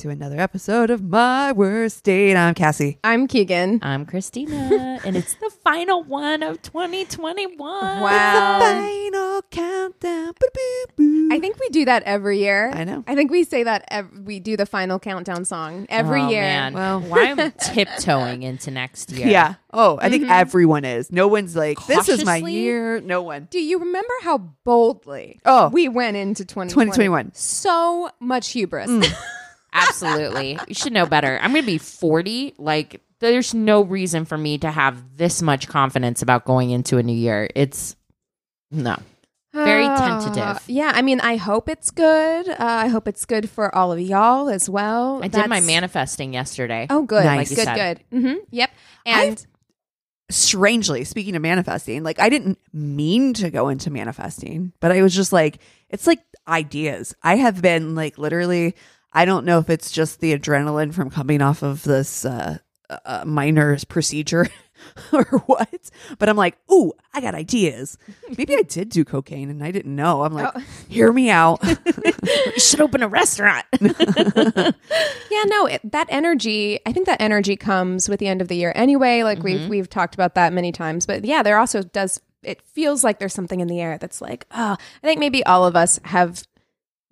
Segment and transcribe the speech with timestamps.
[0.00, 2.34] To another episode of My Worst Date.
[2.34, 2.96] I'm Cassi.
[3.04, 3.80] I'm Keegan.
[3.82, 7.58] I'm Christina, and it's the final one of 2021.
[7.58, 8.60] Wow.
[8.60, 10.32] Final countdown.
[11.30, 12.70] I think we do that every year.
[12.72, 13.04] I know.
[13.06, 16.40] I think we say that ev- we do the final countdown song every Oh, year.
[16.40, 16.72] Man.
[16.72, 19.28] Well- why I'm tiptoeing into next year?
[19.28, 19.56] Yeah.
[19.70, 20.32] Oh, I think mm-hmm.
[20.32, 21.12] everyone is.
[21.12, 22.54] No one's like, this is my Cautiously?
[22.54, 23.00] year.
[23.02, 23.48] No one.
[23.50, 25.68] Do you remember how boldly Oh.
[25.68, 26.90] we went into 2020?
[26.90, 27.32] 2021.
[27.34, 28.88] So much hubris.
[28.88, 29.14] Mm.
[29.72, 30.58] absolutely.
[30.68, 31.38] You should know better.
[31.42, 32.54] I'm going to be 40.
[32.58, 37.02] Like, there's no reason for me to have this much confidence about going into a
[37.02, 37.48] new year.
[37.54, 37.96] It's
[38.70, 38.96] no.
[39.52, 40.62] Very Uh, tentative.
[40.68, 42.48] yeah, I mean, I hope it's good.
[42.48, 45.20] Uh, I hope it's good for all of y'all as well.
[45.24, 46.86] I did my manifesting yesterday.
[46.88, 47.24] Oh, good.
[47.24, 47.50] Nice.
[47.50, 48.00] Like good, said.
[48.10, 48.20] good.
[48.22, 48.70] hmm Yep.
[49.06, 49.46] And
[50.30, 55.12] Strangely, speaking of manifesting, like I didn't mean to go into manifesting, but I was
[55.12, 57.16] just like, it's like ideas.
[57.20, 58.76] I have been like literally,
[59.12, 62.58] I don't know if it's just the adrenaline from coming off of this uh,
[63.04, 64.48] uh, minor procedure
[65.12, 67.98] or what, but I'm like, ooh, I got ideas.
[68.38, 70.22] Maybe I did do cocaine and I didn't know.
[70.22, 70.60] I'm like, Oh.
[70.88, 71.60] hear me out.
[71.64, 73.66] You should open a restaurant.
[73.80, 78.56] Yeah, no, it, that energy, I think that energy comes with the end of the
[78.56, 79.22] year anyway.
[79.22, 81.06] Like we've we've talked about that many times.
[81.06, 84.46] But yeah, there also does it feels like there's something in the air that's like,
[84.52, 86.42] oh, I think maybe all of us have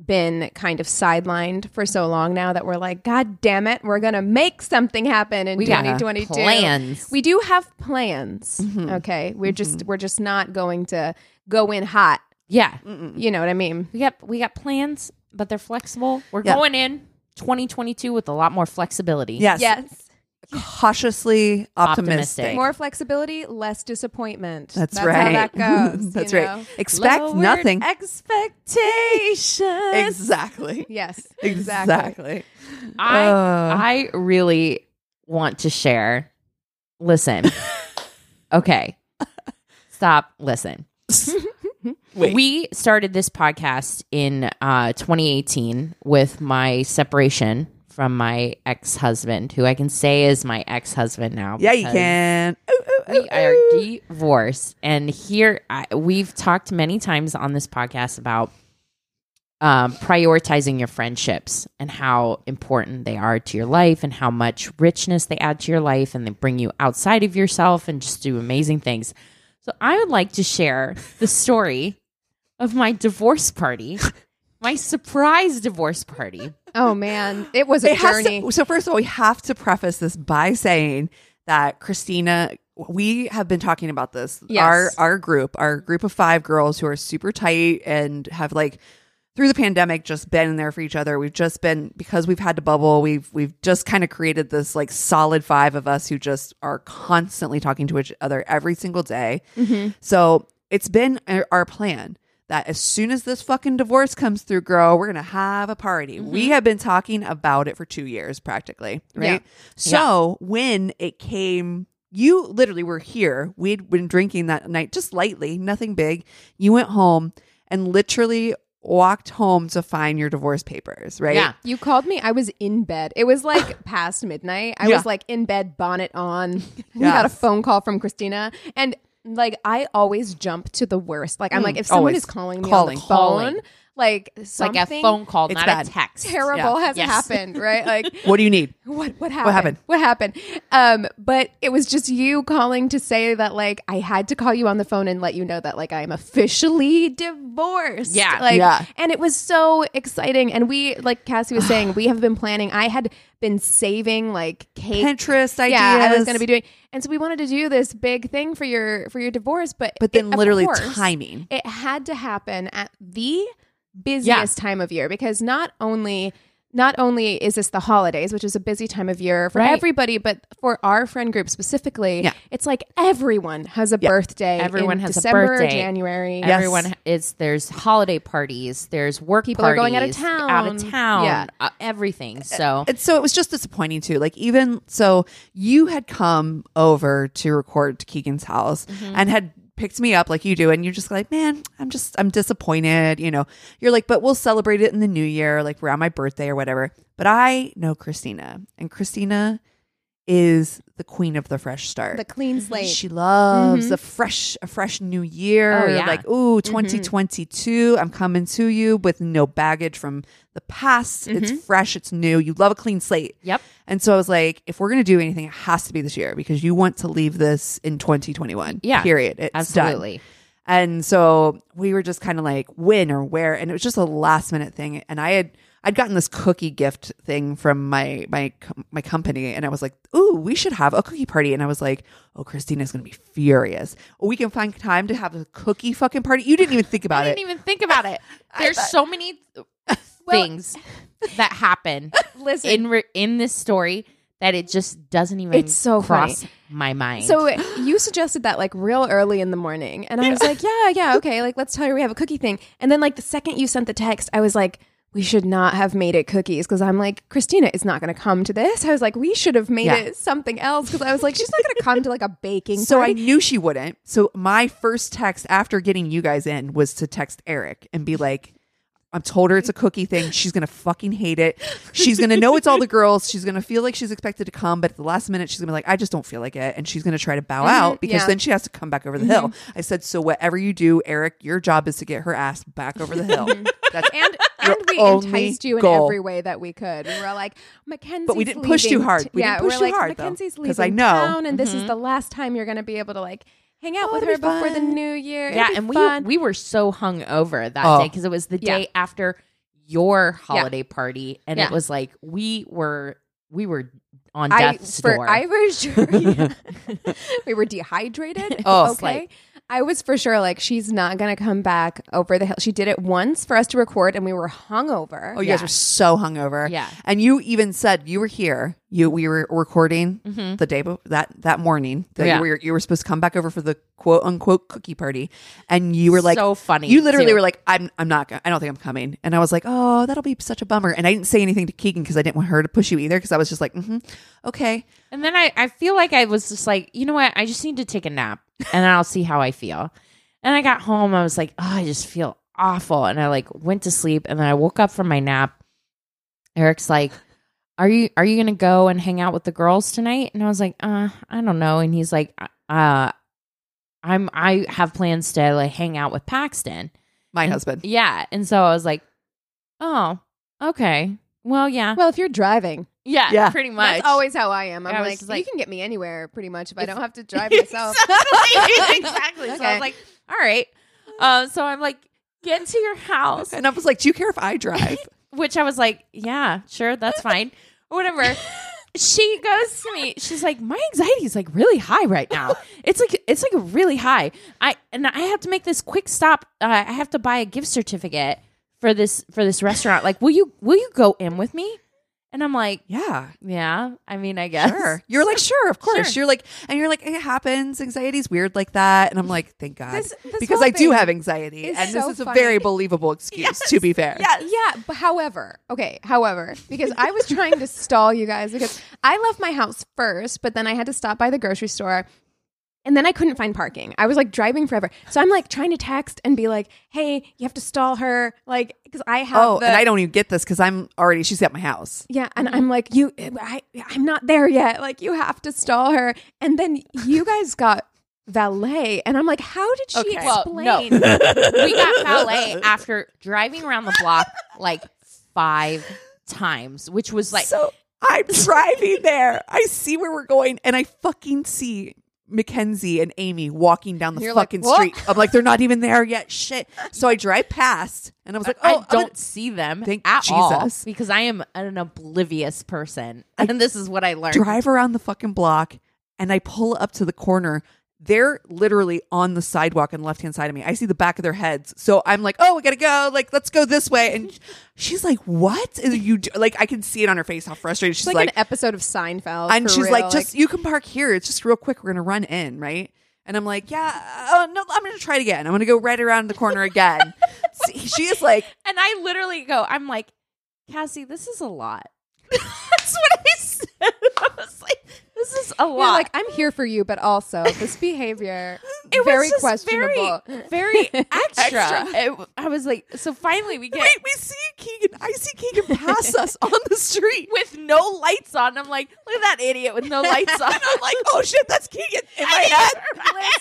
[0.04, 3.98] been kind of sidelined for so long now that we're like, God damn it, we're
[3.98, 6.27] gonna make something happen in We got 2022.
[6.34, 7.08] plans.
[7.10, 8.60] We do have plans.
[8.62, 8.91] Mm-hmm.
[8.91, 9.32] Okay.
[9.36, 9.88] We're just mm-hmm.
[9.88, 11.14] we're just not going to
[11.48, 12.20] go in hot.
[12.47, 12.78] yeah.
[12.84, 13.88] You know what I mean?
[13.92, 16.22] We got we got plans, but they're flexible.
[16.32, 16.54] We're Yeah.
[16.54, 19.34] going in 2022 with a lot more flexibility.
[19.34, 19.60] yes.
[19.60, 20.07] Yes.
[20.50, 22.09] Cautiously optimistic.
[22.09, 22.54] Optimistic.
[22.54, 24.71] More flexibility, less disappointment.
[24.71, 25.26] That's, That's right.
[25.26, 25.54] How that
[25.99, 26.12] goes.
[26.12, 26.59] That's you right.
[26.59, 26.65] know?
[26.78, 27.82] Expect Lowered nothing.
[27.82, 29.60] Expectations.
[29.93, 30.87] exactly.
[30.88, 31.27] Yes.
[31.43, 31.94] Exactly.
[31.94, 32.44] Exactly.
[32.98, 33.77] I Uh.
[33.78, 34.87] I really
[35.27, 36.32] want to share.
[36.98, 37.44] Listen.
[38.53, 38.97] okay.
[39.91, 40.32] Stop.
[40.38, 40.87] Listen.
[42.15, 42.34] Wait.
[42.34, 47.66] We started this podcast in uh, 2018 with my separation
[47.98, 51.56] from my ex husband, who I can say is my ex husband now.
[51.59, 52.56] Yeah, you can.
[52.70, 57.66] Ooh, ooh, ooh, We are divorced, and here I, we've talked many times on this
[57.66, 58.53] podcast about
[59.60, 64.70] um, prioritizing your friendships and how important they are to your life, and how much
[64.78, 68.22] richness they add to your life, and they bring you outside of yourself and just
[68.22, 69.12] do amazing things.
[69.62, 71.97] So, I would like to share the story
[72.60, 73.98] of my divorce party,
[74.60, 76.53] my surprise divorce party.
[76.74, 78.40] Oh man, it was a It journey.
[78.42, 81.10] to- so first of all, we have to preface this by saying
[81.46, 84.42] that Christina, we have been talking about this.
[84.48, 84.62] Yes.
[84.62, 88.78] Our our group, our group of five girls who are super tight and have like
[89.34, 91.16] through the pandemic just been there for each other.
[91.18, 93.00] We've just been because we've had to bubble.
[93.02, 96.80] We've we've just kind of created this like solid five of us who just are
[96.80, 99.42] constantly talking to each other every single day.
[99.56, 99.90] Mm-hmm.
[100.00, 102.16] So it's been our plan
[102.48, 106.19] that as soon as this fucking divorce comes through, girl, we're gonna have a party.
[106.19, 106.31] Mm-hmm.
[106.31, 109.42] We have been talking about it for two years practically, right?
[109.76, 113.53] So when it came, you literally were here.
[113.56, 116.25] We'd been drinking that night, just lightly, nothing big.
[116.56, 117.32] You went home
[117.69, 121.34] and literally walked home to find your divorce papers, right?
[121.34, 121.53] Yeah.
[121.65, 122.20] You called me.
[122.20, 123.12] I was in bed.
[123.16, 124.75] It was like past midnight.
[124.78, 124.97] I Yeah.
[124.97, 126.62] was like in bed, bonnet on.
[126.94, 128.97] We got a phone call from Christina, and
[129.34, 131.41] like I always jump to the worst.
[131.41, 131.81] Like I'm like, mm.
[131.81, 132.19] if someone always.
[132.19, 132.97] is calling me Calling.
[132.97, 133.61] on the phone, Calling.
[133.98, 135.86] Like Like something a phone call, It's not bad.
[135.86, 136.26] a text.
[136.26, 136.86] terrible Yeah.
[136.86, 137.09] has Yes.
[137.10, 137.84] happened, right?
[137.84, 138.72] Like What do you need?
[138.84, 139.54] what what happened?
[139.54, 139.77] happened?
[139.86, 140.34] What happened?
[140.72, 144.54] Um, but it was just you calling to say that like I had to call
[144.54, 148.15] you on the phone and let you know that like I am officially divorced.
[148.15, 148.39] Yeah.
[148.41, 148.84] Like Yeah.
[148.97, 150.53] and it was so exciting.
[150.53, 152.71] And we like Cassi was saying, we have been planning.
[152.72, 155.78] I had been saving like cake Pinterest ideas.
[155.80, 156.62] yeah, I was going to be doing,
[156.92, 159.92] and so we wanted to do this big thing for your for your divorce, but
[160.00, 161.47] But then it- literally course, timing.
[161.50, 163.47] it had to happen at the
[164.02, 166.32] busiest time of year because not only
[166.74, 169.70] not only is this the holidays, which is a busy time of year for Right.
[169.72, 172.34] everybody, but for our friend group specifically, Yeah.
[172.50, 174.58] it's like everyone has a birthday.
[174.58, 175.70] Everyone in has a December or birthday.
[175.70, 176.40] January.
[176.40, 176.50] Yes.
[176.50, 180.76] Everyone is there's holiday parties, there's work People are going out of parties, out of
[180.82, 180.90] town.
[180.90, 181.46] town, Yeah.
[181.58, 182.42] uh, everything.
[182.42, 184.18] So And so it was just disappointing too.
[184.18, 185.24] Like even so,
[185.54, 190.45] you had come over to record to Keegan's house and had picked me up like
[190.45, 193.21] you do, and you're just like, man, I'm just I'm disappointed.
[193.21, 193.47] You know,
[193.80, 196.57] you're like, but we'll celebrate it in the new year, like around my birthday or
[196.57, 196.92] whatever.
[197.16, 199.60] But I know Christina, and Christina
[200.28, 202.19] is the queen of the fresh start.
[202.19, 202.66] The clean mm-hmm.
[202.66, 202.86] slate.
[202.86, 203.92] She loves Mhm.
[203.92, 205.84] a fresh, a fresh new year.
[205.84, 206.07] Oh, yeah.
[206.07, 206.71] Like, ooh, mm-hmm.
[206.71, 207.97] 2022.
[207.98, 211.28] I'm coming to you with no baggage from the past.
[211.28, 211.60] It's mm-hmm.
[211.60, 211.97] fresh.
[211.97, 212.39] It's new.
[212.39, 213.36] You love a clean slate.
[213.42, 213.63] Yep.
[213.86, 216.03] And so I was like, if we're going to do anything, it has to be
[216.03, 218.81] this year because you want to leave this in 2021.
[218.83, 219.03] Yeah.
[219.03, 219.36] Period.
[219.39, 220.21] It's done.
[220.66, 223.54] And so we were just kind of like, when or where?
[223.54, 225.03] And it was just a last minute thing.
[225.09, 225.53] And I had,
[225.84, 228.53] I'd gotten this cookie gift thing from my my
[228.91, 231.66] my company, and I was like, "Ooh, we should have a cookie party." And I
[231.66, 232.04] was like,
[232.34, 233.97] "Oh, Christina's gonna be furious.
[234.21, 237.27] We can find time to have a cookie fucking party." You didn't even think about
[237.27, 237.30] it.
[237.30, 238.21] I didn't even think about it.
[238.59, 239.41] There's so many
[240.28, 240.77] things
[241.36, 244.04] that happen Listen, in re- in this story
[244.41, 247.24] that it just doesn't even It's so cross my mind.
[247.24, 247.48] So
[247.78, 251.16] you suggested that like real early in the morning, and I was like, yeah, yeah,
[251.16, 252.59] okay, like let's tell her we have a cookie thing.
[252.78, 254.78] And then like the second you sent the text, I was like,
[255.15, 258.21] we should not have made it cookies because I'm like, Christina is not going to
[258.21, 258.85] come to this.
[258.85, 259.97] I was like, we should have made Yeah.
[259.97, 262.28] it something else because I was like, she's not going to come to like a
[262.28, 262.81] baking.
[262.85, 263.97] So I knew she wouldn't.
[264.05, 268.16] So my first text after getting you guys in was to text Eric and be
[268.16, 268.55] like,
[269.11, 270.31] I've told her it's a cookie thing.
[270.33, 271.59] She's gonna fucking hate it.
[271.93, 273.31] She's gonna know it's all the girls.
[273.31, 275.71] She's gonna feel like she's expected to come, but at the last minute she's gonna
[275.71, 277.69] be like, I just don't feel like it, and she's gonna try to bow mm-hmm.
[277.71, 278.26] out because yeah.
[278.26, 279.49] then she has to come back over the hill.
[279.49, 279.78] Mm-hmm.
[279.78, 283.00] I said, so whatever you do, Eric, your job is to get her ass back
[283.00, 283.47] over the hill.
[283.47, 283.66] Mm-hmm.
[283.93, 286.05] That's and and we enticed you in goal.
[286.05, 287.07] every way that we could.
[287.07, 289.31] We were like, Mackenzie, But we didn't push too hard.
[289.33, 291.26] We yeah, didn't push we're too like, hard, though, Mackenzie's 'cause leaving I know.
[291.26, 293.47] town, and this is the last time you're going to be able to like
[293.83, 295.50] hang out Oh, with her be before the new year.
[295.50, 296.25] yeah, It'll be and we fun.
[296.25, 297.99] we were so hung over that Oh.
[297.99, 298.78] day because it was the Yeah.
[298.78, 299.37] day after
[299.87, 301.66] your holiday party, and Yeah.
[301.66, 303.16] it was like we were
[303.50, 303.90] we were
[304.35, 305.26] on I, death's for door.
[305.28, 306.52] I was sure yeah.
[307.47, 308.62] we were dehydrated.
[308.66, 309.04] Oh, okay.
[309.07, 309.30] like-
[309.70, 312.56] I was for sure like she's not gonna come back over the hill.
[312.59, 315.35] She did it once for us to record, and we were hungover.
[315.37, 315.64] Oh, you guys Yeah.
[315.64, 316.70] were so hungover.
[316.70, 316.88] Yeah.
[317.04, 318.76] And you even said you were here.
[318.90, 322.37] You we were recording the day be- that that morning that Yeah.
[322.37, 325.28] you were you were supposed to come back over for the quote unquote cookie party,
[325.68, 327.35] and you were like So funny, You literally too.
[327.35, 328.32] were like, I'm I'm not.
[328.42, 329.18] I don't think I'm coming.
[329.23, 330.90] And I was like, Oh, that'll be such a bummer.
[330.97, 332.99] And I didn't say anything to Keegan because I didn't want her to push you
[332.99, 333.99] either because I was just like, mm-hmm,
[334.47, 334.87] okay.
[335.12, 337.35] And then I, I feel like I was just like, you know what?
[337.37, 339.93] I just need to take a nap and then I'll see how I feel.
[340.43, 343.05] And I got home, I was like, oh, I just feel awful.
[343.07, 345.62] And I like went to sleep and then I woke up from my nap.
[346.57, 347.12] Eric's like,
[347.78, 350.33] Are you are you gonna go and hang out with the girls tonight?
[350.35, 351.78] And I was like, uh, I don't know.
[351.78, 352.35] And he's like,
[352.69, 353.12] uh
[354.02, 356.90] I'm I have plans to like hang out with Paxton.
[357.33, 357.85] My And- husband.
[357.85, 358.26] Yeah.
[358.33, 359.02] And so I was like,
[359.81, 360.19] Oh,
[360.61, 361.16] okay.
[361.44, 361.94] Well, yeah.
[361.94, 363.50] Well, if you're driving, yeah, Yeah.
[363.50, 363.96] pretty much.
[363.96, 364.87] that's always how I am.
[364.87, 366.85] I'm I was like, just like- you can get me anywhere pretty much if I
[366.87, 367.96] don't have to drive myself.
[368.08, 368.96] exactly.
[368.99, 369.46] exactly.
[369.49, 369.73] So I Okay.
[369.75, 369.94] was like,
[370.28, 370.66] all right.
[371.18, 371.96] Uh, so I'm like,
[372.42, 374.99] get to your house, And I was like, Do you care if I drive?
[375.30, 377.52] which I was like, yeah, sure, that's fine,
[377.88, 378.35] whatever.
[378.96, 380.14] She goes to me.
[380.16, 382.56] She's like, my anxiety is like really high right now.
[382.82, 384.30] It's like it's like really high.
[384.61, 386.46] I and I have to make this quick stop.
[386.61, 388.38] Uh, I have to buy a gift certificate
[388.80, 390.04] for this for this restaurant.
[390.04, 391.78] Like, will you will you go in with me?
[392.30, 393.28] And I'm like, yeah.
[393.40, 393.95] yeah.
[394.07, 394.69] I mean, I guess.
[394.69, 395.02] Sure.
[395.07, 396.12] You're like, sure, of course.
[396.12, 396.21] Sure.
[396.21, 397.81] You're like, and you're like, it happens.
[397.81, 399.11] Anxiety's weird like that.
[399.11, 399.95] And I'm like, thank God.
[399.95, 401.69] This- this because I do have anxiety.
[401.69, 404.19] And this so is a very believable excuse, to be fair.
[404.21, 409.17] Yeah, but however, okay, however, because I was trying to stall you guys because I
[409.17, 412.05] left my house first, but then I had to stop by the grocery store.
[412.88, 413.95] And then I couldn't find parking.
[413.99, 414.88] I was like driving forever.
[415.11, 418.33] So I'm like trying to text and be like, hey, you have to stall her.
[418.47, 419.45] Like, because I have.
[419.45, 422.07] Oh, the, and I don't even get this because I'm already, she's at my house.
[422.09, 422.30] Yeah.
[422.35, 422.57] And mm-hmm.
[422.57, 424.80] I'm like, you, I, I'm not there yet.
[424.80, 426.14] Like, you have to stall her.
[426.40, 427.87] And then you guys got
[428.26, 429.02] valet.
[429.04, 430.25] And I'm like, how did she Okay.
[430.25, 430.78] Well, no.
[430.80, 430.92] explain?
[431.52, 434.28] we got valet after driving around the block
[434.59, 434.83] like
[435.35, 435.87] five
[436.26, 439.45] times, which was like so I'm driving there.
[439.47, 441.95] I see where we're going, and I fucking see
[442.28, 445.08] Mackenzie and Amy walking down the You're like, fucking "What?" street.
[445.08, 446.30] I'm like, they're not even there yet.
[446.30, 446.68] Shit.
[446.92, 450.30] So I drive past, and I was like, oh, I don't see them Thank at
[450.30, 450.85] all Jesus.
[450.85, 454.35] because I am an oblivious person, and this is what I learned.
[454.35, 455.76] drive around the fucking block
[456.18, 457.62] and I pull up to the corner.
[458.00, 460.62] They're literally on the sidewalk on the left hand side of me.
[460.62, 461.75] I see the back of their heads.
[461.76, 463.11] So I'm like, oh, we gotta go.
[463.12, 464.14] Like, let's go this way.
[464.14, 464.38] And
[464.76, 465.78] she's like, what?
[465.78, 468.14] And you do- like, I can see it on her face how frustrated she's like,
[468.14, 468.28] like.
[468.28, 469.50] an episode of Seinfeld.
[469.50, 471.12] and for she's real, like, just you can park here.
[471.12, 471.83] It's just real quick.
[471.83, 472.93] We're gonna run in, right?
[473.26, 473.90] And I'm like, yeah,
[474.33, 475.47] uh, no, I'm gonna try it again.
[475.47, 477.12] I'm gonna go right around the corner again.
[477.67, 480.07] See, she is like, And I literally go, I'm like,
[480.71, 481.90] Cassi, this is a lot.
[482.31, 483.67] That's what I said.
[483.83, 484.85] I was like,
[485.19, 485.93] this is a You're lot.
[485.95, 488.59] like, I'm here for you, but also this behavior
[488.91, 490.23] it very was just questionable.
[490.27, 491.61] very, very extra.
[491.61, 491.87] Extra.
[491.95, 494.99] It- I was like, so finally we get wait, we see Keegan.
[495.01, 497.29] I see Keegan pass us on the street.
[497.33, 498.57] with no lights on.
[498.57, 500.53] I'm like, look at that idiot with no lights on.
[500.53, 502.73] I'm like, oh shit, that's Keegan in my head.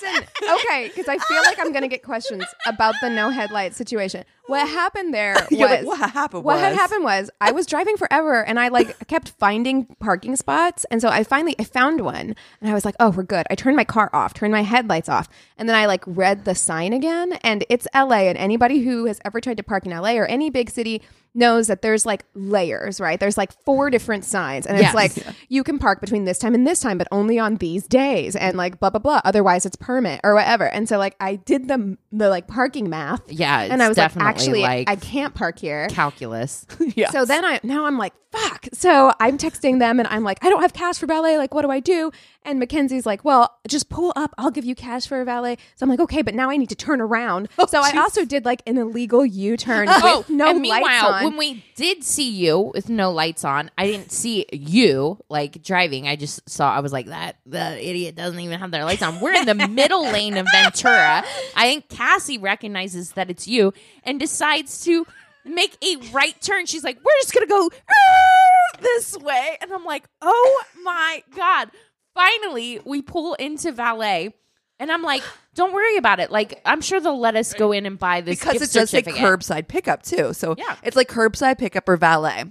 [0.01, 4.23] Listen, okay, because I feel like I'm gonna get questions about the no headlight situation.
[4.47, 6.43] What happened there was like, what happened?
[6.43, 10.85] what had happened was I was driving forever and I like kept finding parking spots.
[10.89, 13.45] And so I finally I found one and I was like oh we're good.
[13.49, 15.27] I turned my car off turned my headlights off.
[15.57, 17.33] And then I like read the sign again.
[17.43, 20.49] And it's LA and anybody who has ever tried to park in LA or any
[20.49, 21.01] big city
[21.37, 24.87] knows that there's like layers right there's like four different signs and Yes.
[24.87, 27.87] it's like you can park between this time and this time but only on these
[27.87, 31.35] days and like blah blah blah otherwise it's permit or whatever and so like I
[31.35, 35.33] did the the like parking math Yeah, and I was like actually like I can't
[35.35, 36.65] park here calculus.
[36.95, 37.11] Yeah.
[37.11, 38.67] so then I now I'm like, fuck.
[38.73, 41.37] So I'm texting them and I'm like, I don't have cash for ballet.
[41.37, 42.11] Like, what do I do?
[42.47, 44.33] And Mackenzie's like, well, just pull up.
[44.37, 45.57] I'll give you cash for a valet.
[45.75, 47.49] So I'm like, okay, but now I need to turn around.
[47.67, 51.65] so I also did like an illegal U-turn Oh, with no and meanwhile, when we
[51.75, 56.07] did see you with no lights on, I didn't see you like driving.
[56.07, 56.71] I just saw.
[56.73, 59.19] I was like, that the idiot doesn't even have their lights on.
[59.19, 61.25] We're in the middle lane of Ventura.
[61.55, 63.73] I think Cassi recognizes that it's you
[64.03, 65.05] and decides to
[65.43, 66.65] make a right turn.
[66.65, 71.71] She's like, we're just gonna go "Er," this way, and I'm like, oh my god!
[72.17, 74.33] Finally, we pull into valet.
[74.79, 75.23] And I'm like,
[75.55, 76.29] don't worry about it.
[76.31, 78.89] Like, I'm sure they'll let us go in and buy this because gift it does
[78.91, 80.33] say curbside pickup too.
[80.33, 80.75] So Yeah.
[80.83, 82.45] it's like curbside pickup or valet.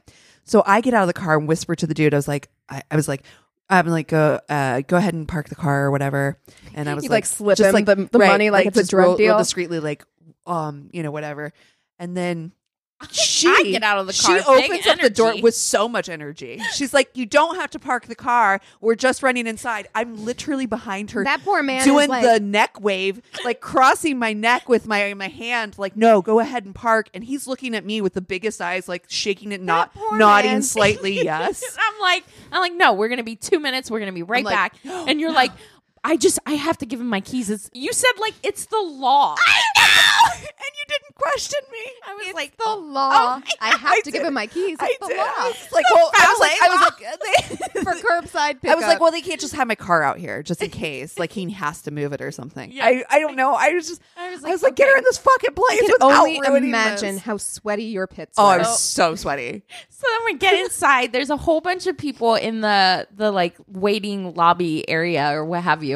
[0.44, 2.14] So I get out of the car and whisper to the dude.
[2.14, 3.23] I was like, I, I was like,
[3.70, 6.38] I'm like, go, uh, go ahead and park the car or whatever.
[6.75, 8.87] And I was You, like, like, slip just like the- the money like it's a
[8.87, 9.38] drug real- real deal?
[9.38, 10.04] discreetly, like,
[10.46, 11.52] um, you know, whatever.
[11.99, 12.52] And then
[13.10, 16.08] she I get out of the car, She opens up the door with so much
[16.08, 16.60] energy.
[16.74, 18.60] She's like, "You don't have to park the car.
[18.80, 21.22] We're just running inside." I'm literally behind her.
[21.24, 25.28] That poor man doing like- the neck wave, like crossing my neck with my my
[25.28, 28.60] hand, like, "No, go ahead and park." And he's looking at me with the biggest
[28.62, 30.62] eyes, like shaking it, not nodding man.
[30.62, 31.62] slightly, yes.
[31.78, 33.90] I'm like, I'm like, no, we're gonna be two minutes.
[33.90, 34.76] We're gonna be right like, back.
[35.06, 35.52] And you're like,
[36.06, 37.50] I just, I have to give him my keys.
[37.50, 39.34] It's, you said like it's the law.
[39.36, 41.78] I know, and you didn't question me.
[42.06, 43.10] I was like, the oh, law.
[43.12, 44.76] oh, I have I to give him my keys.
[44.78, 45.16] I the did.
[45.16, 45.52] law.
[45.72, 48.70] Like, well, I was like, I was like, for curbside pickup.
[48.70, 51.18] I was like, well, they can't just have my car out here just in case,
[51.18, 52.70] like he has to move it or something.
[52.72, 52.86] Yeah.
[52.86, 53.54] I, I don't know.
[53.54, 55.54] I was just, I was like, I was like, like, get her in this fucking
[55.54, 57.25] place I can only imagine this.
[57.25, 58.44] how sweaty your pits are.
[58.44, 58.64] Oh, were.
[58.64, 59.62] I was so sweaty.
[59.88, 61.12] So then we get inside.
[61.12, 65.62] There's a whole bunch of people in the the like waiting lobby area or what
[65.62, 65.95] have you.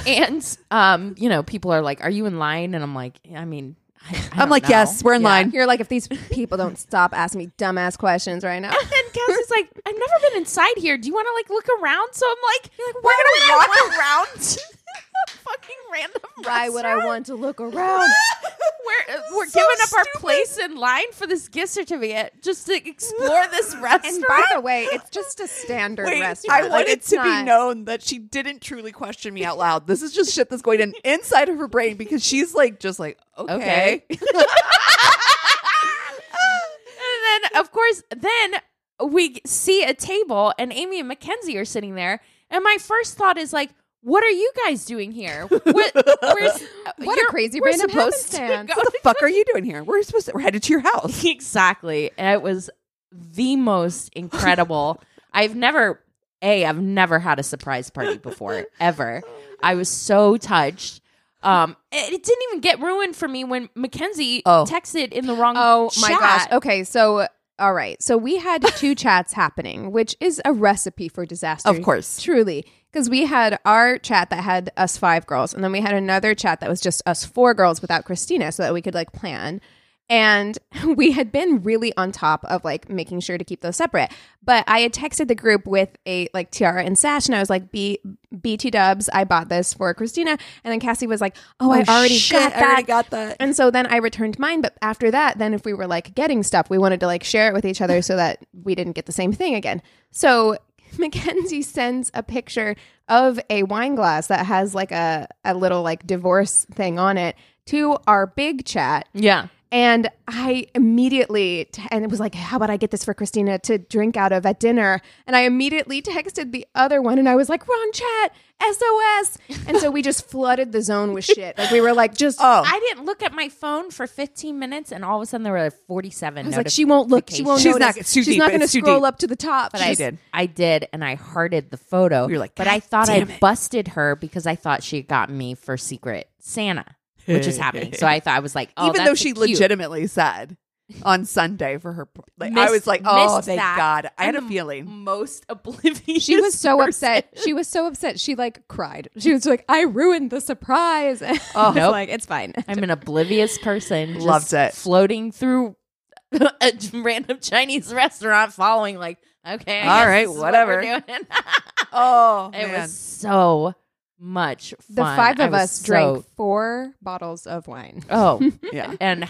[0.06, 3.44] And um, you know, people are like, "Are you in line?" And I'm like, "I
[3.44, 3.76] mean,
[4.10, 5.28] I, I I'm don't like, know." yes, we're in Yeah.
[5.28, 5.50] line.
[5.50, 8.70] You're like, if these people don't stop asking me dumbass questions right now.
[8.70, 10.96] And then Cassi's like, I've never been inside here.
[10.98, 12.12] Do you want to like look around?
[12.14, 14.77] So I'm like, like we're gonna walk around a
[15.28, 16.20] fucking random.
[16.42, 18.10] Why would I want to look around?
[18.88, 22.74] We're we're So giving up our place in line for this gift certificate just to
[22.88, 24.06] explore this restaurant.
[24.06, 26.58] And by the way, it's just a standard Wait, restaurant.
[26.58, 29.58] I Like, wanted it's to not- be known that she didn't truly question me out
[29.58, 29.86] loud.
[29.86, 32.98] This is just shit that's going in inside of her brain because she's like, just
[32.98, 33.54] like, okay.
[33.54, 34.04] Okay.
[34.10, 34.20] and
[37.42, 38.54] then of course, then
[39.10, 42.20] we see a table and Amy and Mackenzie are sitting there,
[42.50, 43.70] and my first thought is like.
[44.08, 45.44] What are you guys doing here?
[45.46, 46.62] What, where's,
[46.98, 49.84] What a crazy we're random supposed to what the fuck are you doing here?
[49.84, 51.22] We're supposed to, we're headed to your house.
[51.26, 52.10] exactly.
[52.16, 52.70] And it was
[53.12, 55.02] the most incredible.
[55.34, 56.00] I've never,
[56.40, 59.22] a, I've never had a surprise party before ever.
[59.62, 61.02] I was so touched.
[61.42, 64.64] Um, it, it didn't even get ruined for me when Mackenzie Oh.
[64.66, 65.54] texted in the wrong.
[65.58, 66.20] Oh my chat.
[66.20, 66.52] gosh.
[66.52, 67.26] Okay, so
[67.58, 68.02] all right.
[68.02, 71.68] So we had two chats happening, which is a recipe for disaster.
[71.68, 72.22] Of course.
[72.22, 72.64] Truly.
[72.90, 76.34] Because we had our chat that had us five girls, and then we had another
[76.34, 79.60] chat that was just us four girls without Christina so that we could like plan.
[80.10, 80.56] And
[80.96, 84.10] we had been really on top of like making sure to keep those separate.
[84.42, 87.50] But I had texted the group with a like tiara and sash, and I was
[87.50, 87.98] like, B
[88.40, 90.38] BT dubs, I bought this for Christina.
[90.64, 93.36] And then Cassi was like, Oh, I oh, already shit, got I already got that.
[93.40, 94.62] And so then I returned mine.
[94.62, 97.48] But after that, then if we were like getting stuff, we wanted to like share
[97.48, 99.82] it with each other so that we didn't get the same thing again.
[100.10, 100.56] So
[100.98, 102.76] Mackenzie sends a picture
[103.08, 107.36] of a wine glass that has like a, a little like divorce thing on it
[107.66, 109.08] to our big chat.
[109.12, 109.48] Yeah.
[109.70, 113.58] And I immediately, t- and it was like, how about I get this for Christina
[113.60, 115.00] to drink out of at dinner?
[115.26, 119.38] And I immediately texted the other one and I was like, wrong chat, SOS.
[119.66, 121.58] And so we just flooded the zone with shit.
[121.58, 124.90] Like we were like, just, Oh, I didn't look at my phone for 15 minutes,
[124.90, 126.44] and all of a sudden there were like 47.
[126.44, 127.96] I was like, she won't look, she won't She's notice.
[127.96, 129.06] not- She's deep, not going to scroll deep.
[129.06, 129.72] up to the top.
[129.72, 130.18] But I did.
[130.32, 132.26] I did, and I hearted the photo.
[132.28, 135.36] You're like, but I thought I it." busted her because I thought she had gotten
[135.38, 136.84] me for Secret Santa,
[137.28, 137.92] which is happening.
[137.94, 139.38] So I thought I was like, oh, even though she cute.
[139.38, 140.56] legitimately said
[141.02, 142.08] on Sunday for her,
[142.38, 143.76] like, I was like, oh, thank that.
[143.76, 144.10] God.
[144.16, 144.86] I had a I'm feeling.
[145.04, 146.22] most oblivious.
[146.24, 146.88] She was so person.
[146.88, 147.28] upset.
[147.44, 148.18] She was so upset.
[148.18, 149.08] She like cried.
[149.18, 151.20] She was like, I ruined the surprise.
[151.54, 151.92] Was Nope.
[151.92, 152.54] like, it's fine.
[152.66, 154.14] I'm an oblivious person.
[154.14, 154.72] just Loved it.
[154.74, 155.76] Floating through
[156.32, 160.44] a random Chinese restaurant, following like, okay, all right, All guess right, this is what
[160.46, 160.80] whatever.
[160.80, 161.02] doing.
[161.92, 162.80] Oh, it man.
[162.82, 163.74] was so
[164.18, 164.94] much fun.
[164.96, 168.02] The five of us so- drank four bottles of wine.
[168.10, 168.40] Oh,
[168.72, 168.94] yeah.
[169.00, 169.24] and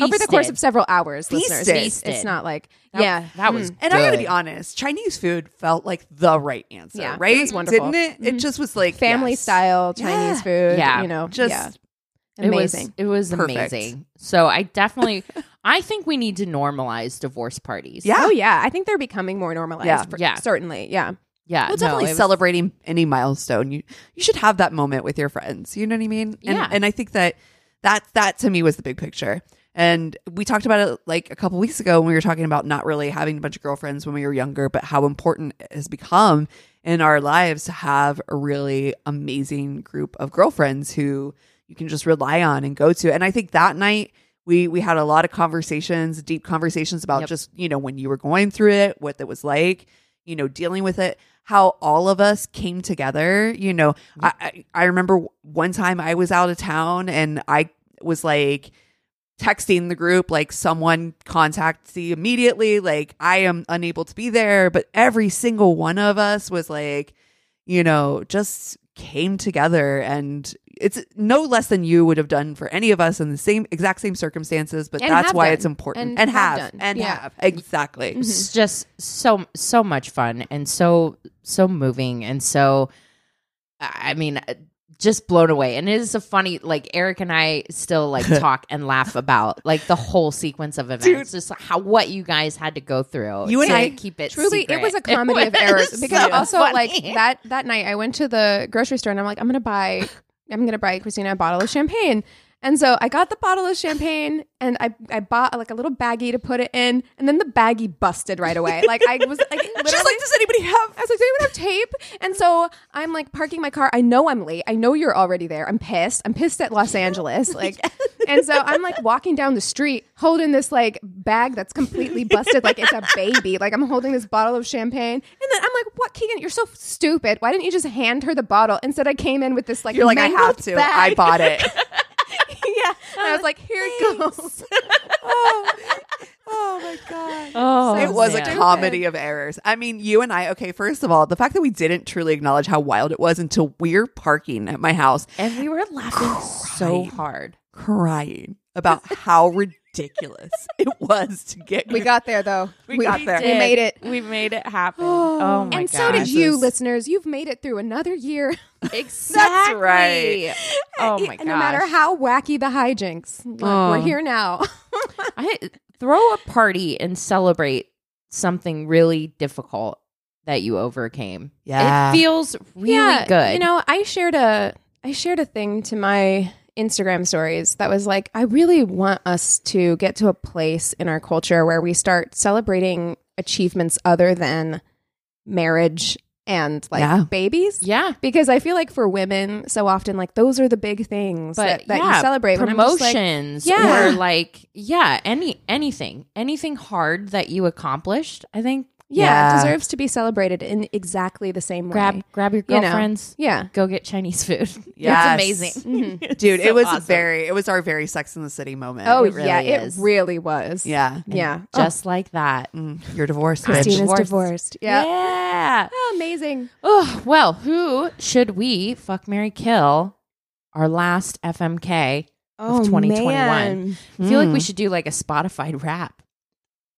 [0.00, 1.66] Over the course of several hours, listeners.
[1.68, 1.76] Feasted.
[1.76, 3.24] It's, it's not like, That- yeah.
[3.36, 3.76] that was Mm.
[3.80, 7.20] And I got to be honest, Chinese food felt like the right answer, Yeah, it
[7.20, 7.40] right?
[7.40, 7.90] was wonderful.
[7.90, 8.34] Didn't it?
[8.34, 9.40] It just was like family yes.
[9.40, 10.42] style Chinese Yeah.
[10.42, 10.78] food.
[10.78, 11.02] Yeah.
[11.02, 11.70] You know, Just yeah.
[12.40, 12.94] It was- amazing.
[12.96, 14.06] It was, amazing.
[14.16, 15.24] So I definitely,
[15.64, 18.06] I think we need to normalize divorce parties.
[18.06, 18.18] Yeah.
[18.20, 19.86] Oh yeah, I think they're becoming more normalized.
[19.88, 20.02] Yeah.
[20.04, 20.34] for- Yeah.
[20.36, 20.88] certainly.
[20.92, 21.14] Yeah,
[21.48, 21.62] yeah.
[21.68, 23.72] Well, no, definitely it was- celebrating any milestone.
[23.72, 23.82] You
[24.14, 25.76] you should have that moment with your friends.
[25.76, 26.28] You know what I mean?
[26.46, 26.68] And, Yeah.
[26.70, 27.34] And I think that
[27.82, 29.42] that that to me was the big picture.
[29.74, 32.66] And we talked about it like a couple weeks ago when we were talking about
[32.66, 35.72] not really having a bunch of girlfriends when we were younger, but how important it
[35.72, 36.48] has become
[36.82, 41.34] in our lives to have a really amazing group of girlfriends who
[41.68, 43.12] you can just rely on and go to.
[43.12, 44.12] And I think that night
[44.44, 47.28] we we had a lot of conversations, deep conversations about Yep.
[47.28, 49.86] just, you know, when you were going through it, what it was like,
[50.24, 53.50] you know, dealing with it, how all of us came together.
[53.56, 54.24] You know, mm-hmm.
[54.26, 57.70] I, I, I remember one time I was out of town and I
[58.02, 58.70] was like
[59.40, 62.80] texting the group, like, someone contacts you immediately.
[62.80, 64.68] Like, I am unable to be there.
[64.68, 67.14] But every single one of us was like,
[67.64, 72.68] you know, just came together and it's no less than you would have done for
[72.68, 75.54] any of us in the same exact same circumstances but And that's why done.
[75.54, 76.08] it's important.
[76.10, 77.20] And and, have have, and Yeah.
[77.20, 77.32] have.
[77.40, 78.10] Exactly.
[78.16, 82.90] It's just so so much fun and so so moving and so
[83.80, 84.54] I mean uh,
[84.98, 85.76] just blown away.
[85.76, 89.64] And it is a funny like Eric and I still like talk and laugh about
[89.64, 91.30] like the whole sequence of events.
[91.30, 94.32] Just how what you guys had to go through You and to I- keep it
[94.32, 94.74] Truly, secret.
[94.78, 96.74] it was a comedy of errors because so also funny.
[96.74, 99.60] like that that night I went to the grocery store and I'm like I'm gonna
[99.60, 100.08] buy
[100.50, 102.24] I'm gonna buy Christina a bottle of champagne.
[102.60, 105.92] And so I got the bottle of champagne and I, I bought like a little
[105.92, 108.82] baggie to put it in, and then the baggie busted right away.
[108.86, 110.74] Like I was like, She's like, does anybody have?
[110.96, 111.92] I was like, does anyone have tape?
[112.20, 113.88] And so I'm like parking my car.
[113.92, 114.64] I know I'm late.
[114.66, 115.68] I know you're already there.
[115.68, 116.22] I'm pissed.
[116.24, 117.54] I'm pissed at Los Angeles.
[117.54, 117.76] Like,
[118.28, 122.64] and so I'm like walking down the street holding this like bag that's completely busted,
[122.64, 123.58] like it's a baby.
[123.58, 126.38] Like I'm holding this bottle of champagne, and then I'm like, "What, Keegan?
[126.38, 127.38] You're so stupid.
[127.40, 129.94] Why didn't you just hand her the bottle?" Instead, I came in with this like
[129.94, 130.74] You're like, I have to.
[130.74, 131.12] bag.
[131.12, 131.62] I bought it.
[132.84, 134.64] yeah, and I was like, "Here it goes."
[135.22, 135.72] oh,
[136.48, 137.52] oh my god.
[137.54, 139.58] oh it was a comedy of errors.
[139.64, 142.32] I mean, you and I, okay, first of all, the fact that we didn't truly
[142.34, 146.40] acknowledge how wild it was until we're parking at my house and we were laughing
[146.76, 149.87] so hard crying about how ridiculous
[150.78, 152.70] it was to get We got there though.
[152.86, 153.40] We got there.
[153.40, 153.98] We made it.
[154.02, 157.08] we made it happen oh my and so did you, This listeners.
[157.08, 158.54] You've made it through another year.
[158.92, 160.54] exactly right.
[160.98, 163.90] oh my god No matter how wacky the hijinks, look, Oh.
[163.90, 164.62] we're here now.
[165.36, 165.58] I
[165.98, 167.88] throw a party and celebrate
[168.30, 170.00] something really difficult
[170.46, 171.50] that you overcame.
[171.64, 172.10] Yeah.
[172.10, 173.52] It feels really yeah, good.
[173.52, 178.06] You know, I shared a I shared a thing to my Instagram stories that was
[178.06, 181.92] like, I really want us to get to a place in our culture where we
[181.92, 184.80] start celebrating achievements other than
[185.44, 187.24] marriage and like Yeah.
[187.30, 187.82] babies.
[187.82, 188.12] yeah.
[188.22, 191.80] Because I feel like for women, so often like those are the big things But
[191.80, 192.58] that, that yeah, you celebrate.
[192.58, 194.08] when I'm like, promotions Yeah.
[194.08, 196.24] or like yeah, any anything.
[196.34, 199.52] Anything hard that you accomplished, I think yeah, Yeah.
[199.52, 202.22] it deserves to be celebrated in exactly the same grab way.
[202.32, 202.88] grab grab your You know.
[202.88, 203.68] girlfriends, Yeah.
[203.72, 204.68] go get Chinese food.
[204.96, 206.16] Yeah, It's amazing.
[206.38, 207.02] Dude, So it was awesome.
[207.04, 209.08] very it was our very Sex in the City moment.
[209.08, 209.98] Oh It really yeah, is.
[209.98, 210.84] it really was.
[210.86, 211.20] yeah.
[211.26, 211.60] Yeah.
[211.74, 212.72] just like that.
[212.72, 213.72] Mm, you're divorced, bitch.
[213.74, 214.22] Christina's divorced.
[214.22, 214.76] divorced.
[214.82, 215.04] Yeah.
[215.04, 215.88] yeah.
[215.92, 216.68] Oh, amazing.
[216.82, 220.14] Oh, well, who should we fuck Mary Kill?
[220.74, 222.26] Our last FMK
[222.60, 223.34] Oh, 2021.
[223.34, 223.96] man.
[224.20, 224.66] I feel like we Mm.
[224.66, 226.22] should do like a Spotify rap.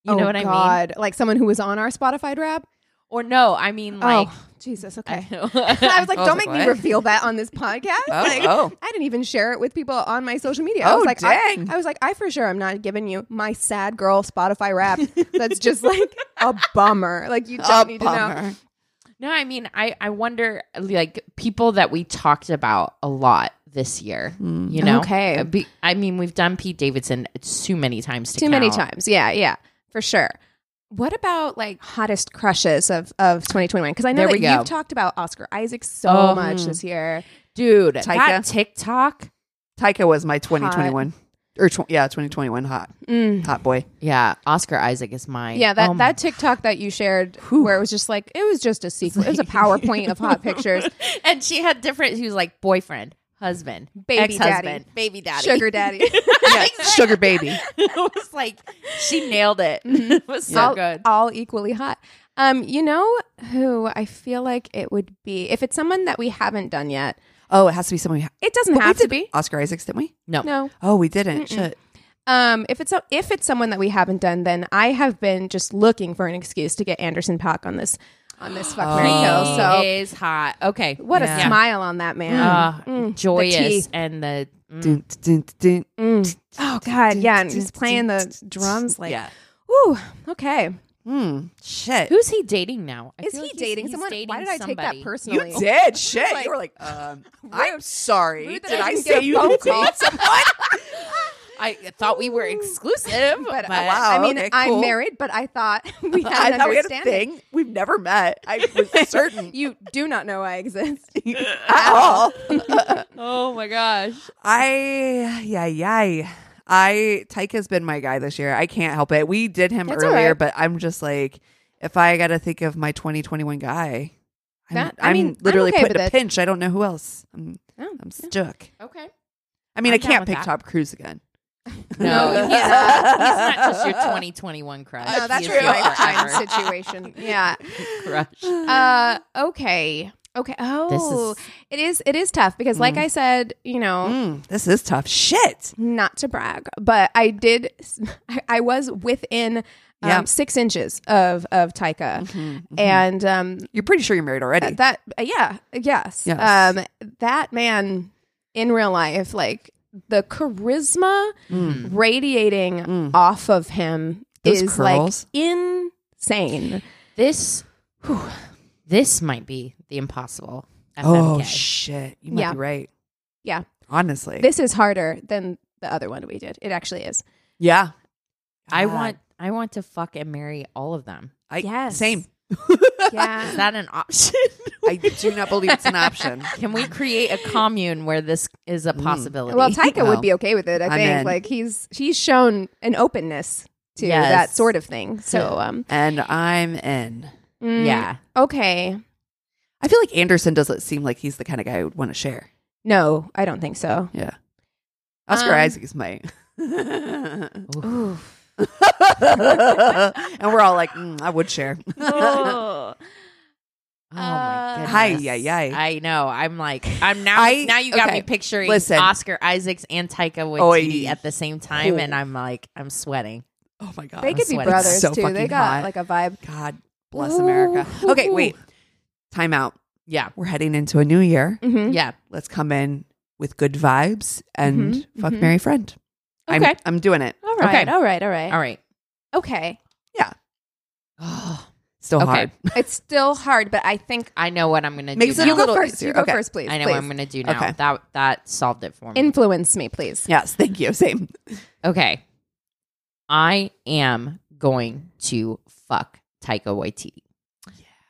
[0.05, 0.49] You oh, know what I mean?
[0.49, 0.93] God.
[0.97, 2.67] Like someone who was on our Spotify rap.
[3.11, 4.97] Or no, I mean oh, like oh, Jesus.
[4.99, 5.27] Okay.
[5.31, 5.37] I.
[5.37, 7.97] I was like, I was don't like, make me reveal that on this podcast.
[8.09, 8.73] Oh, Like, oh.
[8.81, 10.87] I didn't even share it with people on my social media.
[10.87, 11.71] I Oh, was like, I- dang.
[11.71, 15.01] I, was like, I for sure am not giving you my sad girl Spotify rap.
[15.33, 17.27] That's just like a bummer.
[17.29, 18.51] Like you don't A need to know.
[19.19, 24.01] No, I mean, I I wonder like people that we talked about a lot this
[24.01, 24.31] year.
[24.39, 24.69] Hmm.
[24.71, 25.43] You know, Okay.
[25.43, 28.33] Be- I mean, we've done Pete Davidson too many times.
[28.33, 29.07] To Too many times.
[29.07, 29.57] Yeah, yeah,
[29.91, 30.31] for sure.
[30.89, 33.93] What about like hottest crushes of of 2021?
[33.93, 34.55] Because I know There that we go.
[34.55, 36.67] you've talked about Oscar Isaac so Oh, much mm.
[36.67, 37.23] this year.
[37.55, 37.95] dude.
[37.97, 38.05] Taika?
[38.17, 39.29] That TikTok,
[39.81, 41.13] Taika was my 2021
[41.59, 43.45] or tw- yeah, 2021 hot Mm.
[43.47, 43.85] hot boy.
[44.01, 44.35] yeah.
[44.47, 45.59] Oscar Isaac is mine.
[45.61, 48.43] Yeah, that Oh my- that TikTok that you shared where it was just like it
[48.45, 49.27] was just a sequence.
[49.27, 50.89] It was a PowerPoint of hot pictures.
[51.25, 52.17] and she had different.
[52.17, 54.85] She was like boyfriend, husband, Baby ex-husband, daddy.
[54.95, 56.03] baby daddy, Sugar daddy.
[56.51, 56.65] Yeah,
[56.97, 57.49] sugar baby.
[57.77, 58.59] it was like
[58.99, 59.81] she nailed it.
[59.85, 61.01] it was so all, good.
[61.05, 61.99] all equally hot.
[62.37, 63.19] Um, you know
[63.53, 67.19] who I feel like it would be if it's someone that we haven't done yet.
[67.51, 68.19] Oh, it has to be someone.
[68.19, 69.29] We ha- It doesn't But we have to be.
[69.33, 70.15] Oscar Isaacs, didn't we?
[70.27, 70.71] No, No.
[70.83, 71.49] Oh, we didn't.
[71.49, 71.77] Shit.
[72.27, 75.49] Um, if it's a, if it's someone that we haven't done, then I have been
[75.49, 77.99] just looking for an excuse to get Anderson Paak on this
[78.41, 79.23] on this fuck Mary Oh.
[79.23, 79.57] kill.
[79.57, 80.57] So is hot.
[80.63, 81.39] Okay, what Yeah.
[81.39, 82.35] a smile on that man.
[82.41, 83.91] uh, Mm, joyous tea.
[83.93, 85.03] and the mm.
[85.99, 86.37] Mm.
[86.59, 89.29] Oh God, yeah, and he's playing the drums like, yeah.
[89.71, 89.97] ooh,
[90.29, 90.75] okay.
[91.07, 91.47] Hmm.
[91.63, 92.11] Shit.
[92.11, 93.15] Who's he dating now?
[93.19, 94.11] I Is feel he like dating he's someone?
[94.11, 94.99] dating Why did I take that somebody.
[94.99, 95.55] you personally?
[95.59, 96.31] did shit.
[96.33, 98.59] Like- you were like, um, I'm sorry.
[98.59, 99.89] Did I I say you phone someone?
[101.61, 104.11] I thought we were exclusive, But, but, uh, wow.
[104.13, 104.81] I mean, okay, I'm cool.
[104.81, 107.31] married, but I thought we had I an thought we had a understanding.
[107.33, 107.43] thing.
[107.53, 108.43] We've never met.
[108.47, 111.11] I was certain You do not know I exist.
[111.17, 112.33] at all.
[113.19, 116.29] oh my gosh, I yeah yeah.
[116.67, 118.55] I Taika's been my guy this year.
[118.55, 119.27] I can't help it.
[119.27, 120.39] We did him That's earlier, right.
[120.39, 121.41] but I'm just like,
[121.81, 124.13] if I got to think of my 2021 guy,
[124.71, 126.13] I'm, That- I I'm mean, I'm literally okay put in with a it.
[126.13, 126.39] pinch.
[126.39, 127.27] I don't know who else.
[127.35, 128.69] I'm, Oh, I'm stuck.
[128.81, 129.09] okay.
[129.75, 130.45] I mean, I'm I can't pick that.
[130.45, 131.21] Tom Cruise again.
[131.99, 135.17] No, he's not, he's not just your 2021 crush.
[135.17, 137.15] No, that's your lifetime situation.
[137.19, 137.57] Yeah.
[138.05, 138.43] crush.
[138.45, 140.11] Uh, okay.
[140.37, 140.55] Okay.
[140.59, 142.03] Oh, is- it is.
[142.07, 145.07] It is tough because, like I said, you know, Mm, this is tough.
[145.09, 145.75] Shit.
[145.77, 147.71] not to brag, but I did.
[148.29, 149.65] I, I was within um,
[150.09, 150.25] Yeah.
[150.25, 154.73] six inches of of Taika, Mm-hmm, and um, You're pretty sure you're married already.
[154.75, 156.39] that uh, yeah, yes, Yes.
[156.79, 156.85] um,
[157.19, 158.11] that man
[158.55, 159.71] in real life, like
[160.09, 161.33] the charisma
[161.93, 164.43] radiating off of him Mm.
[164.45, 165.27] Those is curls.
[165.35, 166.83] like insane.
[167.17, 167.63] This,
[168.07, 168.23] whew,
[168.87, 170.67] this might be the impossible.
[170.97, 172.17] oh shit.
[172.23, 172.53] You might Yeah.
[172.53, 172.91] be right.
[173.45, 174.39] Yeah, Honestly.
[174.41, 176.59] this is harder than the other one we did.
[176.63, 177.23] It actually is.
[177.59, 177.91] yeah.
[178.73, 181.33] I want, I want to fuck and marry all of them.
[181.51, 181.97] I, Yes.
[181.97, 182.25] Same.
[183.13, 183.51] Yeah.
[183.51, 184.35] Is that an option?
[184.89, 186.41] I do not believe it's an option.
[186.57, 189.57] Can we create a commune where this is a possibility?
[189.57, 190.81] Well, Taika Well, would be okay with it.
[190.83, 191.25] I I'm think in.
[191.25, 194.31] like he's he's shown an openness to Yes.
[194.31, 195.21] that sort of thing.
[195.21, 197.29] So um, and I'm in.
[197.63, 198.17] mm, yeah.
[198.37, 198.99] okay.
[199.83, 202.11] I feel like Anderson doesn't seem like he's the kind of guy I would want
[202.11, 202.51] to share.
[202.85, 204.09] No, I don't think so.
[204.13, 204.31] Yeah.
[205.29, 206.27] Oscar Um, Isaac's might.
[206.61, 208.19] Ooh.
[210.41, 211.79] and we're all like, mm, I would share.
[211.99, 212.95] Oh.
[214.13, 214.91] Oh my Uh, goodness.
[214.91, 215.71] Hi, yeah, yeah.
[215.79, 216.27] I know.
[216.27, 217.41] I'm like, I'm now.
[217.41, 218.99] I- now you got okay, me picturing listen.
[218.99, 220.59] Oscar Isaacs and Taika Oy.
[220.83, 222.01] Waititi at the same time, Cool.
[222.01, 223.45] and I'm like, I'm sweating.
[223.79, 224.23] Oh my god.
[224.25, 225.33] They could be brothers So too.
[225.33, 225.83] They got hot.
[225.85, 226.45] like a vibe.
[226.45, 226.77] God
[227.13, 227.87] bless America.
[228.03, 228.57] Okay, wait.
[229.31, 229.75] Time out.
[230.07, 231.61] Yeah, We're heading into a new year.
[231.63, 231.95] Mhm.
[231.95, 232.11] yeah.
[232.31, 233.05] Let's come in
[233.39, 235.41] with good vibes and Mhm, fuck mhm.
[235.41, 235.95] Mary Friend.
[236.49, 236.75] I'm, Okay.
[236.85, 237.37] I'm doing it.
[237.45, 237.69] All right.
[237.87, 237.93] Okay.
[237.93, 238.21] All right.
[238.25, 238.53] All right.
[238.53, 238.81] All right.
[239.35, 239.79] Okay.
[240.17, 240.33] Yeah.
[241.21, 241.67] Oh,
[242.03, 242.31] Still Okay.
[242.31, 242.51] hard.
[242.77, 245.43] It's still hard, but I think I know what I'm gonna Makes do.
[245.43, 245.67] it you a now.
[245.67, 245.95] go little first.
[245.95, 246.09] easier.
[246.09, 246.33] You go Okay.
[246.33, 246.69] first, please.
[246.71, 246.91] I know please.
[246.93, 247.57] what I'm gonna do now.
[247.57, 247.73] Okay.
[247.77, 249.21] That that solved it for me.
[249.21, 250.25] Influence me, please.
[250.29, 250.93] Yes, thank you.
[250.95, 251.29] Same.
[251.85, 252.25] okay,
[253.29, 257.23] I am going to fuck Taika Waititi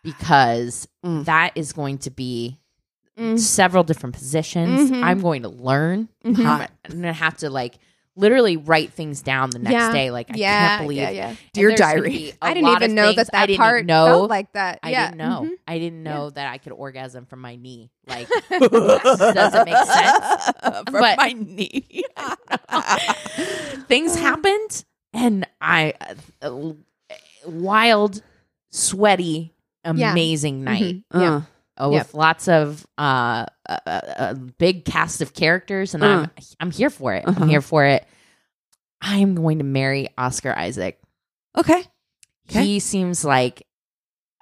[0.03, 1.25] because Mm.
[1.27, 2.59] that is going to be
[3.19, 3.39] Mm.
[3.39, 4.91] several different positions.
[4.91, 5.03] Mhm.
[5.03, 6.09] I'm going to learn.
[6.25, 6.43] Mhm.
[6.45, 6.71] Hot.
[6.85, 7.79] I'm gonna have to like
[8.21, 9.93] literally write things down the next Yeah.
[9.93, 10.11] day.
[10.11, 10.99] Like I yeah, can't believe.
[10.99, 11.29] Yeah, yeah.
[11.31, 12.33] And Dear diary.
[12.43, 14.07] I didn't even know that that I didn't part know.
[14.07, 14.79] felt like that.
[14.83, 15.43] I didn't know.
[15.47, 15.51] Mhm.
[15.67, 17.91] I didn't know that I could orgasm from my knee.
[18.07, 20.51] Like doesn't make sense.
[20.63, 22.05] From But- my knee.
[23.89, 25.95] Things happened, and I
[26.43, 26.73] uh,
[27.47, 28.23] wild,
[28.71, 29.53] sweaty,
[29.85, 30.13] Yeah.
[30.13, 30.97] amazing night.
[31.13, 31.21] Mhm.
[31.21, 31.35] Yeah.
[31.37, 31.41] Uh,
[31.85, 36.71] uh, with lots of uh, a, a, a big cast of characters, and I'm I'm
[36.71, 37.27] here for it.
[37.27, 37.41] Uh-huh.
[37.43, 38.07] I'm here for it.
[39.01, 41.01] I am going to marry Oscar Isaac.
[41.57, 41.83] okay.
[42.51, 42.65] Okay.
[42.65, 43.65] He seems like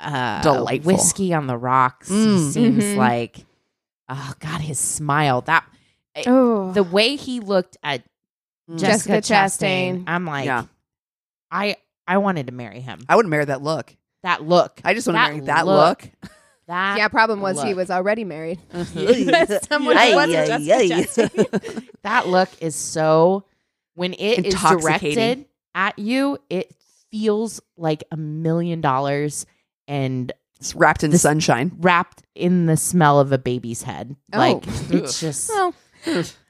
[0.01, 0.93] uh, Delightful.
[0.93, 2.09] whiskey on the rocks.
[2.09, 2.51] He Mm.
[2.53, 2.97] seems Mhm.
[2.97, 3.45] like,
[4.09, 5.43] oh God, his smile.
[5.43, 5.65] That
[6.27, 8.03] Oh, the way he looked at
[8.71, 8.79] Mm.
[8.79, 10.05] Jessica, Jessica Chastain, Chastain.
[10.07, 10.65] I'm like, Yeah.
[11.51, 13.01] I I wanted to marry him.
[13.09, 13.95] I wouldn't marry that look.
[14.23, 16.03] That look, I just want to marry that look.
[16.03, 16.31] look.
[16.69, 17.09] That yeah.
[17.09, 18.61] Problem was he was already married.
[18.73, 21.89] Someone who wasn't Jessica Chastain.
[22.03, 23.45] that look is so
[23.95, 26.73] when it is directed at you, it
[27.11, 29.47] feels like a million dollars
[29.89, 31.73] and It's wrapped in This- sunshine.
[31.79, 34.15] wrapped in the smell of a baby's head.
[34.35, 34.39] Oh.
[34.39, 35.75] Like it's just Well,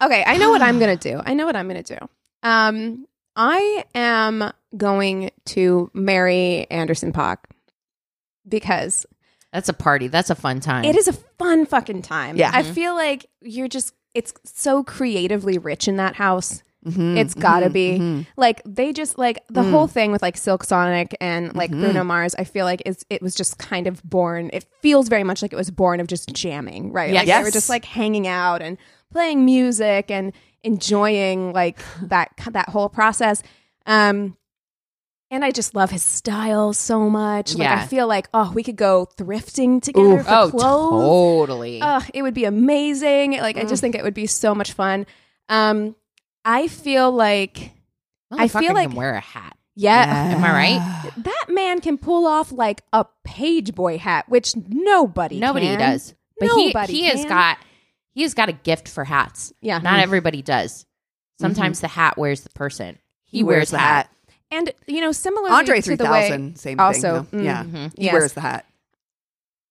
[0.02, 1.22] okay, I know what I'm gonna do.
[1.24, 1.96] I know what I'm gonna do.
[2.42, 7.38] Um, I am going to marry Anderson Paak
[8.48, 9.06] because
[9.52, 10.08] that's a party.
[10.08, 10.84] That's a fun time.
[10.84, 12.36] it is a fun fucking time.
[12.36, 12.50] Yeah.
[12.52, 16.62] I feel like you're just it's so creatively rich in that house.
[16.86, 17.98] Mhm, It's gotta mhm, be.
[17.98, 18.26] mhm.
[18.36, 19.70] Like they just like the Mm.
[19.70, 21.80] whole thing with like Silk Sonic and like Mhm.
[21.80, 22.34] Bruno Mars.
[22.38, 24.48] I feel like is it was just kind of born.
[24.52, 27.12] It feels very much like it was born of just jamming, right?
[27.12, 27.26] Yes.
[27.26, 28.78] Like they were just like hanging out and
[29.12, 30.32] playing music and
[30.62, 33.42] enjoying like that that whole process.
[33.86, 34.36] Um,
[35.30, 37.54] and I just love his style so much.
[37.54, 37.82] Like Yeah.
[37.82, 40.22] I feel like oh, we could go thrifting together Ooh.
[40.22, 40.90] for oh, clothes.
[41.46, 41.80] totally.
[41.82, 43.32] Oh, it would be amazing.
[43.32, 45.06] Like I just think it would be so much fun.
[45.48, 45.94] Um,
[46.44, 47.72] I feel like
[48.30, 49.56] I feel Motherfucker like- can wear a hat.
[49.74, 51.12] yeah, Am I right?
[51.24, 55.78] that man can pull off like a page boy hat, which nobody Nobody can.
[55.78, 56.14] does.
[56.38, 57.58] But Nobody he he has got
[58.12, 59.52] he has got a gift for hats.
[59.60, 60.86] Yeah, Not everybody does.
[61.40, 62.98] Sometimes the hat wears the person.
[63.24, 64.10] He, wears, the hat.
[64.50, 67.38] And you know, similarly Andre to the way, same also, thing.
[67.40, 67.44] though.
[67.44, 67.92] yeah, Mhm.
[67.98, 68.12] he yes.
[68.12, 68.64] wears the hat.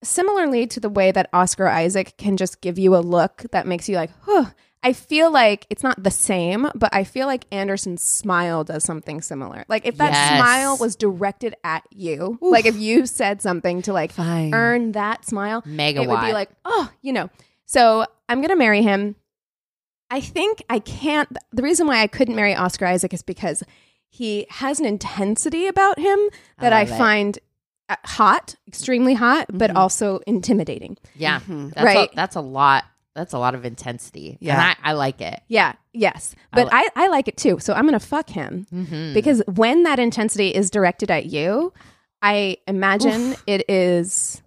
[0.04, 3.90] similarly to the way that Oscar Isaac can just give you a look that makes
[3.90, 4.46] you like, huh.
[4.84, 9.22] I feel like it's not the same, but I feel like Anderson's smile does something
[9.22, 9.66] similar.
[9.68, 10.38] Like if that Yes.
[10.40, 14.54] smile was directed at you, like if you said something to like Fine.
[14.54, 16.04] earn that smile, Megawatt.
[16.04, 17.30] it would be like, oh, you know.
[17.66, 19.16] So I'm gonna marry him.
[20.12, 21.28] I think I can't.
[21.52, 23.64] The reason why I couldn't marry Oscar Isaac is because
[24.18, 26.20] he has an intensity about him
[26.60, 26.98] that I, love it.
[26.98, 27.40] find
[27.90, 29.76] uh, hot, extremely hot, but Mhm.
[29.78, 30.98] also intimidating.
[31.16, 31.40] yeah.
[31.42, 31.74] Mhm.
[31.74, 32.12] That's Right.
[32.12, 32.84] A, that's a lot.
[33.16, 34.38] That's a lot of intensity.
[34.42, 34.54] Yeah.
[34.54, 35.40] And I, I like it.
[35.48, 37.58] Yeah, yes, I but li- I, I like it too.
[37.60, 39.14] So I'm gonna fuck him Mm-hmm.
[39.14, 41.72] because when that intensity is directed at you,
[42.22, 44.42] I imagine it is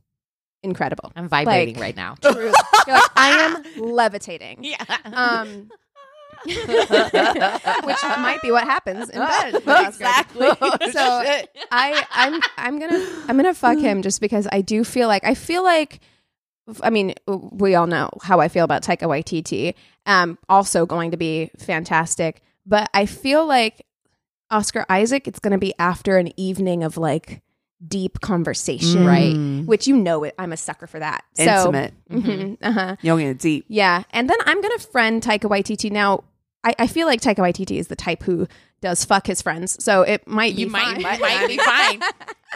[0.62, 1.10] incredible.
[1.16, 2.14] I'm vibrating like- right now.
[2.20, 2.50] Truly.
[2.86, 3.30] Like, I
[3.76, 4.58] am levitating.
[4.62, 4.84] yeah.
[5.04, 5.70] Um,
[7.84, 9.54] which might be what happens in bed.
[9.86, 10.46] exactly.
[10.48, 10.92] Oscar Isaac.
[10.92, 11.32] So
[11.70, 15.34] I, I'm, I'm gonna, I'm gonna fuck him just because I do feel like I
[15.34, 16.00] feel like,
[16.82, 19.74] I mean, we all know how I feel about Taika Waititi.
[20.06, 23.86] Um, also going to be fantastic, but I feel like
[24.50, 25.28] Oscar Isaac.
[25.28, 27.42] It's going to be after an evening of like
[27.86, 29.34] deep conversation, Right.
[29.34, 29.66] Mm.
[29.66, 30.34] Which you know it.
[30.38, 31.24] I'm a sucker for that.
[31.34, 31.94] So, Intimate.
[32.10, 32.96] mhm, uh-huh.
[33.02, 33.64] Young and deep.
[33.68, 35.90] Yeah, and then I'm gonna friend Taika Waititi.
[35.90, 36.24] Now,
[36.62, 38.46] I, I feel like Taika Waititi is the type who
[38.82, 41.14] does fuck his friends, so it might be You might, fine.
[41.14, 42.00] you might be fine.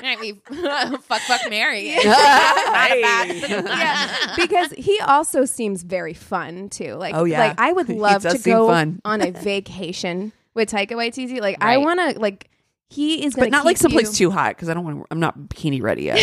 [0.02, 0.32] Might be
[1.02, 1.88] fuck, fuck, Mary.
[1.88, 3.00] Hey.
[3.00, 6.94] yeah, because he also seems very fun too.
[6.94, 7.38] Like, Oh, yeah.
[7.48, 9.00] like I would love to go fun.
[9.04, 11.40] on a vacation with Taika Waititi.
[11.40, 12.50] Like, I want to like.
[12.90, 15.06] He is, gonna but not like someplace you- too hot because I don't want.
[15.10, 16.20] I'm not bikini ready yet.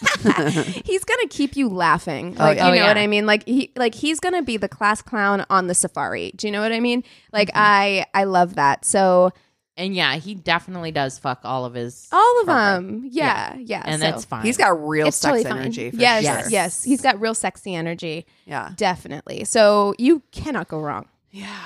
[0.84, 2.36] he's gonna keep you laughing.
[2.38, 2.68] Oh, Like yeah.
[2.68, 2.98] you Oh, know what.
[2.98, 3.26] I mean?
[3.26, 6.32] Like he like he's gonna be the class clown on the safari.
[6.36, 7.04] Do you know what I mean?
[7.32, 7.58] Like Mm-hmm.
[7.58, 8.84] I I love that.
[8.84, 9.32] So
[9.76, 12.08] And yeah, he definitely does fuck all of his.
[12.12, 13.02] all of girlfriend.
[13.04, 13.08] them.
[13.12, 13.82] Yeah, yeah.
[13.84, 14.44] And so that's fine.
[14.44, 15.90] He's got real it's sex totally energy.
[15.90, 16.50] For yes, sure.
[16.50, 16.82] yes.
[16.84, 18.26] He's got real sexy energy.
[18.46, 18.72] Yeah.
[18.76, 19.44] Definitely.
[19.44, 21.06] So you cannot go wrong.
[21.30, 21.56] Yeah.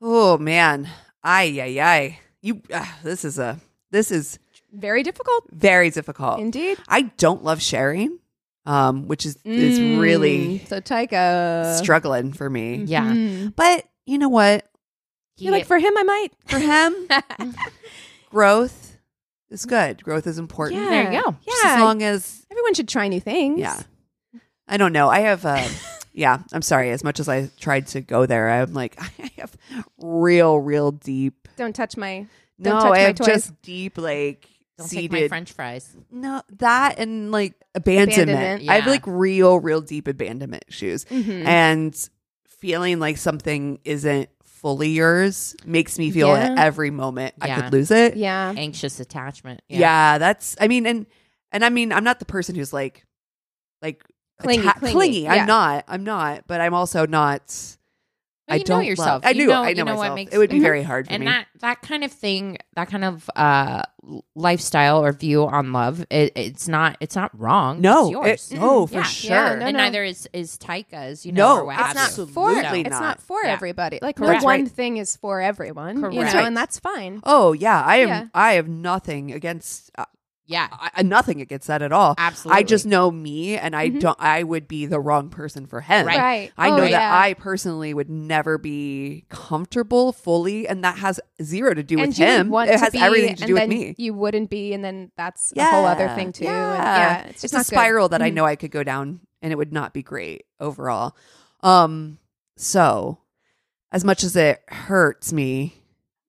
[0.00, 0.88] Oh man.
[1.22, 2.18] Ay ay ay.
[2.42, 2.62] You.
[2.72, 3.58] Uh, this is a.
[3.90, 4.38] This is
[4.72, 6.40] Very difficult very difficult.
[6.40, 6.78] indeed.
[6.88, 8.18] I don't love sharing,
[8.66, 11.76] um, which is is really Mm, so Taika.
[11.78, 12.84] struggling for me.
[12.86, 13.04] Yeah.
[13.10, 13.54] Mhm.
[13.56, 14.66] But you know what?
[15.36, 16.28] He- You're like for him, I might.
[16.46, 17.54] For him,
[18.30, 18.96] growth
[19.50, 20.02] is good.
[20.04, 20.82] Growth is important.
[20.82, 20.88] Yeah.
[20.90, 21.36] There you go.
[21.44, 21.74] Just Yeah.
[21.74, 23.58] as long as Everyone should try new things.
[23.60, 23.80] yeah.
[24.68, 25.08] I don't know.
[25.08, 25.66] I have uh
[26.12, 26.90] yeah, I'm sorry.
[26.90, 29.56] As much as I tried to go there, I'm like I have
[29.98, 32.26] real, real deep Don't touch my.
[32.60, 33.26] Don't No, touch I my have toys.
[33.26, 34.46] just deep like
[34.80, 35.96] Don't take my French fries.
[36.10, 38.30] No, that and like abandonment.
[38.30, 38.70] Abandonment.
[38.70, 41.04] I have like real, real deep abandonment issues.
[41.06, 41.44] Mhm.
[41.46, 42.08] And
[42.46, 46.52] feeling like something isn't fully yours makes me feel Yeah.
[46.52, 48.16] at every moment I could lose it.
[48.16, 48.52] yeah.
[48.56, 49.62] Anxious attachment.
[49.68, 50.18] Yeah.
[50.18, 51.06] that's I mean, and
[51.52, 53.04] and I mean, I'm not the person who's like
[53.82, 54.04] like
[54.38, 55.20] Clingy, atta- clingy, clingy.
[55.22, 55.32] yeah.
[55.34, 55.84] I'm not.
[55.88, 57.76] I'm not, but I'm also not But
[58.50, 59.22] I you know don't yourself.
[59.22, 60.14] Love, I You know- I you know, know what myself.
[60.16, 60.62] makes- it would be Mhm.
[60.62, 61.30] very hard for and me.
[61.30, 63.82] that that kind of thing that kind of uh
[64.34, 68.58] lifestyle or view on love it, it's not it's not wrong no, it's yours it-
[68.60, 69.02] no, for Yeah.
[69.02, 69.30] sure.
[69.30, 69.82] Yeah, no, and no.
[69.84, 73.00] neither is is Taika's you No, know or what it's not for Absolutely it's not.
[73.00, 73.52] not for Yeah.
[73.52, 73.98] everybody.
[74.02, 74.40] Like Correct.
[74.42, 74.70] no one Right.
[74.70, 77.20] thing is for everyone, you know, and that's fine.
[77.24, 78.08] Oh yeah, I am.
[78.08, 78.24] Yeah.
[78.34, 79.90] I have nothing against.
[79.96, 80.04] Uh,
[80.50, 82.14] yeah I, I- nothing against that at all.
[82.18, 84.00] absolutely I just know me, and I Mhm.
[84.00, 84.16] don't.
[84.20, 86.06] I would be the wrong person for him.
[86.06, 86.18] Right.
[86.18, 86.52] Right.
[86.58, 87.18] I Oh, know that yeah.
[87.18, 92.18] I personally would never be comfortable fully, and that has zero to do and with
[92.18, 92.48] you him.
[92.50, 93.94] want It to has be, everything to and do with then me.
[93.96, 96.46] You wouldn't be, and then that's a whole other thing too.
[96.46, 97.74] And Yeah, yeah, it's it's, a not good.
[97.76, 98.34] spiral that I Mhm.
[98.34, 101.16] know I could go down, and it would not be great overall.
[101.62, 102.18] Um,
[102.56, 103.18] so
[103.92, 105.79] as much as it hurts me,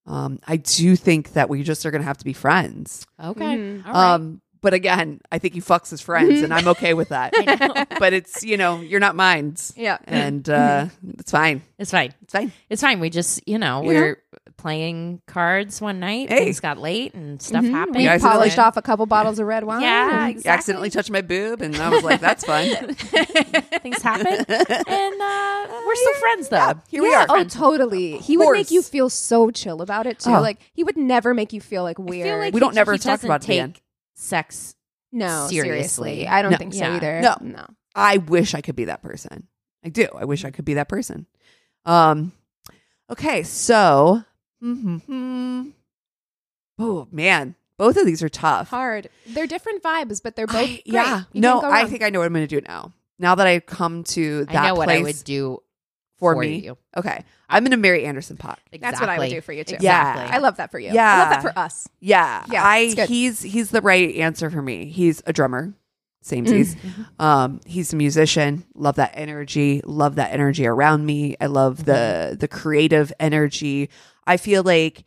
[0.06, 3.06] um, I do think that we just are going to have to be friends.
[3.22, 3.86] okay Mhm.
[3.86, 4.14] All right.
[4.14, 7.32] Um, but again, I think he fucks his friends, and I'm okay with that.
[7.36, 7.84] I know.
[7.98, 9.98] but it's you know you're not mine, Yeah.
[10.04, 10.86] and uh,
[11.18, 11.62] it's fine.
[11.78, 12.52] it's fine It's fine.
[12.70, 14.22] it's fine we just you know You we're
[14.62, 16.44] playing cards one night Hey.
[16.44, 17.70] things got late and stuff Mhm.
[17.72, 19.82] happened We You polished off a couple bottles of red wine.
[19.82, 24.28] Yeah, and- You accidentally touched my boob, and I was like, "That's fun." things happen
[24.48, 27.26] and uh we're still friends though Yeah, here we are.
[27.28, 28.18] Oh, totally.
[28.18, 30.30] He would make you feel so chill about it too.
[30.30, 30.40] Oh.
[30.40, 32.28] Like he would never make you feel like weird.
[32.28, 33.74] feel like We don't never he talk about take again.
[34.14, 34.76] sex
[35.10, 36.10] no, seriously.
[36.14, 36.28] seriously.
[36.28, 36.56] I don't No.
[36.58, 36.96] think so Yeah.
[36.96, 37.20] either.
[37.20, 37.34] No.
[37.40, 37.66] no.
[37.96, 39.48] I wish I could be that person.
[39.84, 40.06] I do.
[40.16, 41.26] I wish I could be that person.
[41.84, 42.32] Um.
[43.10, 44.22] Okay, so.
[44.62, 45.70] Hmm
[46.78, 48.68] Oh man, both of these are tough.
[48.70, 49.08] Hard.
[49.26, 50.82] They're different vibes, but they're both I- great.
[50.86, 51.22] yeah.
[51.32, 52.92] You no, I think I know what I'm going to do now.
[53.18, 55.58] Now that I've come to that I know what I would do
[56.18, 56.56] for, for me.
[56.64, 56.78] you.
[56.96, 58.56] Okay, I'm going to marry Anderson Paak.
[58.80, 59.76] that's what I would do for you too.
[59.80, 60.28] Yeah.
[60.32, 60.92] I love that for you.
[60.92, 61.18] Yeah, I Yeah.
[61.20, 61.88] love that for us.
[62.00, 64.86] Yeah, Yeah, I he's he's the right answer for me.
[64.86, 65.74] He's a drummer,
[66.22, 66.48] same Mm.
[66.48, 66.76] seas.
[67.18, 68.64] Um, he's a musician.
[68.74, 69.82] Love that energy.
[69.84, 71.36] Love that energy around me.
[71.40, 73.90] I love the the creative energy.
[74.26, 75.04] I feel like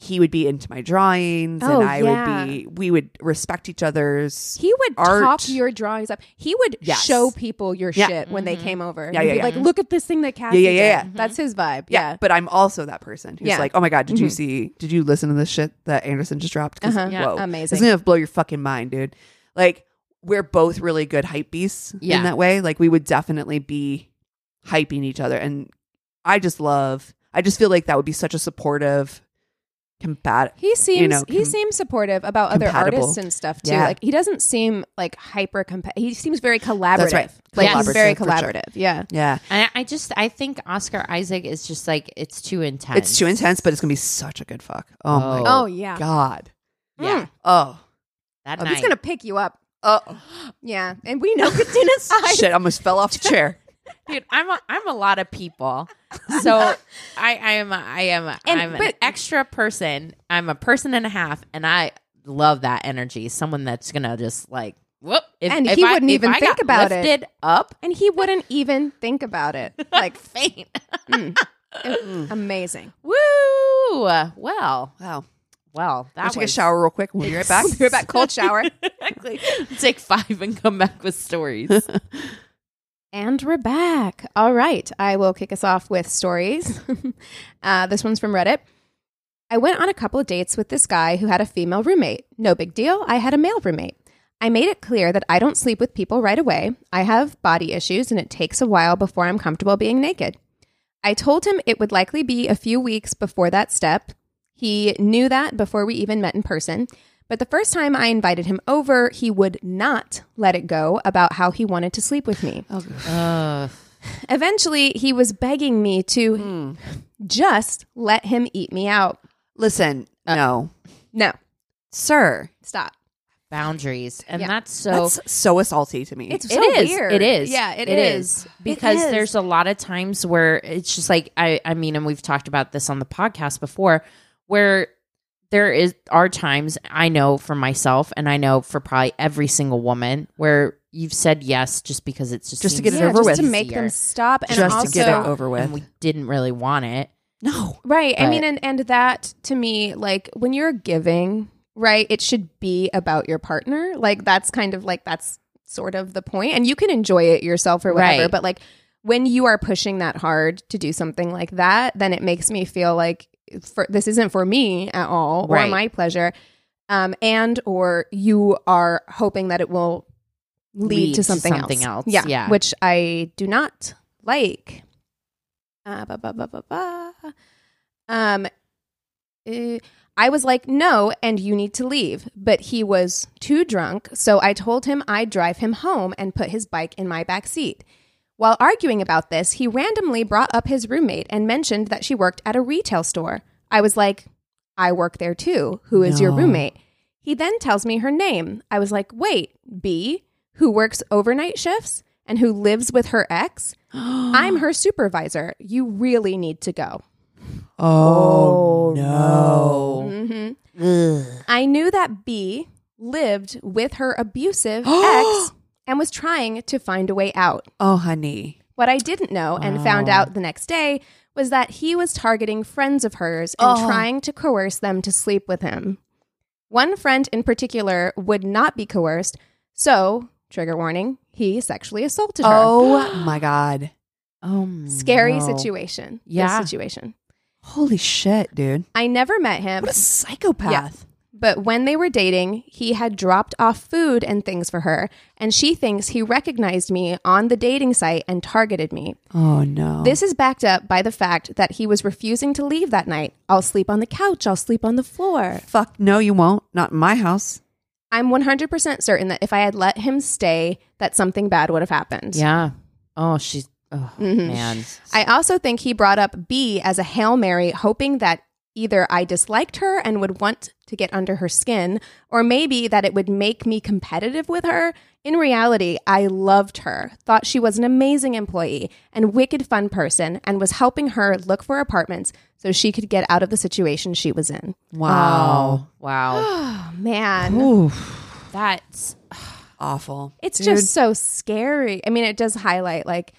[0.00, 2.44] he would be into my drawings, Oh, and I yeah.
[2.44, 2.66] would be.
[2.68, 4.56] We would respect each other's.
[4.60, 5.22] He would Art.
[5.24, 6.20] talk your drawings up.
[6.36, 7.04] He would Yes.
[7.04, 8.06] show people your Yeah.
[8.06, 8.62] shit when they Mhm.
[8.62, 9.10] came over.
[9.12, 9.42] Yeah, yeah, yeah.
[9.42, 11.08] Like, look at this thing that Cassi Yeah, yeah, yeah, did.
[11.08, 11.16] yeah.
[11.16, 11.86] That's his vibe.
[11.88, 12.16] yeah, Yeah.
[12.20, 13.58] but I'm also that person who's Yeah.
[13.58, 14.32] like, "Oh my god, did you Mhm.
[14.32, 14.72] see?
[14.78, 16.84] Did you listen to this shit that Anderson just dropped?
[16.84, 17.08] Uh-huh.
[17.10, 17.26] Yeah.
[17.26, 17.76] Whoa, Amazing.
[17.78, 19.16] It's gonna blow your fucking mind, dude.
[19.56, 19.84] Like
[20.22, 22.18] we're both really good hype beasts Yeah.
[22.18, 22.60] in that way.
[22.60, 24.08] Like we would definitely be
[24.66, 25.70] hyping each other, and
[26.24, 27.14] I just love.
[27.32, 29.20] I just feel like that would be such a supportive,
[30.02, 30.54] combat.
[30.56, 32.98] He seems know, he seems supportive about other compatible.
[33.00, 33.72] artists and stuff too.
[33.72, 33.84] Yeah.
[33.84, 37.12] Like he doesn't seem like hyper compa- He seems very collaborative.
[37.12, 37.30] right.
[37.56, 37.86] Like Yes.
[37.86, 38.82] he's very Collaborative, sure.
[38.82, 39.04] Yeah.
[39.10, 42.98] Yeah, I, I just I think Oscar Isaac is just like it's too intense.
[42.98, 44.88] it's too intense, but it's gonna be such a good fuck.
[45.04, 45.98] Oh, my Oh, oh yeah.
[45.98, 46.50] god.
[47.00, 47.04] Mm.
[47.04, 47.78] Yeah, Oh,
[48.44, 48.74] that um, I'm night.
[48.76, 49.58] He's gonna pick you up.
[49.82, 50.00] Oh,
[50.62, 50.94] Yeah.
[51.04, 52.34] And we know Christina's side.
[52.36, 52.50] shit!
[52.50, 53.58] I almost fell off the chair.
[54.06, 55.88] dude i'm a, i'm a lot of people
[56.42, 56.58] so
[57.16, 60.54] i i am a, i am a, And- i'm an but- extra person i'm a
[60.54, 61.92] person and a half and i
[62.26, 66.10] love that energy someone that's gonna just like whoop if, And if he I- wouldn't
[66.10, 66.96] if even I think got about it.
[67.02, 69.72] lifted up And he wouldn't even think about it.
[69.90, 70.68] Like faint
[71.10, 71.34] mm,
[72.30, 72.92] amazing.
[73.02, 73.14] woo
[74.02, 75.24] well Wow.
[75.74, 77.14] Well that I'll take a shower real quick.
[77.14, 77.64] We'll be right back.
[77.64, 78.08] We'll be right back.
[78.08, 78.64] Cold shower.
[78.82, 79.40] exactly
[79.78, 81.70] take five and come back with stories
[83.12, 84.30] And we're back.
[84.36, 84.90] All right.
[84.98, 86.78] I will kick us off with stories.
[87.62, 88.58] uh, this one's from Reddit.
[89.50, 92.26] I went on a couple of dates with this guy who had a female roommate.
[92.36, 93.04] No big deal.
[93.08, 93.96] I had a male roommate.
[94.42, 96.76] I made it clear that I don't sleep with people right away.
[96.92, 100.36] I have body issues and it takes a while before I'm comfortable being naked.
[101.02, 104.12] I told him it would likely be a few weeks before that step.
[104.58, 106.88] He knew that before we even met in person.
[107.28, 111.34] But the first time I invited him over, he would not let it go about
[111.34, 112.64] how he wanted to sleep with me.
[112.70, 113.70] Ugh.
[114.28, 116.72] Eventually, he was begging me to Hmm.
[117.26, 119.18] just let him eat me out.
[119.56, 120.70] Listen, no,
[121.12, 121.32] No,
[121.92, 122.48] sir.
[122.62, 122.92] stop.
[123.50, 124.46] boundaries and Yeah.
[124.48, 126.28] that's so That's so assaulty to me.
[126.30, 126.88] It's It so is.
[126.90, 127.12] weird.
[127.14, 127.50] It is.
[127.50, 128.26] Yeah, it it is.
[128.44, 128.48] is.
[128.62, 129.10] Because is.
[129.10, 132.46] there's a lot of times where it's just like I I mean, and we've talked
[132.46, 134.04] about this on the podcast before,
[134.48, 134.88] where
[135.50, 139.80] there is are times I know for myself and I know for probably every single
[139.80, 143.18] woman where you've said yes just because it's just Just to get it yeah, over
[143.18, 143.36] just with.
[143.36, 145.62] to make them stop and just also to get it over with.
[145.62, 147.08] and we didn't really want it.
[147.40, 147.78] no.
[147.84, 148.14] right.
[148.18, 152.48] I But- mean, and and that to me, like when you're giving, right, it should
[152.60, 153.94] be about your partner.
[153.96, 157.42] Like that's kind of like that's sort of the point, and you can enjoy it
[157.42, 158.22] yourself or whatever.
[158.22, 158.30] Right.
[158.30, 158.60] But like
[159.02, 162.64] when you are pushing that hard to do something like that, then it makes me
[162.64, 163.28] feel like
[163.62, 166.32] for, this isn't for me at all or my pleasure.
[166.88, 170.06] Um, and or you are hoping that it will
[170.74, 172.06] lead, Lead to to something, something else.
[172.06, 172.48] Yeah, Yeah.
[172.48, 174.84] which I do not like.
[175.84, 177.12] Uh, ba, ba, ba, ba, ba.
[178.08, 178.46] Um,
[179.46, 179.78] uh,
[180.16, 182.28] I was like, no, and you need to leave.
[182.34, 186.48] But he was too drunk, so I told him I'd drive him home and put
[186.50, 187.84] his bike in my back seat.
[188.38, 192.40] While arguing about this, he randomly brought up his roommate and mentioned that she worked
[192.46, 193.42] at a retail store.
[193.68, 194.26] I was like,
[194.76, 195.80] I work there too.
[195.86, 196.76] Who is your roommate?
[197.20, 198.62] He then tells me her name.
[198.70, 200.22] I was like, wait, B,
[200.54, 203.74] who works overnight shifts and who lives with her ex?
[203.92, 205.54] I'm her supervisor.
[205.58, 207.02] You really need to go.
[207.76, 210.54] Oh, no.
[210.78, 212.68] hmm I knew that B
[212.98, 215.52] lived with her abusive ex
[215.88, 217.66] and was trying to find a way out.
[217.80, 218.60] Oh, honey.
[218.76, 219.82] What I didn't know and oh.
[219.82, 220.12] found Oh.
[220.12, 221.00] out the next day
[221.34, 223.86] was that he was targeting friends of hers and Oh.
[223.86, 225.98] trying to coerce them to sleep with him.
[226.68, 229.36] One friend in particular would not be coerced,
[229.72, 232.52] so, trigger warning, he sexually assaulted her.
[232.52, 233.90] Oh, my God.
[234.42, 235.46] Oh, Scary no.
[235.56, 236.20] situation.
[236.26, 236.60] Yeah.
[236.60, 237.14] Situation.
[237.62, 238.84] Holy shit, dude.
[238.94, 241.06] I never met him, What a psychopath.
[241.38, 245.54] But when they were dating, he had dropped off food and things for her, and
[245.54, 249.14] she thinks he recognized me on the dating site and targeted me.
[249.34, 250.02] Oh, no.
[250.02, 253.34] This is backed up by the fact that he was refusing to leave that night.
[253.48, 255.60] I'll sleep on the couch, I'll sleep on the floor.
[255.66, 256.62] Fuck, no, you won't.
[256.74, 257.60] Not in my house.
[258.10, 261.90] I'm 100% certain that if I had let him stay, that something bad would have
[261.90, 262.34] happened.
[262.36, 262.70] Yeah.
[263.16, 263.68] Oh, she's.
[263.90, 264.48] Oh Mhm.
[264.48, 264.84] man.
[265.14, 268.42] I also think he brought up B as a Hail Mary, hoping that
[268.78, 272.00] either I disliked her and would want to get under her skin,
[272.30, 274.94] or maybe that it would make me competitive with her.
[275.24, 280.40] In reality, I loved her, thought she was an amazing employee and wicked fun person,
[280.44, 284.14] and was helping her look for apartments so she could get out of the situation
[284.14, 284.74] she was in.
[284.92, 285.88] Wow.
[285.98, 286.36] Wow.
[286.88, 287.60] Oh, man.
[287.60, 288.48] Oof.
[288.52, 289.14] That's
[289.80, 290.32] Awful.
[290.42, 290.66] It's Dude.
[290.66, 292.00] just so scary.
[292.06, 293.32] I mean, it does highlight like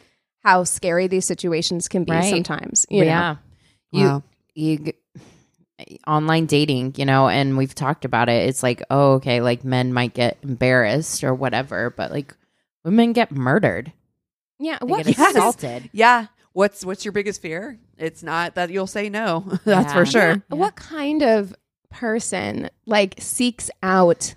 [0.43, 2.29] how scary these situations can be Right.
[2.29, 2.85] sometimes.
[2.89, 3.05] You know?
[3.07, 3.35] yeah.
[3.91, 4.23] You Wow.
[4.55, 4.93] you g-
[6.07, 8.47] online dating, you know, and we've talked about it.
[8.49, 12.35] It's like, oh, okay, like men might get embarrassed or whatever, but like
[12.83, 13.91] women get murdered.
[14.59, 14.77] Yeah.
[14.81, 15.35] They What get Yes.
[15.35, 15.89] assaulted.
[15.93, 16.27] Yeah.
[16.53, 17.79] What's what's your biggest fear?
[17.97, 19.45] It's not that you'll say no.
[19.65, 19.93] That's Yeah.
[19.93, 20.29] for sure.
[20.29, 21.55] Yeah, What kind of
[21.89, 24.35] person like seeks out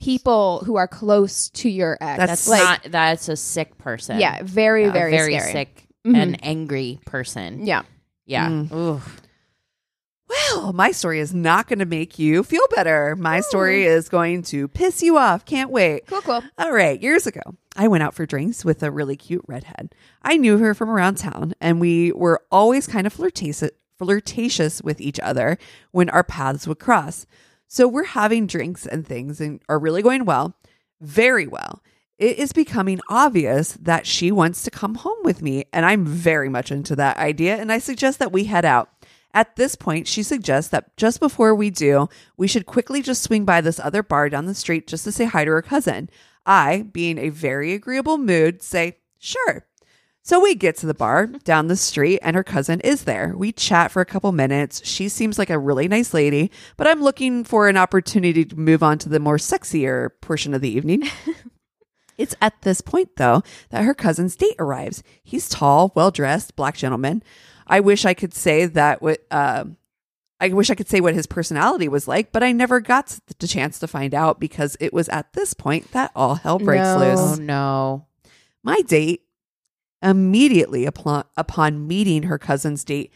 [0.00, 2.18] people who are close to your ex?
[2.18, 4.18] That's That's like not that's a sick person.
[4.20, 5.52] yeah, very A very, very scary.
[5.52, 6.16] sick Mhm.
[6.16, 7.66] and angry person.
[7.66, 7.82] Yeah.
[8.26, 8.48] Yeah.
[8.48, 9.00] Mm.
[10.28, 13.16] Well, my story is not going to make you feel better.
[13.16, 15.44] My story is going to piss you off.
[15.44, 16.06] Can't wait.
[16.06, 16.42] Cool, cool.
[16.58, 17.40] All right, years ago,
[17.76, 19.94] I went out for drinks with a really cute redhead.
[20.22, 25.00] I knew her from around town, and we were always kind of flirtatious, flirtatious with
[25.00, 25.58] each other
[25.92, 27.26] when our paths would cross.
[27.66, 30.54] So we're having drinks and things and are really going well,
[31.00, 31.82] very well.
[32.18, 36.48] It is becoming obvious that she wants to come home with me, and I'm very
[36.48, 38.90] much into that idea, and I suggest that we head out.
[39.34, 43.44] At this point, she suggests that just before we do, we should quickly just swing
[43.44, 46.08] by this other bar down the street just to say hi to her cousin.
[46.46, 49.66] I, being a very agreeable mood, say, sure.
[50.22, 53.34] So we get to the bar down the street, and her cousin is there.
[53.36, 54.84] We chat for a couple minutes.
[54.84, 58.82] She seems like a really nice lady, but I'm looking for an opportunity to move
[58.82, 61.08] on to the more sexier portion of the evening.
[62.18, 65.04] It's at this point, though, that her cousin's date arrives.
[65.22, 67.22] He's tall, well dressed, black gentleman.
[67.68, 69.64] I wish I could say that what uh,
[70.40, 73.46] I wish I could say what his personality was like, but I never got the
[73.48, 76.98] chance to find out because it was at this point that all hell breaks No.
[76.98, 77.38] loose.
[77.38, 78.06] Oh no.
[78.62, 79.22] My date
[80.02, 83.12] immediately upon, upon meeting her cousin's date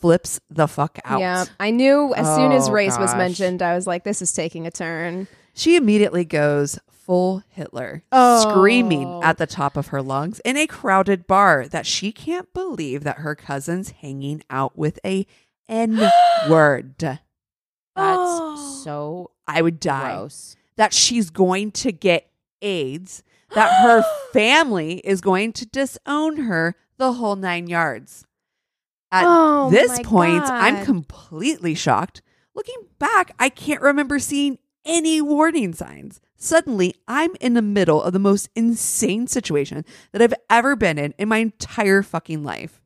[0.00, 1.20] flips the fuck out.
[1.20, 1.46] Yeah.
[1.58, 4.66] I knew as soon as Oh, race was mentioned, I was like, this is taking
[4.66, 5.26] a turn.
[5.54, 8.40] She immediately goes full Hitler, Oh.
[8.50, 13.04] screaming at the top of her lungs in a crowded bar that she can't believe
[13.04, 15.24] that her cousin's hanging out with a
[15.68, 16.10] N
[16.50, 16.98] word.
[16.98, 17.22] That's
[17.96, 18.80] Oh.
[18.84, 20.14] so I would die.
[20.16, 20.56] gross.
[20.76, 22.28] That she's going to get
[22.60, 23.22] AIDS,
[23.54, 24.02] that her
[24.32, 28.26] family is going to disown her the whole nine yards.
[29.12, 32.20] At Oh, this point, I'm completely shocked.
[32.54, 36.20] Looking back, I can't remember seeing any warning signs.
[36.36, 41.14] Suddenly, I'm in the middle of the most insane situation that I've ever been in
[41.18, 42.80] in my entire fucking life.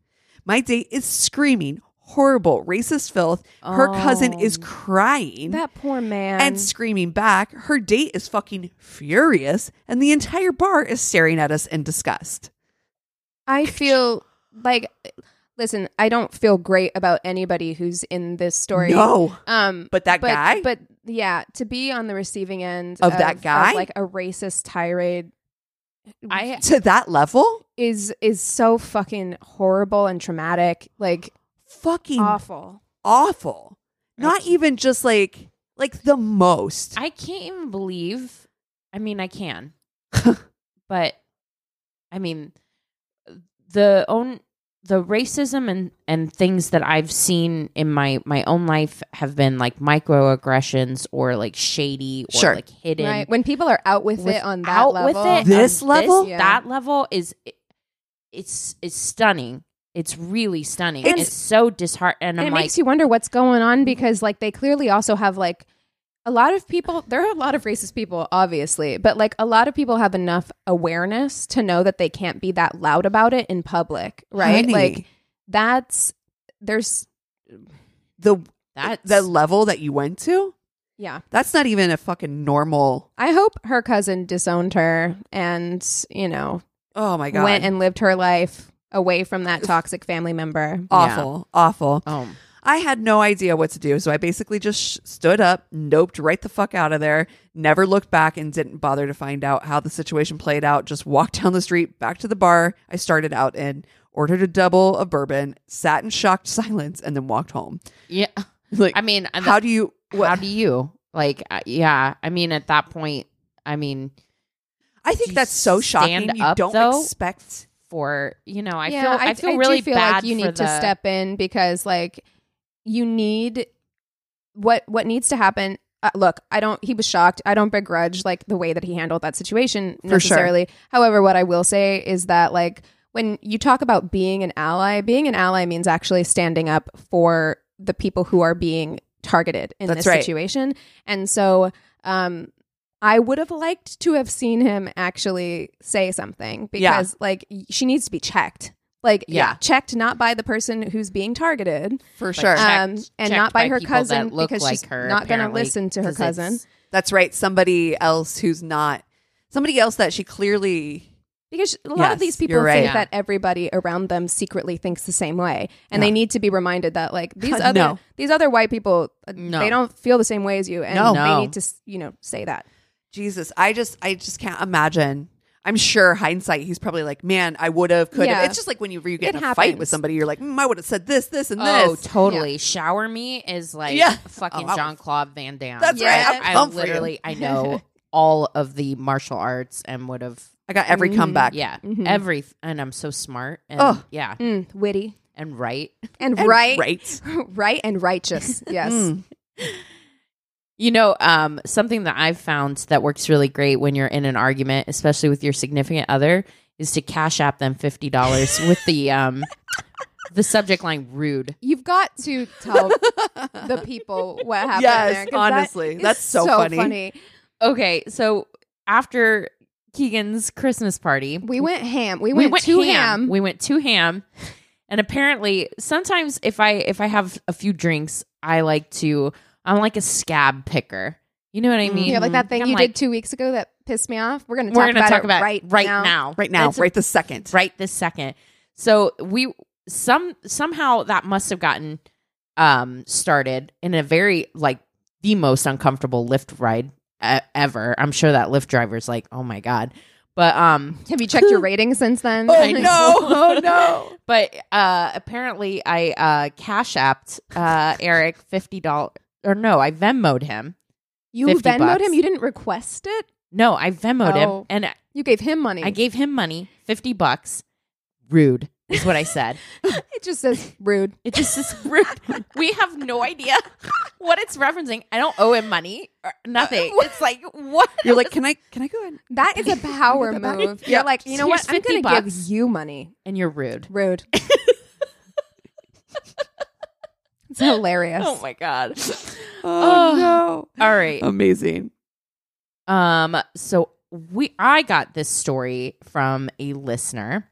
[0.44, 3.42] My date is screaming horrible, racist filth.
[3.62, 4.64] Her cousin is Oh.
[4.64, 6.40] crying That poor man.
[6.40, 7.53] and screaming back.
[7.53, 12.51] Her date is fucking furious, and the entire bar is staring at us in disgust.
[13.46, 14.90] I feel like
[15.61, 18.90] listen, I don't feel great about anybody who's in this story.
[18.92, 23.42] No, Um but that guy, But yeah, to be on the receiving end Of that
[23.42, 23.72] guy?
[23.74, 25.30] like a racist tirade
[26.28, 27.66] I to that level?
[27.76, 30.90] is is so fucking horrible and traumatic.
[30.98, 31.32] Like
[31.66, 32.82] Fucking awful.
[33.04, 33.78] awful.
[34.18, 36.98] Not even just like like the most.
[37.00, 38.46] I can't even believe.
[38.92, 39.72] I mean, I can,
[40.88, 41.14] but
[42.12, 42.52] I mean,
[43.72, 44.40] the own
[44.84, 49.58] the racism and and things that I've seen in my my own life have been
[49.58, 52.54] like microaggressions or like shady or Sure.
[52.54, 53.06] like hidden.
[53.06, 53.28] Right.
[53.28, 55.06] When people are out with, with- it on that out level.
[55.22, 56.26] with it um, This on level?
[56.26, 56.38] Yeah.
[56.38, 57.34] that level is
[58.32, 59.64] it's it's stunning.
[59.94, 61.04] It's really stunning.
[61.04, 62.28] It's- It's, so disheartening.
[62.30, 65.14] And and it like, makes you wonder what's going on because like they clearly also
[65.16, 65.66] have like
[66.30, 69.44] a lot of people there are a lot of racist people obviously but like a
[69.44, 73.34] lot of people have enough awareness to know that they can't be that loud about
[73.34, 75.06] it in public right Honey, like
[75.48, 76.12] that's
[76.60, 77.08] there's
[78.20, 78.36] the
[78.76, 80.54] that's the level that you went to,
[80.98, 83.10] yeah that's not even a fucking normal.
[83.18, 86.62] i hope her cousin disowned her and you know
[86.94, 87.42] Oh my god.
[87.42, 92.02] went and lived her life away from that toxic family member awful, awful.
[92.06, 92.28] oh
[92.70, 96.22] I had no idea what to do, so I basically just sh- stood up, noped
[96.22, 99.64] right the fuck out of there, never looked back, and didn't bother to find out
[99.64, 100.84] how the situation played out.
[100.84, 104.46] Just walked down the street back to the bar I started out in, ordered a
[104.46, 107.80] double of bourbon, sat in shocked silence, and then walked home.
[108.08, 108.26] yeah.
[108.72, 109.92] Like, I mean, and how do you?
[110.12, 111.42] What, how do you like?
[111.50, 113.26] Uh, yeah, I mean, at that point,
[113.66, 114.12] I mean,
[115.04, 116.22] I think that's so shocking.
[116.22, 117.02] stand You up, don't though?
[117.02, 117.66] expect.
[117.88, 120.46] for you know, I yeah, feel I, feel do really feel bad like you for
[120.46, 122.24] need to step in because like
[122.84, 123.66] you need
[124.54, 125.78] what what needs to happen.
[126.02, 126.82] Uh, look, I don't.
[126.84, 127.42] He was shocked.
[127.44, 130.36] I don't begrudge like the way that he handled that situation For sure.
[130.36, 130.68] necessarily.
[130.90, 135.00] However, what I will say is that like when you talk about being an ally,
[135.02, 139.88] being an ally means actually standing up for the people who are being targeted in
[139.88, 140.20] That's this right.
[140.22, 140.74] situation.
[141.06, 141.70] And so,
[142.04, 142.52] um,
[143.02, 146.92] I would have liked to have seen him actually say something Yeah.
[146.98, 148.72] because, like, she needs to be checked.
[149.03, 149.55] Like, Yeah.
[149.55, 152.57] checked not by the person who's being targeted, For like, sure.
[152.57, 155.48] checked- um, and checked not by, her cousin because like she's her, not going to
[155.48, 156.59] listen to her cousin.
[156.90, 157.34] That's right.
[157.34, 159.03] Somebody else who's not
[159.48, 161.07] somebody else that she clearly.
[161.51, 162.74] Because a lot Yes, of these people right.
[162.74, 162.92] think Yeah.
[162.94, 166.07] that everybody around them secretly thinks the same way, and Yeah.
[166.07, 167.64] they need to be reminded that like these No.
[167.64, 169.59] other these other white people, uh, No.
[169.59, 171.12] they don't feel the same way as you, and No.
[171.14, 172.66] they need to you know say that.
[173.12, 175.28] Jesus, I just, I just can't imagine.
[175.64, 178.38] I'm sure hindsight, he's probably like, man, I would have, could have.
[178.42, 178.44] Yeah.
[178.46, 180.40] It's just like when you you get It in a fight with somebody, you're like,
[180.40, 181.68] mm, I would have said this, this, and this.
[181.68, 182.04] Oh, this.
[182.06, 182.56] totally.
[182.58, 184.16] Shower me is like Yeah.
[184.28, 185.80] fucking Oh, I- Jean Claude Van Damme.
[185.80, 186.26] That's right.
[186.26, 186.80] I, I'll I come for you.
[186.82, 191.16] literally, I know all of the martial arts and would have, I got every Mhm.
[191.16, 191.54] comeback.
[191.54, 192.06] yeah, Mhm.
[192.06, 194.02] every, and I'm so smart and Oh.
[194.11, 195.90] yeah, Mm, witty and right.
[196.18, 197.20] and, And right, right.
[197.54, 198.62] right and righteous.
[198.70, 198.92] Yes.
[198.92, 199.22] Mm.
[200.80, 204.34] You know, um, something that I've found that works really great when you're in an
[204.34, 206.42] argument, especially with your significant other,
[206.78, 209.44] is to cash app them fifty dollars with the um,
[210.32, 215.24] the subject line "rude." You've got to tell the people what happened Yes, there.
[215.26, 215.96] 'cause that honestly.
[215.96, 217.12] is That's so funny.
[217.60, 218.46] Okay, so
[218.86, 219.50] after
[219.92, 222.20] Keegan's Christmas party, We went ham.
[222.20, 223.28] We went, to ham.
[223.28, 224.22] We went to ham.
[224.88, 229.34] And apparently sometimes if I if I have a few drinks, I like to
[229.64, 231.16] I'm like a scab picker.
[231.52, 232.11] You know what I mean?
[232.12, 234.44] yeah, like that thing I'm you like, did two weeks ago that pissed me off.
[234.46, 236.02] We're gonna We're talk gonna about talk it about right right now.
[236.04, 236.34] now.
[236.36, 237.50] Right now, It's right this second.
[237.52, 238.34] right this second.
[238.76, 239.52] So we
[239.88, 241.98] some somehow that must have gotten
[242.56, 244.78] um started in a very like
[245.22, 246.92] the most uncomfortable Lyft ride
[247.24, 247.94] e- ever.
[247.98, 249.92] I'm sure that Lyft driver's like, "Oh my god."
[250.36, 252.48] But um Have you checked your rating since then?
[252.48, 252.80] Oh I know.
[252.80, 253.14] no!
[253.18, 254.16] Oh no!
[254.26, 259.11] but uh apparently I uh cash apped uh Eric $50
[259.45, 260.74] or no, I Venmoed him.
[261.32, 262.03] You 50 Venmoed bucks.
[262.07, 262.14] him.
[262.14, 263.26] You didn't request it.
[263.53, 264.61] No, I Venmoed Oh.
[264.61, 265.82] him and You gave him money.
[265.84, 267.62] I gave him money, 50 bucks.
[268.28, 269.57] Rude is what I said.
[269.84, 271.14] it just says rude.
[271.24, 272.07] It just is rude.
[272.55, 273.57] We have no idea
[274.18, 275.03] what it's referencing.
[275.11, 276.93] I don't owe him money or nothing.
[277.03, 277.88] It's like what?
[278.05, 278.55] You're like, can I?
[278.70, 279.18] Can I go in?
[279.30, 280.82] That is a power move.
[280.86, 280.99] Yeah.
[280.99, 281.74] You're like, you know Here's what?
[281.74, 283.12] I'm gonna give you money.
[283.26, 283.86] and you're rude.
[283.91, 284.22] Rude.
[287.51, 288.24] it's hilarious.
[288.26, 288.98] Oh my god.
[289.62, 290.16] Oh, Oh.
[290.16, 290.68] no!
[290.82, 291.22] All right.
[291.22, 291.90] Amazing.
[292.88, 293.36] Um.
[293.55, 297.46] So we, I got this story from a listener.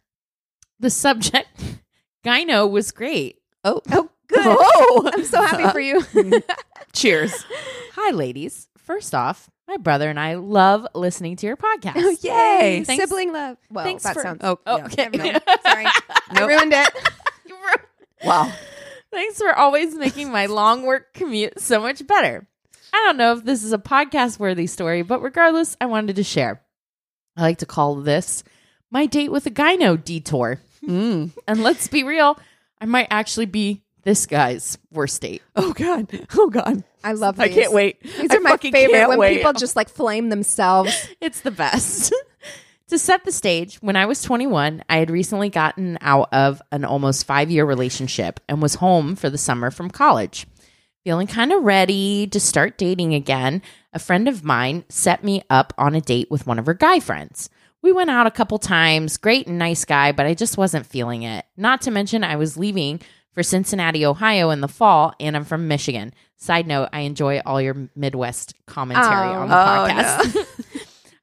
[0.80, 1.49] The subject,
[2.24, 3.42] gyno was great.
[3.62, 4.40] Oh, Oh, good.
[4.42, 6.03] Oh, I'm so happy for you.
[6.94, 7.44] Cheers.
[7.94, 8.68] Hi, ladies.
[8.78, 11.92] First off, my brother and I love listening to your podcast.
[11.96, 12.84] oh, yay.
[12.84, 13.59] Thanks- Sibling love.
[13.70, 14.40] Well, thanks that for- sounds.
[14.42, 14.86] Oh, Oh, yeah.
[14.86, 15.09] okay.
[15.12, 15.86] No, sorry.
[16.30, 16.88] I ruined it.
[18.24, 18.51] Wow.
[19.11, 22.46] Thanks for always making my long work commute so much better.
[22.92, 26.24] I don't know if this is a podcast worthy story, but regardless, I wanted to
[26.24, 26.62] share.
[27.36, 28.44] I like to call this
[28.90, 30.61] my date with a gyno detour.
[30.84, 31.30] Mm.
[31.46, 32.38] And let's be real,
[32.80, 35.42] I might actually be this guy's worst date.
[35.54, 36.09] Oh God.
[36.36, 36.82] Oh God.
[37.04, 37.44] I love this.
[37.44, 38.02] I can't wait.
[38.02, 39.36] These I are my favorite when wait.
[39.36, 41.09] people just like flame themselves.
[41.20, 42.14] It's the best.
[42.89, 46.84] To set the stage, when I was 21, I had recently gotten out of an
[46.84, 50.47] almost five year relationship and was home for the summer from college.
[51.05, 53.62] Feeling kind of ready to start dating again,
[53.93, 57.01] a friend of mine set me up on a date with one of her guy
[57.01, 57.49] friends.
[57.80, 61.22] We went out a couple times, great and nice guy, but I just wasn't feeling
[61.22, 61.47] it.
[61.57, 63.01] Not to mention, I was leaving
[63.32, 66.12] for Cincinnati, Ohio in the fall, and I'm from Michigan.
[66.36, 69.41] Side note, I enjoy all your Midwest commentary Oh.
[69.43, 69.59] on the Oh,
[69.89, 70.64] podcast.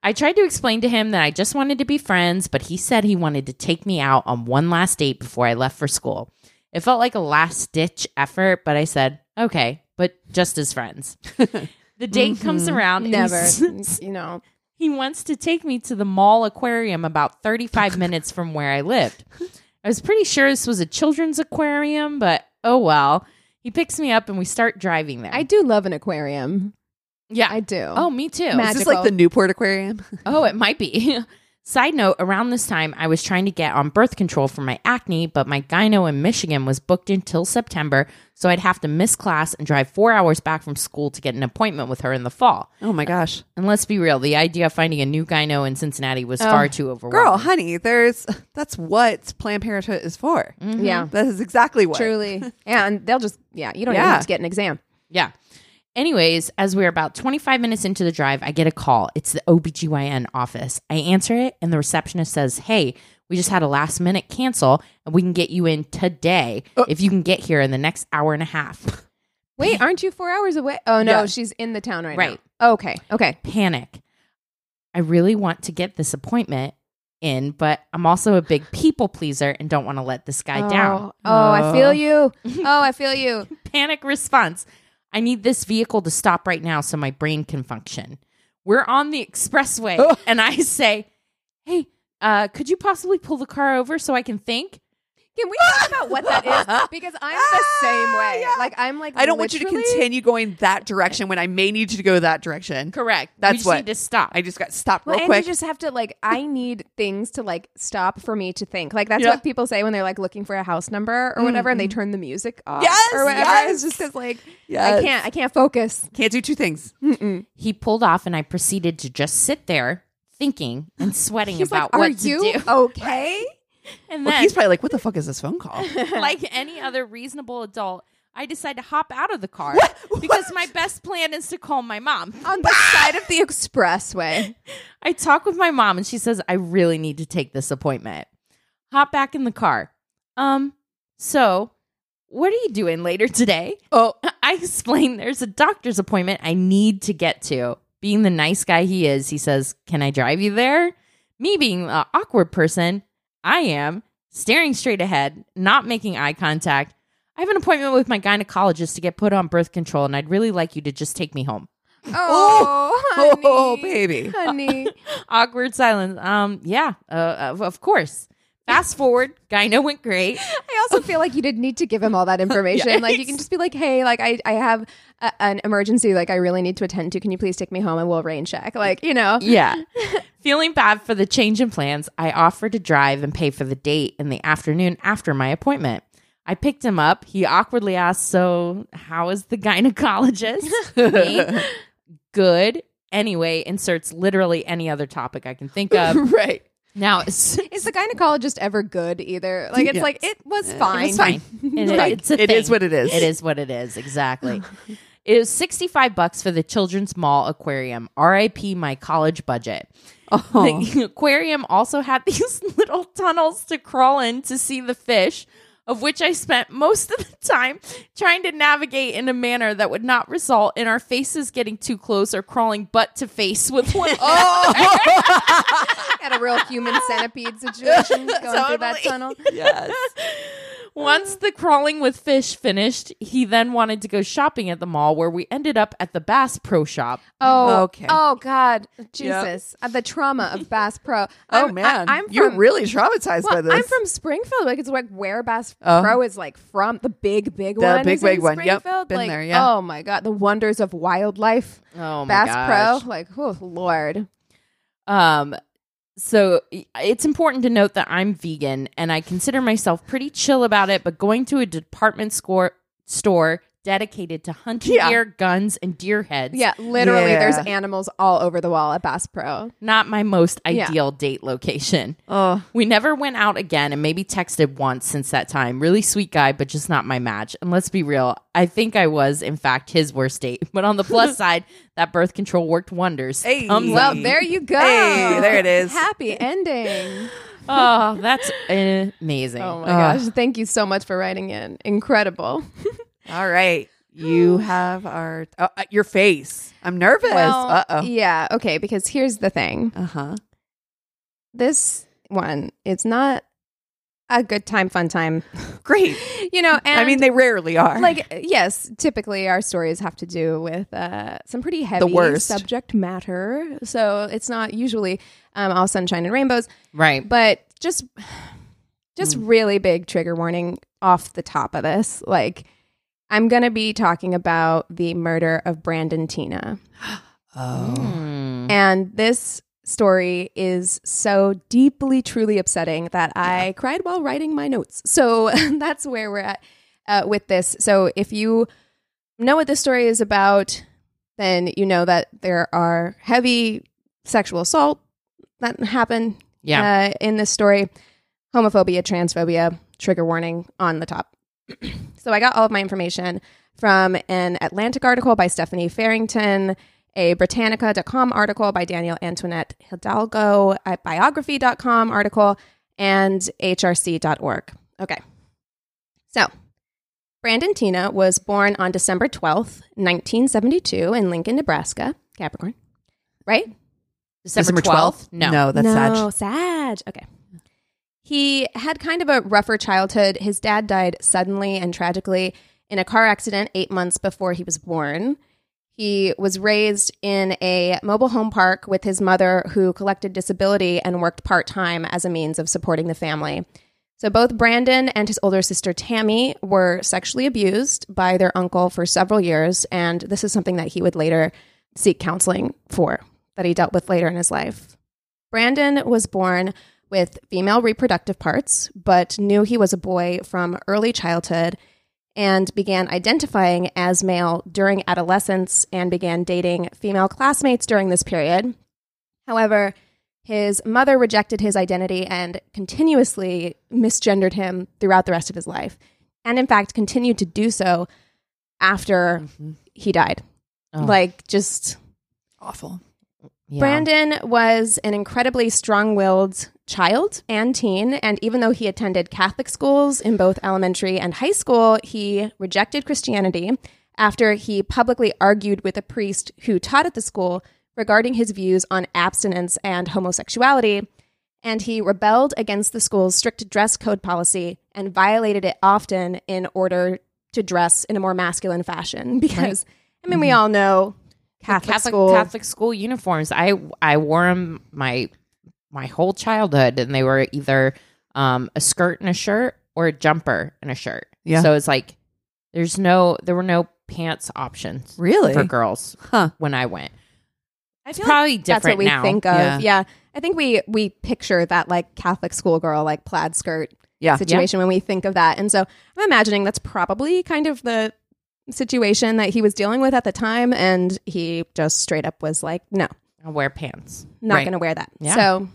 [0.06, 2.78] I tried to explain to him that I just wanted to be friends, but he
[2.78, 5.88] said he wanted to take me out on one last date before I left for
[5.88, 6.32] school.
[6.72, 11.18] It felt like a last ditch effort, but I said, okay, but just as friends.
[11.38, 12.76] the date comes mm-hmm.
[12.78, 13.04] around.
[13.06, 13.48] and Never,
[14.00, 14.44] you know.
[14.76, 18.82] he wants to take me to the mall aquarium about 35 minutes from where I
[18.82, 19.26] lived.
[19.84, 23.26] I was pretty sure this was a children's aquarium, but oh well.
[23.62, 25.34] He picks me up and we start driving there.
[25.34, 26.76] I do love an aquarium.
[27.30, 27.48] Yeah.
[27.50, 27.84] I do.
[27.96, 28.56] oh, me too.
[28.56, 30.04] Mag- Is this like the Newport Aquarium?
[30.26, 31.20] Oh, it might be.
[31.68, 34.78] Side note, around this time, I was trying to get on birth control for my
[34.86, 38.06] acne, but my gyno in Michigan was booked until September,
[38.36, 41.34] so I'd have to miss class and drive four hours back from school to get
[41.34, 42.72] an appointment with her in the fall.
[42.84, 43.42] Oh my gosh.
[43.58, 46.66] And let's be real, the idea of finding a new gyno in Cincinnati was far
[46.66, 46.68] oh.
[46.68, 47.24] too overwhelming.
[47.32, 50.54] Girl, honey, there's that's what Planned Parenthood is for.
[50.62, 50.86] Mm-hmm.
[50.86, 51.98] yeah, That is exactly what.
[51.98, 52.44] truly.
[52.68, 54.12] and they'll just yeah, you don't even Yeah.
[54.12, 54.78] have to get an exam.
[55.10, 55.32] Yeah.
[55.96, 59.10] Anyways, as we're about 25 minutes into the drive, I get a call.
[59.16, 60.82] It's the OBGYN office.
[60.90, 62.96] I answer it, and the receptionist says, Hey,
[63.30, 66.84] we just had a last minute cancel, and we can get you in today uh.
[66.90, 69.06] if you can get here in the next hour and a half.
[69.58, 70.78] Wait, aren't you four hours away?
[70.86, 71.26] Oh no, Yeah.
[71.28, 72.40] she's in the town right, Right.
[72.60, 72.72] now.
[72.74, 73.38] Okay, okay.
[73.44, 74.02] Panic.
[74.94, 76.74] I really want to get this appointment
[77.22, 80.68] in, but I'm also a big people pleaser and don't want to let this guy
[80.68, 81.04] down.
[81.06, 81.92] Oh, oh, I feel Oh.
[81.92, 82.32] you.
[82.66, 83.48] Oh, I feel you.
[83.72, 84.66] panic response.
[85.16, 88.20] I need this vehicle to stop right now so my brain can function.
[88.66, 90.16] We're on the expressway, Oh.
[90.28, 91.08] and I say,
[91.66, 91.88] Hey,
[92.22, 94.80] uh, could you possibly pull the car over so I can think?
[95.38, 96.90] Can we talk about what that is?
[96.96, 98.42] Because I'm the same ah, way.
[98.42, 98.56] Yeah.
[98.58, 101.72] Like I'm like I don't want you to continue going that direction when I may
[101.72, 102.92] need you to go that direction.
[102.92, 103.34] Correct.
[103.40, 104.32] That's we just what- need to stop.
[104.34, 105.46] I just got stopped Well, real and quick.
[105.46, 106.18] you just have to like.
[106.24, 108.94] I need things to like stop for me to think.
[108.94, 109.32] Like that's Yeah.
[109.32, 111.88] what people say when they're like looking for a house number or whatever, and they
[111.88, 112.00] mm-hmm.
[112.00, 112.84] turn the music off.
[112.84, 113.42] Yes, or whatever.
[113.42, 113.74] yes.
[113.74, 114.38] It's just because like
[114.70, 115.26] I can't.
[115.26, 116.08] I can't focus.
[116.14, 116.94] Can't do two things.
[117.56, 120.06] he pulled off, and I proceeded to just sit there
[120.38, 122.62] thinking and sweating He's about like, what "Are to you do.
[122.68, 123.46] okay?"
[124.10, 126.80] And Well, then, he's probably like, "What the fuck is this phone call?" like any
[126.80, 128.04] other reasonable adult,
[128.36, 129.76] I decide to hop out of the car
[130.20, 132.34] because my best plan is to call my mom.
[132.46, 134.56] On the side of the expressway.
[135.02, 138.28] I talk with my mom and she says, I really need to take this appointment.
[138.92, 139.92] Hop back in the car.
[140.38, 140.74] Um,
[141.18, 141.72] so
[142.28, 143.78] what are you doing later today?
[143.92, 147.78] oh, I explain there's a doctor's appointment I need to get to.
[148.02, 150.94] Being the nice guy he is, he says, Can I drive you there?
[151.40, 153.02] Me being the awkward person,
[153.46, 156.96] I am staring straight ahead, not making eye contact.
[157.38, 160.30] I have an appointment with my gynecologist to get put on birth control, and I'd
[160.30, 161.70] really like you to just take me home.
[162.08, 164.30] Oh, honey, oh, baby.
[164.30, 164.88] honey.
[165.30, 166.20] Awkward silence.
[166.20, 168.28] Um, yeah, uh, of, of course.
[168.66, 170.40] Fast forward, gyno went great.
[170.70, 173.00] I also feel like you didn't need to give him all that information.
[173.00, 174.90] Like you can just be like, "Hey, like I, I have
[175.22, 176.16] a, an emergency.
[176.16, 177.20] Like I really need to attend to.
[177.20, 178.74] Can you please take me home and we'll rain check?
[178.74, 179.76] Like you know." Yeah.
[180.46, 183.74] Feeling bad for the change in plans, I offered to drive and pay for the
[183.74, 186.04] date in the afternoon after my appointment.
[186.46, 187.26] I picked him up.
[187.26, 190.70] He awkwardly asked, So, how is the gynecologist?
[191.56, 191.62] Me,
[192.32, 192.84] Good.
[193.12, 196.16] Anyway, inserts literally any other topic I can think of.
[196.32, 196.62] right.
[196.94, 199.70] Now, Is the gynecologist ever good either?
[199.74, 200.04] Like it's Yes.
[200.04, 201.08] like it was It fine.
[201.08, 201.42] was fine.
[201.64, 202.12] And Right.
[202.20, 202.72] it's a It is thing.
[202.74, 203.12] what it is.
[203.12, 203.98] It is what it is.
[203.98, 204.62] Exactly.
[205.26, 208.10] It was 65 bucks for the Children's Mall Aquarium.
[208.16, 209.90] RIP my college budget.
[210.32, 210.84] Oh.
[210.94, 215.48] The aquarium also had these little tunnels to crawl in to see the fish,
[215.88, 217.80] of which I spent most of the time
[218.16, 221.98] trying to navigate in a manner that would not result in our faces getting too
[221.98, 228.66] close or crawling butt to face with one Had a real human centipede situation going
[228.66, 229.34] through that tunnel.
[229.52, 229.92] yes.
[230.94, 235.14] Once the crawling with fish finished, he then wanted to go shopping at the mall
[235.14, 237.20] where we ended up at the Bass Pro Shop.
[237.42, 238.06] Oh, Okay.
[238.08, 239.76] Oh God, Jesus!
[239.82, 241.24] Uh, the trauma of Bass Pro.
[241.50, 243.74] Oh I'm- man, I, am you're really traumatized Well, by this.
[243.74, 244.64] I'm from Springfield.
[244.64, 246.02] Like it's like where Bass Oh.
[246.02, 247.98] Pro is like from the big, big The one.
[248.00, 248.64] The big, big one.
[248.64, 248.84] Yep.
[249.08, 249.76] Been like, there, yeah.
[249.76, 251.82] Oh my God, the wonders of wildlife.
[251.96, 253.02] Oh my Bass gosh.
[253.02, 253.10] Pro.
[253.10, 254.28] Like, oh Lord.
[255.08, 255.56] Um,
[256.18, 260.90] so it's important to note that I'm vegan and I consider myself pretty chill about
[260.90, 262.72] it, but going to a department store
[263.06, 265.08] store dedicated to hunting Yeah.
[265.10, 266.56] deer, guns, and deer heads.
[266.58, 267.40] Yeah, literally, Yeah.
[267.40, 269.72] there's animals all over the wall at Bass Pro.
[269.80, 270.88] Not my most Yeah.
[270.88, 272.16] ideal date location.
[272.28, 275.80] Oh, We never went out again and maybe texted once since that time.
[275.80, 277.56] Really sweet guy, but just not my match.
[277.62, 280.64] And let's be real, I think I was, in fact, his worst date.
[280.74, 281.64] But on the plus side,
[281.96, 283.44] that birth control worked wonders.
[283.44, 283.68] Hey.
[283.68, 284.24] Thumbs Well, up.
[284.24, 284.80] there you go.
[284.80, 285.94] Hey, there it is.
[285.94, 287.30] Happy ending.
[287.68, 289.64] Oh, that's amazing.
[289.64, 290.20] Oh my Ugh.
[290.20, 290.34] gosh.
[290.36, 291.80] Thank you so much for writing in.
[291.84, 292.62] Incredible.
[293.30, 293.90] All right.
[294.14, 296.74] You have our oh, uh, your face.
[296.84, 297.32] I'm nervous.
[297.32, 298.02] uh oh.
[298.02, 298.48] Yeah.
[298.52, 298.78] Okay.
[298.78, 300.36] Because here's the thing Uh huh.
[301.54, 303.44] this one, it's not
[304.30, 305.44] a good time, fun time.
[305.84, 306.18] Great.
[306.54, 308.00] You know, and I mean, they rarely are.
[308.00, 312.46] like yes typically our stories have to do with uh, some pretty heavy worst.
[312.48, 315.20] subject matter so it's not usually
[315.56, 317.28] um, all sunshine and rainbows Right.
[317.28, 318.06] but just
[319.18, 319.48] just Mm.
[319.48, 322.64] really big trigger warning off the top of this like
[323.30, 326.80] i'm gonna be talking about the murder of Brandon Teena
[327.56, 327.94] oh.
[327.98, 328.70] Mm.
[328.72, 335.04] and this story is so deeply, truly upsetting that I cried while writing my notes.
[335.06, 336.64] So that's where we're at
[337.08, 337.76] uh, with this.
[337.80, 338.68] So if you
[339.38, 340.84] know what this story is about,
[341.38, 343.84] then you know that there are heavy
[344.24, 345.00] sexual assault
[345.60, 347.12] that happen Yeah.
[347.12, 347.88] uh, in this story,
[348.56, 351.35] homophobia, transphobia, trigger warning on the top.
[352.18, 353.42] So I got all of my information
[353.76, 356.76] from an Atlantic article by Stephanie Farrington,
[357.16, 362.58] a Britannica.com article by Danielle Antoinette Hidalgo, a biography.com article,
[362.98, 364.72] and hrc.org.
[365.00, 365.18] Okay.
[366.28, 366.48] So,
[367.42, 372.74] Brandon Teena was born on December 12th, 1972, in Lincoln, Nebraska, Capricorn.
[373.46, 373.72] Right?
[374.44, 375.30] December 12th?
[375.32, 375.52] No.
[375.52, 376.98] No, that's no, Sag.
[376.98, 377.08] Sag.
[377.08, 377.26] Okay.
[378.26, 380.40] He had kind of a rougher childhood.
[380.42, 382.56] His dad died suddenly and tragically
[382.90, 385.38] in a car accident eight months before he was born.
[385.96, 391.22] He was raised in a mobile home park with his mother, who collected disability and
[391.22, 393.64] worked part time as a means of supporting the family.
[394.18, 399.06] So, both Brandon and his older sister Tammy were sexually abused by their uncle for
[399.06, 399.86] several years.
[399.92, 401.52] And this is something that he would later
[401.96, 403.20] seek counseling for,
[403.56, 404.98] that he dealt with later in his life.
[405.52, 406.74] Brandon was born
[407.10, 411.78] with female reproductive parts, but knew he was a boy from early childhood
[412.36, 418.74] and began identifying as male during adolescence and began dating female classmates during this period.
[419.48, 419.94] However,
[420.44, 425.98] his mother rejected his identity and continuously misgendered him throughout the rest of his life,
[426.44, 428.08] and in fact, continued to do so
[428.80, 429.72] after mm-hmm.
[429.94, 430.44] he died.
[430.94, 431.06] Oh.
[431.06, 431.98] Like, just
[432.66, 433.00] Awful.
[433.68, 433.80] Yeah.
[433.80, 438.16] Brandon was an incredibly strong willed child and teen.
[438.16, 443.06] And even though he attended Catholic schools in both elementary and high school, he rejected
[443.06, 443.72] Christianity
[444.18, 447.64] after he publicly argued with a priest who taught at the school
[447.98, 451.08] regarding his views on abstinence and homosexuality.
[451.64, 456.68] And he rebelled against the school's strict dress code policy and violated it often in
[456.74, 457.20] order
[457.54, 459.40] to dress in a more masculine fashion.
[459.40, 459.86] Because,
[460.24, 460.58] I mean, we mm-hmm.
[460.58, 461.16] all know
[461.64, 462.30] Catholic, Catholic school.
[462.32, 463.52] Catholic school uniforms.
[463.52, 465.30] I I wore them my
[465.96, 467.96] my whole childhood, and they were either
[468.36, 471.26] um, a skirt and a shirt or a jumper and a shirt.
[471.44, 471.62] Yeah.
[471.64, 472.18] So it's like
[472.74, 475.54] there's no there were no pants options Really?
[475.54, 476.50] for girls Huh.
[476.60, 477.12] when I went.
[478.06, 479.22] I It's feel probably like that's what different we now.
[479.24, 479.56] think of.
[479.56, 479.80] Yeah.
[479.80, 480.04] Yeah.
[480.36, 484.36] I think we we picture that like Catholic schoolgirl, like plaid skirt Yeah.
[484.36, 485.58] situation when we think of that.
[485.58, 488.12] And so I'm imagining that's probably kind of the
[488.70, 490.74] situation that he was dealing with at the time.
[490.74, 493.08] And he just straight up was like, no,
[493.46, 494.26] I'll wear pants.
[494.42, 494.64] not Right.
[494.64, 495.10] going to wear that.
[495.20, 495.36] Yeah.
[495.36, 495.70] So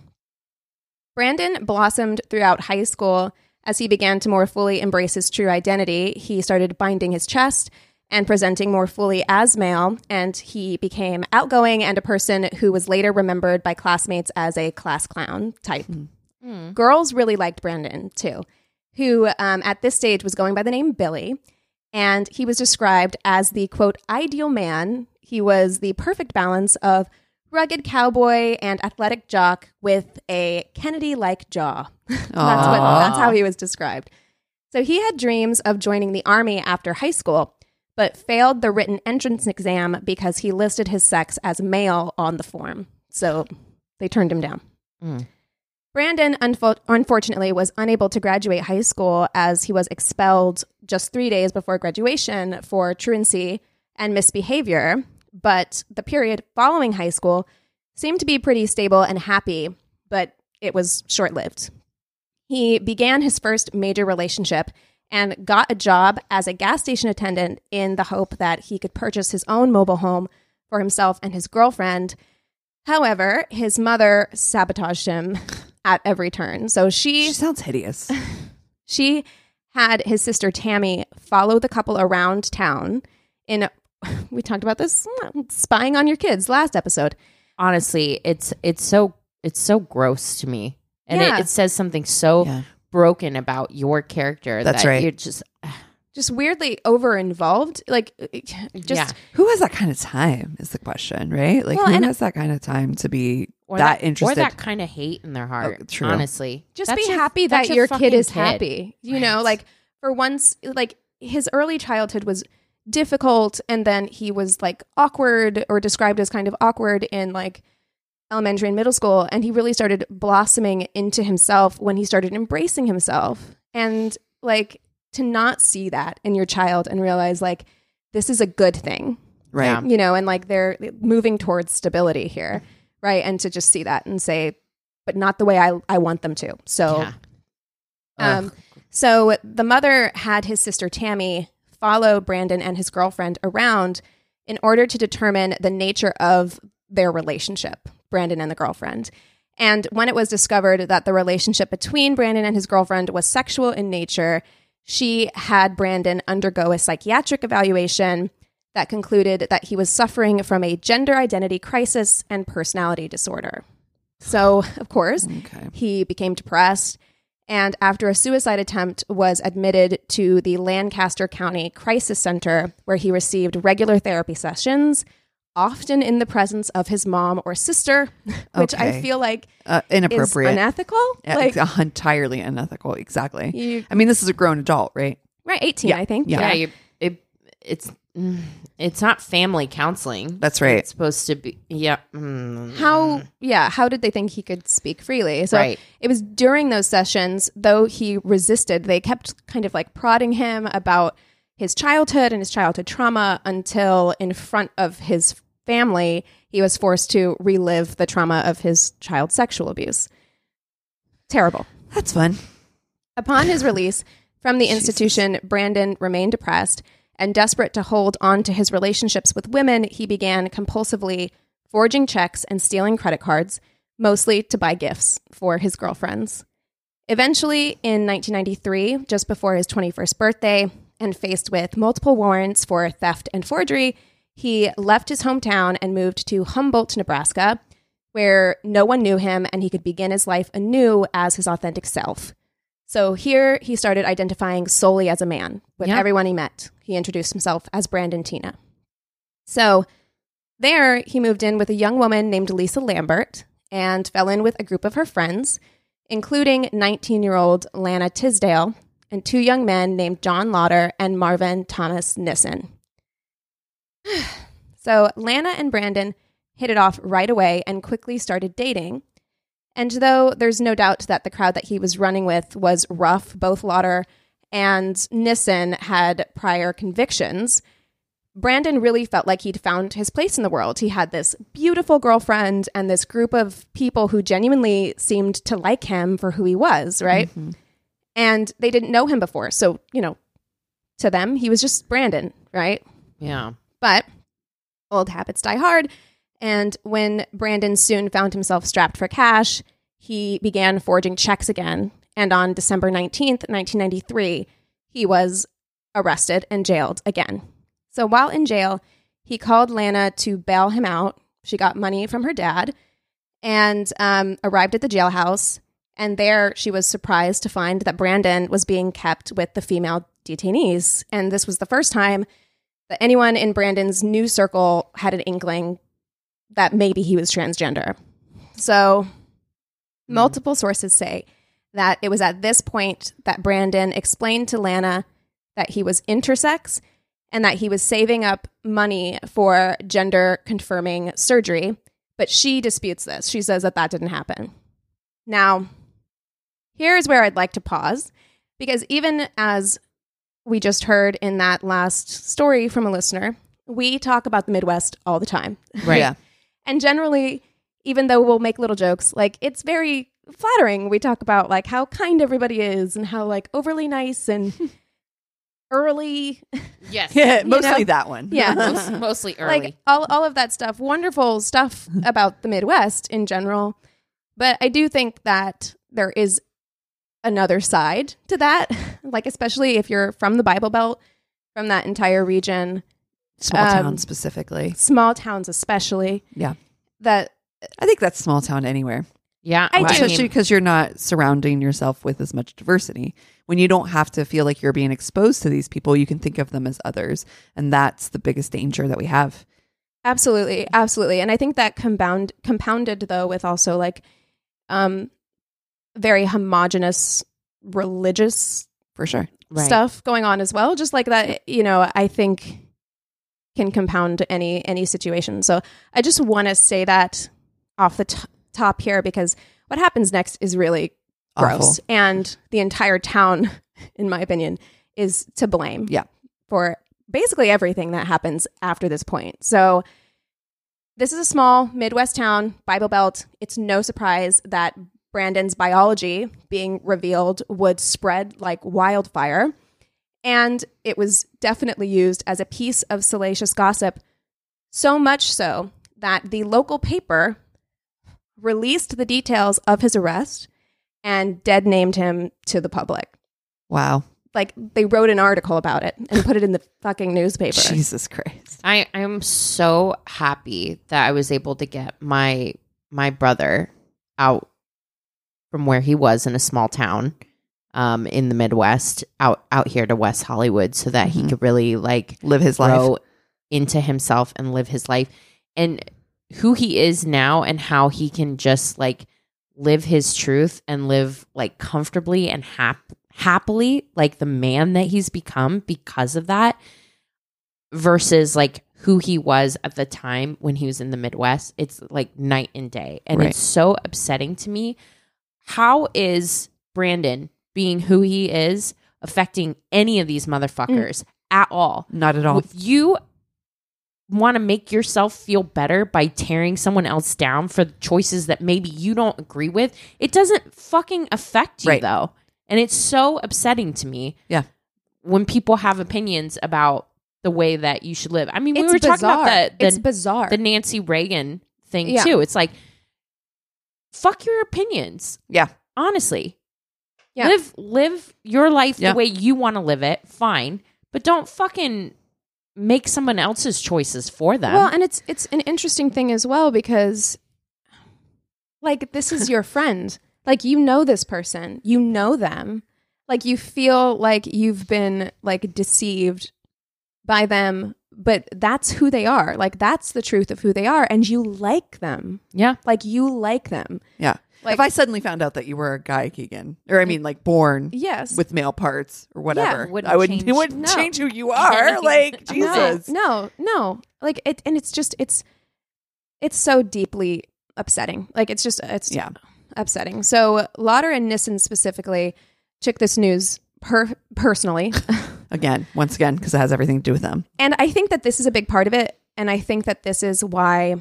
[1.15, 3.35] Brandon blossomed throughout high school
[3.65, 6.13] as he began to more fully embrace his true identity.
[6.13, 7.71] He started binding his chest
[8.11, 12.89] and presenting more fully as male, and he became outgoing and a person who was
[12.89, 15.87] later remembered by classmates as a class clown type.
[16.75, 18.43] Girls really liked Brandon too,
[18.97, 21.37] who um, at this stage was going by the name Billy,
[21.93, 25.07] and he was described as the quote ideal man.
[25.21, 27.09] He was the perfect balance of
[27.51, 31.89] rugged cowboy and athletic jock with a Kennedy like jaw.
[32.09, 34.11] that's what that's how he was described.
[34.73, 37.57] So he had dreams of joining the army after high school,
[37.97, 42.45] but failed the written entrance exam because he listed his sex as male on the
[42.45, 42.87] form.
[43.11, 43.47] So
[43.99, 44.61] they turned him down.
[45.03, 45.27] Mm.
[45.93, 51.31] Brandon, unfo- unfortunately, was unable to graduate high school as he was expelled just three
[51.31, 53.61] days before graduation for truancy
[53.97, 55.03] and misbehavior.
[55.33, 57.47] But the period following high school
[57.95, 59.69] seemed to be pretty stable and happy.
[60.09, 61.71] but it was short lived.
[62.49, 64.71] He began his first major relationship
[65.11, 68.93] and got a job as a gas station attendant in the hope that he could
[68.93, 70.29] purchase his own mobile home
[70.69, 72.15] for himself and his girlfriend.
[72.87, 75.39] However, his mother sabotaged him
[75.85, 76.69] at every turn.
[76.69, 78.11] So she She sounds hideous.
[78.85, 79.25] she
[79.75, 83.03] had his sister Tammy follow the couple around town
[83.47, 83.69] in
[84.31, 85.07] we talked about this
[85.49, 87.17] spying on your kids last episode.
[87.59, 91.39] Honestly, it's it's so it's so gross to me, and Yeah.
[91.39, 92.63] it, it says something so Yeah.
[92.91, 94.65] broken about your character.
[94.65, 95.03] That's that right.
[95.03, 95.43] You're just
[96.13, 97.85] Just weirdly over involved.
[97.87, 98.27] Like uh,
[98.75, 99.09] just Yeah.
[99.35, 101.65] Who has that kind of time is the question, right?
[101.65, 104.41] Like Well, who has that kind of time to be or that, that, interested?
[104.41, 105.79] or that kind of hate in their oh, heart.
[105.83, 106.09] Oh, true.
[106.09, 108.97] Honestly, just That's be your- happy that your kid fucking is happy.
[109.03, 109.65] You know, like
[110.01, 112.43] for once like his early childhood was
[112.91, 117.63] difficult and then he was like awkward or described as kind of awkward in like
[118.31, 122.87] elementary and middle school and he really started blossoming into himself when he started embracing
[122.87, 124.81] himself and like
[125.13, 127.65] to not see that in your child and realize like
[128.13, 129.17] this is a good thing
[129.53, 129.67] right.
[129.67, 129.83] Yeah.
[129.83, 132.63] you know and like they're moving towards stability here
[133.03, 134.57] right and to just see that and say
[135.07, 137.13] but not the way i, I want them to so Yeah.
[138.39, 138.53] um, Ugh.
[138.91, 141.49] so the mother had his sister Tammy
[141.81, 144.01] follow Brandon and his girlfriend around
[144.47, 149.11] in order to determine the nature of their relationship, Brandon and the girlfriend.
[149.59, 153.71] And when it was discovered that the relationship between Brandon and his girlfriend was sexual
[153.71, 154.43] in nature,
[154.85, 158.31] she had Brandon undergo a psychiatric evaluation
[158.75, 163.65] that concluded that he was suffering from a gender identity crisis and personality disorder.
[164.21, 165.69] So, of course, Okay.
[165.73, 166.99] he became depressed
[167.51, 173.11] and after a suicide attempt was admitted to the Lancaster County Crisis Center where he
[173.11, 175.05] received regular therapy sessions
[175.57, 178.09] often in the presence of his mom or sister
[178.55, 180.53] which I feel like Uh, is inappropriate.
[180.53, 182.95] unethical Yeah, like it's entirely unethical.
[182.95, 183.51] Exactly.
[183.55, 185.19] you, I mean, this is a grown adult, right?
[185.45, 186.41] right 18 Yeah, I think yeah.
[186.41, 186.69] yeah, you,
[187.01, 187.25] it,
[187.61, 187.91] it's
[188.79, 190.39] it's not family counseling.
[190.41, 190.79] That's right.
[190.79, 191.59] It's supposed to be.
[191.69, 191.99] Yeah.
[192.15, 195.79] mm, how yeah how did they think he could speak freely so Right.
[196.01, 200.67] it was during those sessions though he resisted they kept kind of like prodding him
[200.73, 201.17] about
[201.57, 205.35] his childhood and his childhood trauma until in front of his
[205.67, 210.09] family he was forced to relive the trauma of his child sexual abuse
[211.29, 212.37] terrible That's fun.
[213.17, 214.05] Upon his release
[214.41, 216.83] from the institution, Brandon remained depressed
[217.21, 221.31] and desperate to hold on to his relationships with women, he began compulsively
[221.71, 223.61] forging checks and stealing credit cards,
[223.99, 226.45] mostly to buy gifts for his girlfriends.
[227.07, 233.29] Eventually, in 1993, just before his 21st birthday, and faced with multiple warrants for theft
[233.33, 233.97] and forgery,
[234.37, 237.59] he left his hometown and moved to Humboldt, Nebraska,
[238.13, 241.87] where no one knew him and he could begin his life anew as his authentic
[241.87, 242.35] self.
[242.91, 245.99] So here he started identifying solely as a man with Yeah.
[246.01, 246.71] everyone he met.
[246.83, 248.57] He introduced himself as Brandon Teena.
[249.47, 249.85] So
[250.59, 254.57] there he moved in with a young woman named Lisa Lambert and fell in with
[254.59, 255.61] a group of her friends,
[256.09, 258.75] including 19 year old Lana Tisdel
[259.09, 262.71] and two young men named John Lotter and Marvin Thomas Nissen.
[264.83, 266.17] so Lana and Brandon
[266.57, 269.03] hit it off right away and quickly started dating.
[269.81, 273.35] And though there's no doubt that the crowd that he was running with was rough,
[273.35, 274.05] both Lotter
[274.53, 277.63] and Nissen had prior convictions.
[278.37, 280.81] Brandon really felt like he'd found his place in the world.
[280.81, 285.85] He had this beautiful girlfriend and this group of people who genuinely seemed to like
[285.85, 287.31] him for who he was, right?
[287.31, 287.53] Mm-hmm.
[288.15, 289.51] And they didn't know him before.
[289.51, 290.19] So, you know,
[290.99, 292.83] to them, he was just Brandon, right?
[293.19, 293.53] Yeah.
[293.81, 294.05] But
[294.91, 295.89] old habits die hard.
[296.41, 299.63] And when Brandon soon found himself strapped for cash,
[299.99, 301.93] he began forging checks again.
[302.17, 304.47] And on December 19th, 1993,
[304.89, 305.47] he was
[305.95, 307.43] arrested and jailed again.
[307.91, 308.81] So while in jail,
[309.23, 311.21] he called Lana to bail him out.
[311.45, 312.75] She got money from her dad
[313.43, 315.61] and um, arrived at the jailhouse.
[315.97, 320.09] And there she was surprised to find that Brandon was being kept with the female
[320.25, 321.05] detainees.
[321.13, 322.25] And this was the first time
[322.89, 325.79] that anyone in Brandon's new circle had an inkling
[326.57, 327.97] that maybe he was transgender.
[328.57, 329.07] So,
[330.09, 330.15] hmm.
[330.15, 331.25] multiple sources say
[331.75, 335.05] that it was at this point that Brandon explained to Lana
[335.57, 336.81] that he was intersex
[337.33, 341.77] and that he was saving up money for gender confirming surgery.
[342.19, 343.29] But she disputes this.
[343.29, 344.53] She says that that didn't happen.
[345.27, 345.67] Now,
[346.75, 348.13] here's where I'd like to pause
[348.59, 349.79] because even as
[350.45, 353.37] we just heard in that last story from a listener,
[353.67, 355.57] we talk about the Midwest all the time.
[355.85, 355.99] Right.
[356.01, 356.15] Yeah.
[356.71, 357.43] And generally,
[357.85, 360.89] even though we'll make little jokes, like it's very flattering.
[360.89, 364.53] We talk about like how kind everybody is and how like overly nice and
[365.73, 366.43] early,
[366.91, 367.13] Yes.
[367.17, 367.85] Yeah, mostly know?
[367.85, 368.29] that one.
[368.33, 368.55] Yeah.
[368.73, 369.61] Most- mostly early.
[369.61, 370.79] like all all of that stuff.
[370.79, 373.77] Wonderful stuff about the Midwest in general.
[374.37, 376.41] But I do think that there is
[377.25, 378.69] another side to that.
[379.03, 381.01] Like especially if you're from the Bible Belt,
[381.57, 382.83] from that entire region,
[383.41, 384.75] small Um, town specifically.
[384.77, 386.25] small towns especially.
[386.35, 386.55] Yeah.
[387.01, 387.31] That
[387.79, 389.05] I think that's small town anywhere.
[389.43, 389.69] yeah.
[389.73, 389.87] I do.
[389.87, 393.15] especially because you're not surrounding yourself with as much diversity.
[393.47, 396.19] When you don't have to feel like you're being exposed to these people, you can
[396.21, 397.27] think of them as others,
[397.57, 399.45] and that's the biggest danger that we have.
[400.05, 401.21] Absolutely, absolutely.
[401.21, 404.03] And I think that compound compounded though with also like
[404.69, 405.11] um
[405.97, 407.25] very homogenous
[407.63, 409.29] religious For sure.
[409.51, 409.65] right.
[409.67, 410.75] stuff going on as well.
[410.77, 412.59] Just like that, you know, I think
[413.61, 415.43] can compound any any situation.
[415.43, 415.61] So
[415.93, 417.29] I just want to say that
[417.77, 418.19] off the t-
[418.53, 419.37] top here because
[419.69, 420.93] what happens next is really
[421.37, 421.85] gross, Awful.
[421.89, 423.51] and the entire town,
[423.97, 424.59] in my opinion,
[424.97, 425.87] is to blame.
[425.91, 426.05] Yeah.
[426.49, 426.77] for
[427.11, 429.45] basically everything that happens after this point.
[429.45, 429.83] So.
[430.97, 433.25] This is a small Midwest town, Bible Belt.
[433.41, 434.75] It's no surprise that
[435.13, 439.55] Brandon's biology being revealed would spread like wildfire.
[440.23, 444.01] And it was definitely used as a piece of salacious gossip,
[444.71, 447.39] so much so that the local paper
[448.41, 450.49] released the details of his arrest
[451.03, 453.09] and dead named him to the public.
[453.69, 454.05] Wow.
[454.35, 457.61] Like they wrote an article about it and put it in the fucking newspaper.
[457.61, 458.61] Jesus Christ.
[458.63, 462.55] I I'm so happy that I was able to get my
[462.91, 463.71] my brother
[464.19, 464.49] out
[465.51, 467.15] from where he was in a small town
[467.75, 471.29] um in the Midwest out out here to West Hollywood so that he Mhm.
[471.31, 472.99] could really like Live his life.
[473.51, 475.09] into himself and live his life
[475.57, 475.85] and
[476.37, 479.07] who he is now and how he can just like
[479.57, 485.09] live his truth and live like comfortably and hap- happily like the man that he's
[485.09, 486.59] become because of that
[487.73, 491.81] versus like who he was at the time when he was in the Midwest it's
[491.91, 493.29] like night and day and Right.
[493.29, 494.77] it's so upsetting to me
[495.47, 502.17] how is Brandon being who he is affecting any of these motherfuckers at all Not
[502.17, 502.39] at all.
[502.39, 502.97] if you
[504.09, 508.69] want to make yourself feel better by tearing someone else down for choices that maybe
[508.69, 511.81] you don't agree with, it doesn't fucking affect you Right.
[511.83, 512.11] though.
[512.49, 514.17] And it's so upsetting to me.
[514.29, 514.43] Yeah.
[515.03, 516.89] When people have opinions about
[517.23, 518.29] the way that you should live.
[518.33, 519.23] I mean, we It's were talking bizarre.
[519.23, 520.29] about the it's bizarre.
[520.31, 522.03] the Nancy Reagan thing Yeah.
[522.03, 522.21] too.
[522.21, 522.51] It's like
[523.93, 525.19] fuck your opinions.
[525.29, 525.49] Yeah.
[525.77, 526.37] Honestly.
[527.21, 527.29] Yeah.
[527.29, 528.93] Live live your life Yeah.
[528.93, 530.01] the way you want to live it.
[530.07, 530.61] Fine.
[530.93, 531.95] But don't fucking
[532.57, 534.55] make someone else's choices for them.
[534.55, 537.19] Well, and it's it's an interesting thing as well because
[538.63, 539.99] like this is your friend.
[540.27, 541.61] Like you know this person.
[541.65, 542.63] You know them.
[543.09, 546.33] Like you feel like you've been like deceived
[547.05, 549.37] by them, but that's who they are.
[549.37, 552.21] Like that's the truth of who they are and you like them.
[552.33, 552.57] yeah.
[552.65, 553.81] Like you like them.
[553.99, 554.17] Yeah.
[554.43, 557.03] Like- if I suddenly found out that you were a guy, Keegan, or I mean,
[557.03, 558.17] like born Yes.
[558.17, 560.21] with male parts or whatever, wouldn't I wouldn't.
[560.21, 560.75] change- it wouldn't no.
[560.75, 561.81] change who you are.
[561.83, 562.89] like Jesus.
[562.89, 563.81] No, no, no.
[564.01, 565.23] Like it, and it's just it's
[566.21, 567.25] it's so deeply
[567.57, 568.09] upsetting.
[568.15, 569.11] Like it's just it's Yeah.
[569.57, 570.03] upsetting.
[570.03, 572.15] So Lotter and Nissen specifically
[572.61, 574.73] took this news per- personally,
[575.31, 577.25] Again, once again, because it has everything to do with them.
[577.39, 578.99] and I think that this is a big part of it.
[579.17, 580.77] And I think that this is why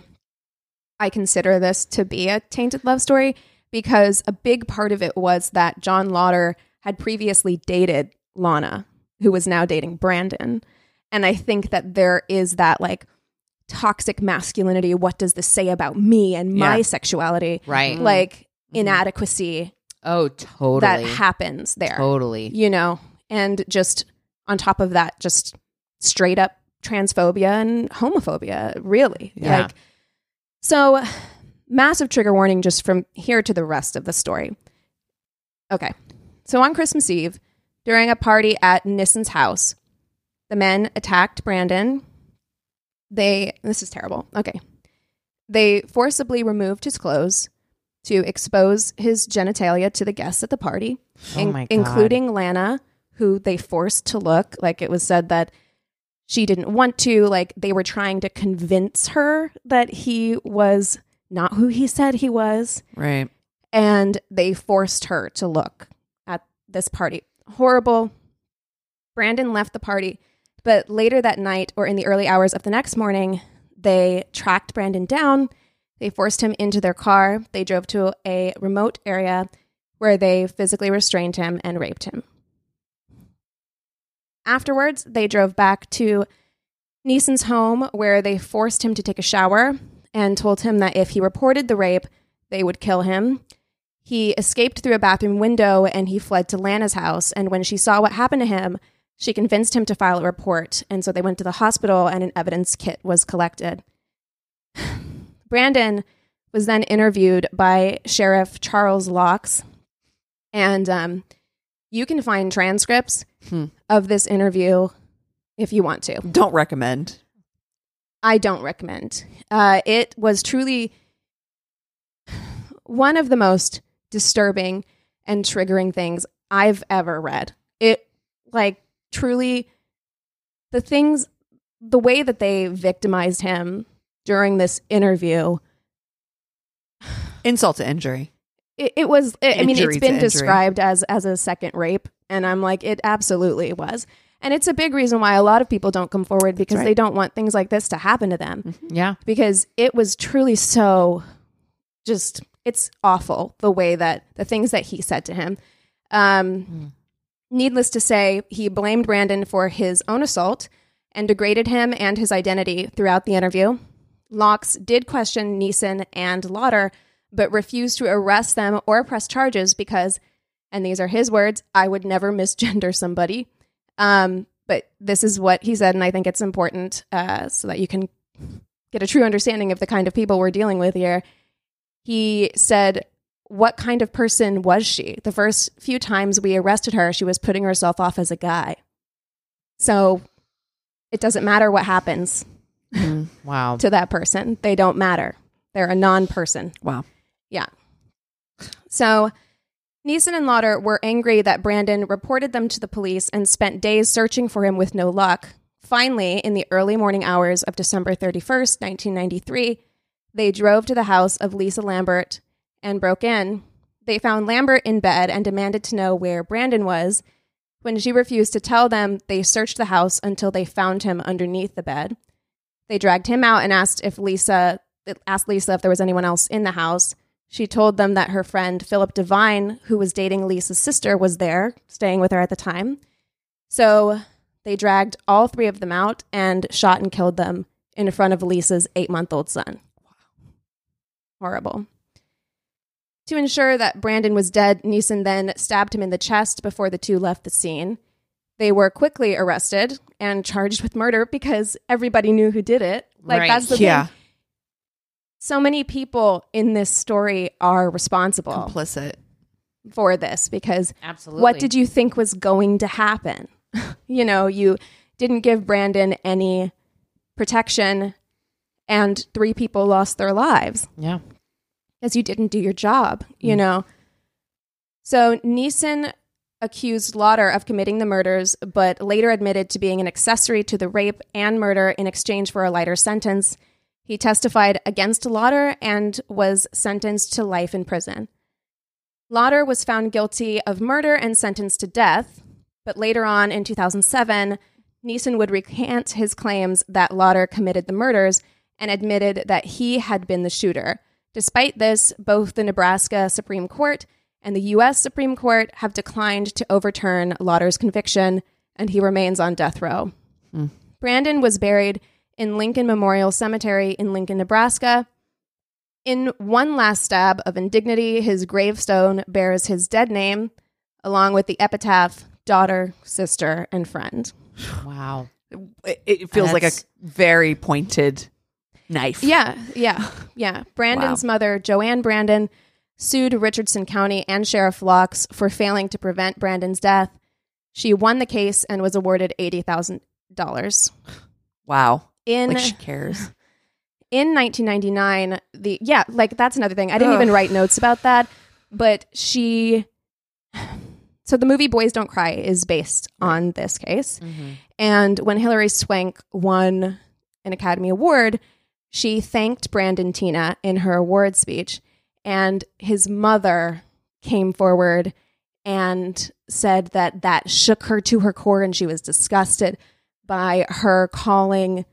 [1.00, 3.36] I consider this to be a tainted love story
[3.72, 8.86] because a big part of it was that John Lotter had previously dated Lana,
[9.22, 10.64] who was now dating Brandon.
[11.12, 13.06] And I think that there is that like
[13.68, 14.94] toxic masculinity.
[14.94, 16.84] What does this say about me and my Yeah.
[16.84, 17.62] sexuality?
[17.66, 17.98] Right.
[17.98, 18.02] Mm.
[18.02, 18.78] Like mm-hmm.
[18.78, 19.74] inadequacy
[20.04, 20.80] oh, totally.
[20.82, 22.50] that happens there, Totally.
[22.50, 23.00] you know?
[23.30, 24.06] And just
[24.48, 25.56] on top of that, just
[26.00, 29.32] straight up transphobia and homophobia, really.
[29.36, 29.62] Yeah.
[29.62, 29.72] Like,
[30.62, 31.04] so
[31.68, 34.56] massive trigger warning just from here to the rest of the story.
[35.72, 35.92] Okay.
[36.46, 37.40] So on Christmas Eve,
[37.86, 39.76] during a party at Nissen's house,
[40.50, 42.04] the men attacked Brandon.
[43.12, 44.28] They, this is terrible.
[44.36, 44.60] Okay.
[45.48, 47.50] They forcibly removed his clothes
[48.06, 50.98] to expose his genitalia to the guests at the party,
[51.36, 51.68] Oh in- my God.
[51.72, 52.80] including Lana,
[53.14, 54.56] who they forced to look.
[54.62, 55.52] Like it was said that
[56.30, 57.26] she didn't want to.
[57.26, 61.00] Like they were trying to convince her that he was
[61.30, 62.84] not who he said he was.
[62.96, 63.30] Right.
[63.74, 65.90] And they forced her to look
[66.28, 67.24] at this party.
[67.56, 68.12] Horrible.
[69.16, 70.20] Brandon left the party,
[70.64, 73.42] but later that night or in the early hours of the next morning,
[73.76, 75.50] they tracked Brandon down.
[76.00, 77.44] They forced him into their car.
[77.52, 79.50] They drove to a remote area
[79.98, 82.24] where they physically restrained him and raped him.
[84.50, 86.26] Afterwards, they drove back to
[87.06, 89.76] Nissen's home where they forced him to take a shower
[90.12, 92.08] and told him that if he reported the rape,
[92.50, 93.42] they would kill him.
[94.02, 97.32] He escaped through a bathroom window and he fled to Lana's house.
[97.34, 98.80] And when she saw what happened to him,
[99.16, 100.82] she convinced him to file a report.
[100.90, 103.84] And so they went to the hospital and an evidence kit was collected.
[105.48, 106.04] Brandon
[106.52, 109.62] was then interviewed by Sheriff Charles Laux.
[110.52, 111.24] And um,
[111.92, 113.66] you can find transcripts Hmm.
[113.90, 114.90] of this interview
[115.58, 116.20] if you want to.
[116.22, 117.20] Don't recommend.
[118.22, 119.24] I don't recommend.
[119.50, 120.92] Uh, it was truly
[122.84, 123.82] one of the most
[124.12, 124.84] disturbing
[125.26, 127.54] and triggering things I've ever read.
[127.80, 128.08] It,
[128.52, 128.82] like,
[129.12, 129.70] truly,
[130.72, 131.28] the things,
[131.80, 133.86] the way that they victimized him
[134.26, 135.58] during this interview,
[137.46, 138.32] Insult to injury.
[138.78, 142.10] it, it was, I mean, it's been described as, as a second rape.
[142.30, 144.06] And I'm like, it absolutely was.
[144.42, 146.86] And it's a big reason why a lot of people don't come forward because right.
[146.86, 149.16] they don't want things like this to happen to them Yeah.
[149.26, 151.24] because it was truly so
[152.06, 155.58] just it's awful the way that the things that he said to him
[156.12, 156.94] um
[157.52, 160.70] needless to say he blamed brandon for his own assault
[161.12, 163.78] and degraded him and his identity throughout the interview
[164.32, 166.92] Laux did question Nissen and Lotter
[167.32, 170.20] but refused to arrest them or press charges because
[170.72, 173.48] and these are his words i would never misgender somebody
[173.98, 177.80] um, but this is what he said and i think it's important uh, so that
[177.80, 178.08] you can
[178.92, 181.22] get a true understanding of the kind of people we're dealing with here.
[182.06, 183.06] He said,
[183.48, 185.18] What kind of person was she?
[185.24, 188.78] The first few times we arrested her, she was putting herself off as a guy.
[189.78, 190.22] So
[191.12, 192.46] it doesn't matter what happens
[193.44, 193.78] Wow.
[193.78, 195.36] to that person, they don't matter.
[195.74, 196.72] They're a non person.
[196.82, 197.06] Wow.
[197.52, 197.68] Yeah.
[198.90, 199.30] So
[200.10, 204.10] Nissen and Lotter were angry that Brandon reported them to the police and spent days
[204.10, 205.50] searching for him with no luck.
[205.84, 209.78] Finally, in the early morning hours of December 31st, 1993,
[210.34, 212.42] they drove to the house of Lisa Lambert
[212.82, 213.62] and broke in.
[214.04, 217.22] They found Lambert in bed and demanded to know where Brandon was.
[217.84, 221.76] When she refused to tell them, they searched the house until they found him underneath
[221.76, 222.18] the bed.
[222.88, 224.80] They dragged him out and asked if Lisa
[225.28, 227.14] asked Lisa if there was anyone else in the house.
[227.52, 231.74] She told them that her friend Phillip DeVine, who was dating Lisa's sister, was there,
[231.88, 233.00] staying with her at the time.
[233.68, 234.22] So
[234.64, 237.66] they dragged all three of them out and shot and killed them
[237.98, 239.80] in front of Lisa's eight month old son.
[240.04, 240.12] Wow.
[241.42, 241.86] Horrible.
[243.28, 246.98] To ensure that Brandon was dead, Nissen then stabbed him in the chest before the
[246.98, 247.98] two left the scene.
[248.58, 253.08] They were quickly arrested and charged with murder because everybody knew who did it.
[253.24, 253.48] Like Right.
[253.48, 254.06] that's the Yeah.
[254.08, 254.16] thing.
[255.40, 259.14] So many people in this story are responsible Complicit.
[259.92, 261.42] for this because Absolutely.
[261.42, 263.48] what did you think was going to happen?
[264.08, 264.78] you know, you
[265.18, 266.74] didn't give Brandon any
[267.38, 268.14] protection
[268.90, 271.20] and three people lost their lives Yeah.
[272.00, 273.60] because you didn't do your job, you mm.
[273.60, 273.86] know?
[275.04, 276.12] So Nissen
[276.62, 280.90] accused Lotter of committing the murders, but later admitted to being an accessory to the
[280.90, 283.58] rape and murder in exchange for a lighter sentence.
[284.10, 288.28] He testified against Lotter and was sentenced to life in prison.
[289.30, 292.42] Lotter was found guilty of murder and sentenced to death,
[292.84, 294.58] but later on in 2007,
[295.04, 298.42] Nissen would recant his claims that Lotter committed the murders
[298.80, 301.02] and admitted that he had been the shooter.
[301.36, 304.08] Despite this, both the Nebraska Supreme Court
[304.42, 305.00] and the U.S.
[305.00, 308.42] Supreme Court have declined to overturn Lotter's conviction,
[308.76, 310.14] and he remains on death row.
[310.52, 310.66] Hmm.
[311.00, 312.02] Brandon was buried
[312.40, 315.08] in Lincoln Memorial Cemetery in Lincoln, Nebraska.
[316.06, 320.50] In one last stab of indignity, his gravestone bears his dead name,
[321.04, 324.32] along with the epitaph daughter, sister, and friend.
[324.86, 325.30] Wow.
[325.86, 328.28] It, it feels like a very pointed
[328.88, 329.22] knife.
[329.22, 330.64] Yeah, yeah, yeah.
[330.76, 332.50] Brandon's mother, JoAnn Brandon,
[332.98, 337.10] sued Richardson County and Sheriff Laux for failing to prevent Brandon's death.
[337.74, 340.02] She won the case and was awarded eighty thousand
[340.34, 340.92] dollars.
[341.66, 342.10] Wow.
[342.30, 343.32] In Like she cares.
[344.12, 346.92] in 1999, the yeah, like that's another thing.
[346.92, 347.22] I didn't Ugh.
[347.22, 348.28] even write notes about that,
[348.72, 349.86] but she.
[351.24, 354.54] So the movie Boys Don't Cry is based on this case, mm-hmm.
[354.78, 357.00] and when Hilary Swank won
[357.46, 358.40] an Academy Award,
[358.90, 361.82] she thanked Brandon Teena in her award speech,
[362.26, 363.84] and his mother
[364.22, 365.14] came forward
[365.66, 369.78] and said that that shook her to her core, and she was disgusted
[370.26, 371.86] by her calling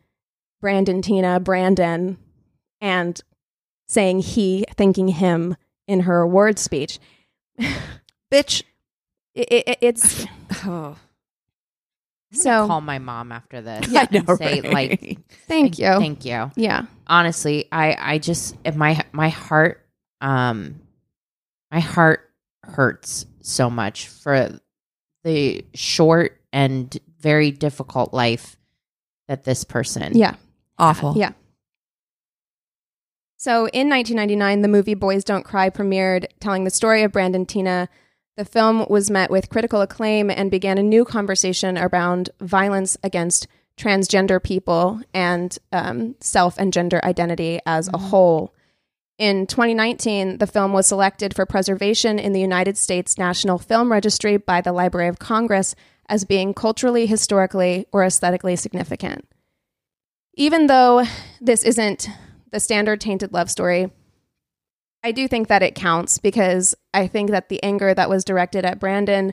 [0.60, 2.18] Brandon Teena Brandon
[2.80, 3.20] and
[3.88, 5.56] saying he, thanking him
[5.86, 6.98] in her award speech.
[8.32, 8.62] Bitch.
[9.34, 10.26] It, it, it's
[10.64, 10.96] Oh,
[12.32, 13.86] So- call my mom after this.
[13.94, 14.72] And know, say right?
[14.72, 15.86] like, thank you.
[15.86, 16.50] thank you.
[16.56, 16.86] yeah.
[17.06, 19.86] honestly i i just if my my heart
[20.20, 20.80] um
[21.70, 22.28] my heart
[22.64, 24.58] hurts so much for
[25.22, 28.56] the short and very difficult life
[29.28, 30.34] that this person Yeah.
[30.78, 31.14] Awful.
[31.16, 31.32] Yeah.
[33.36, 37.88] So in 1999, the movie Boys Don't Cry premiered, telling the story of Brandon Teena.
[38.36, 43.46] The film was met with critical acclaim and began a new conversation around violence against
[43.78, 48.52] transgender people and um, self and gender identity as a whole.
[49.18, 54.36] In 2019, the film was selected for preservation in the United States National Film Registry
[54.36, 55.74] by the Library of Congress
[56.08, 59.26] as being culturally, historically, or aesthetically significant.
[60.36, 61.04] Even though
[61.40, 62.08] this isn't
[62.52, 63.90] the standard tainted love story,
[65.02, 68.64] I do think that it counts because I think that the anger that was directed
[68.64, 69.32] at Brandon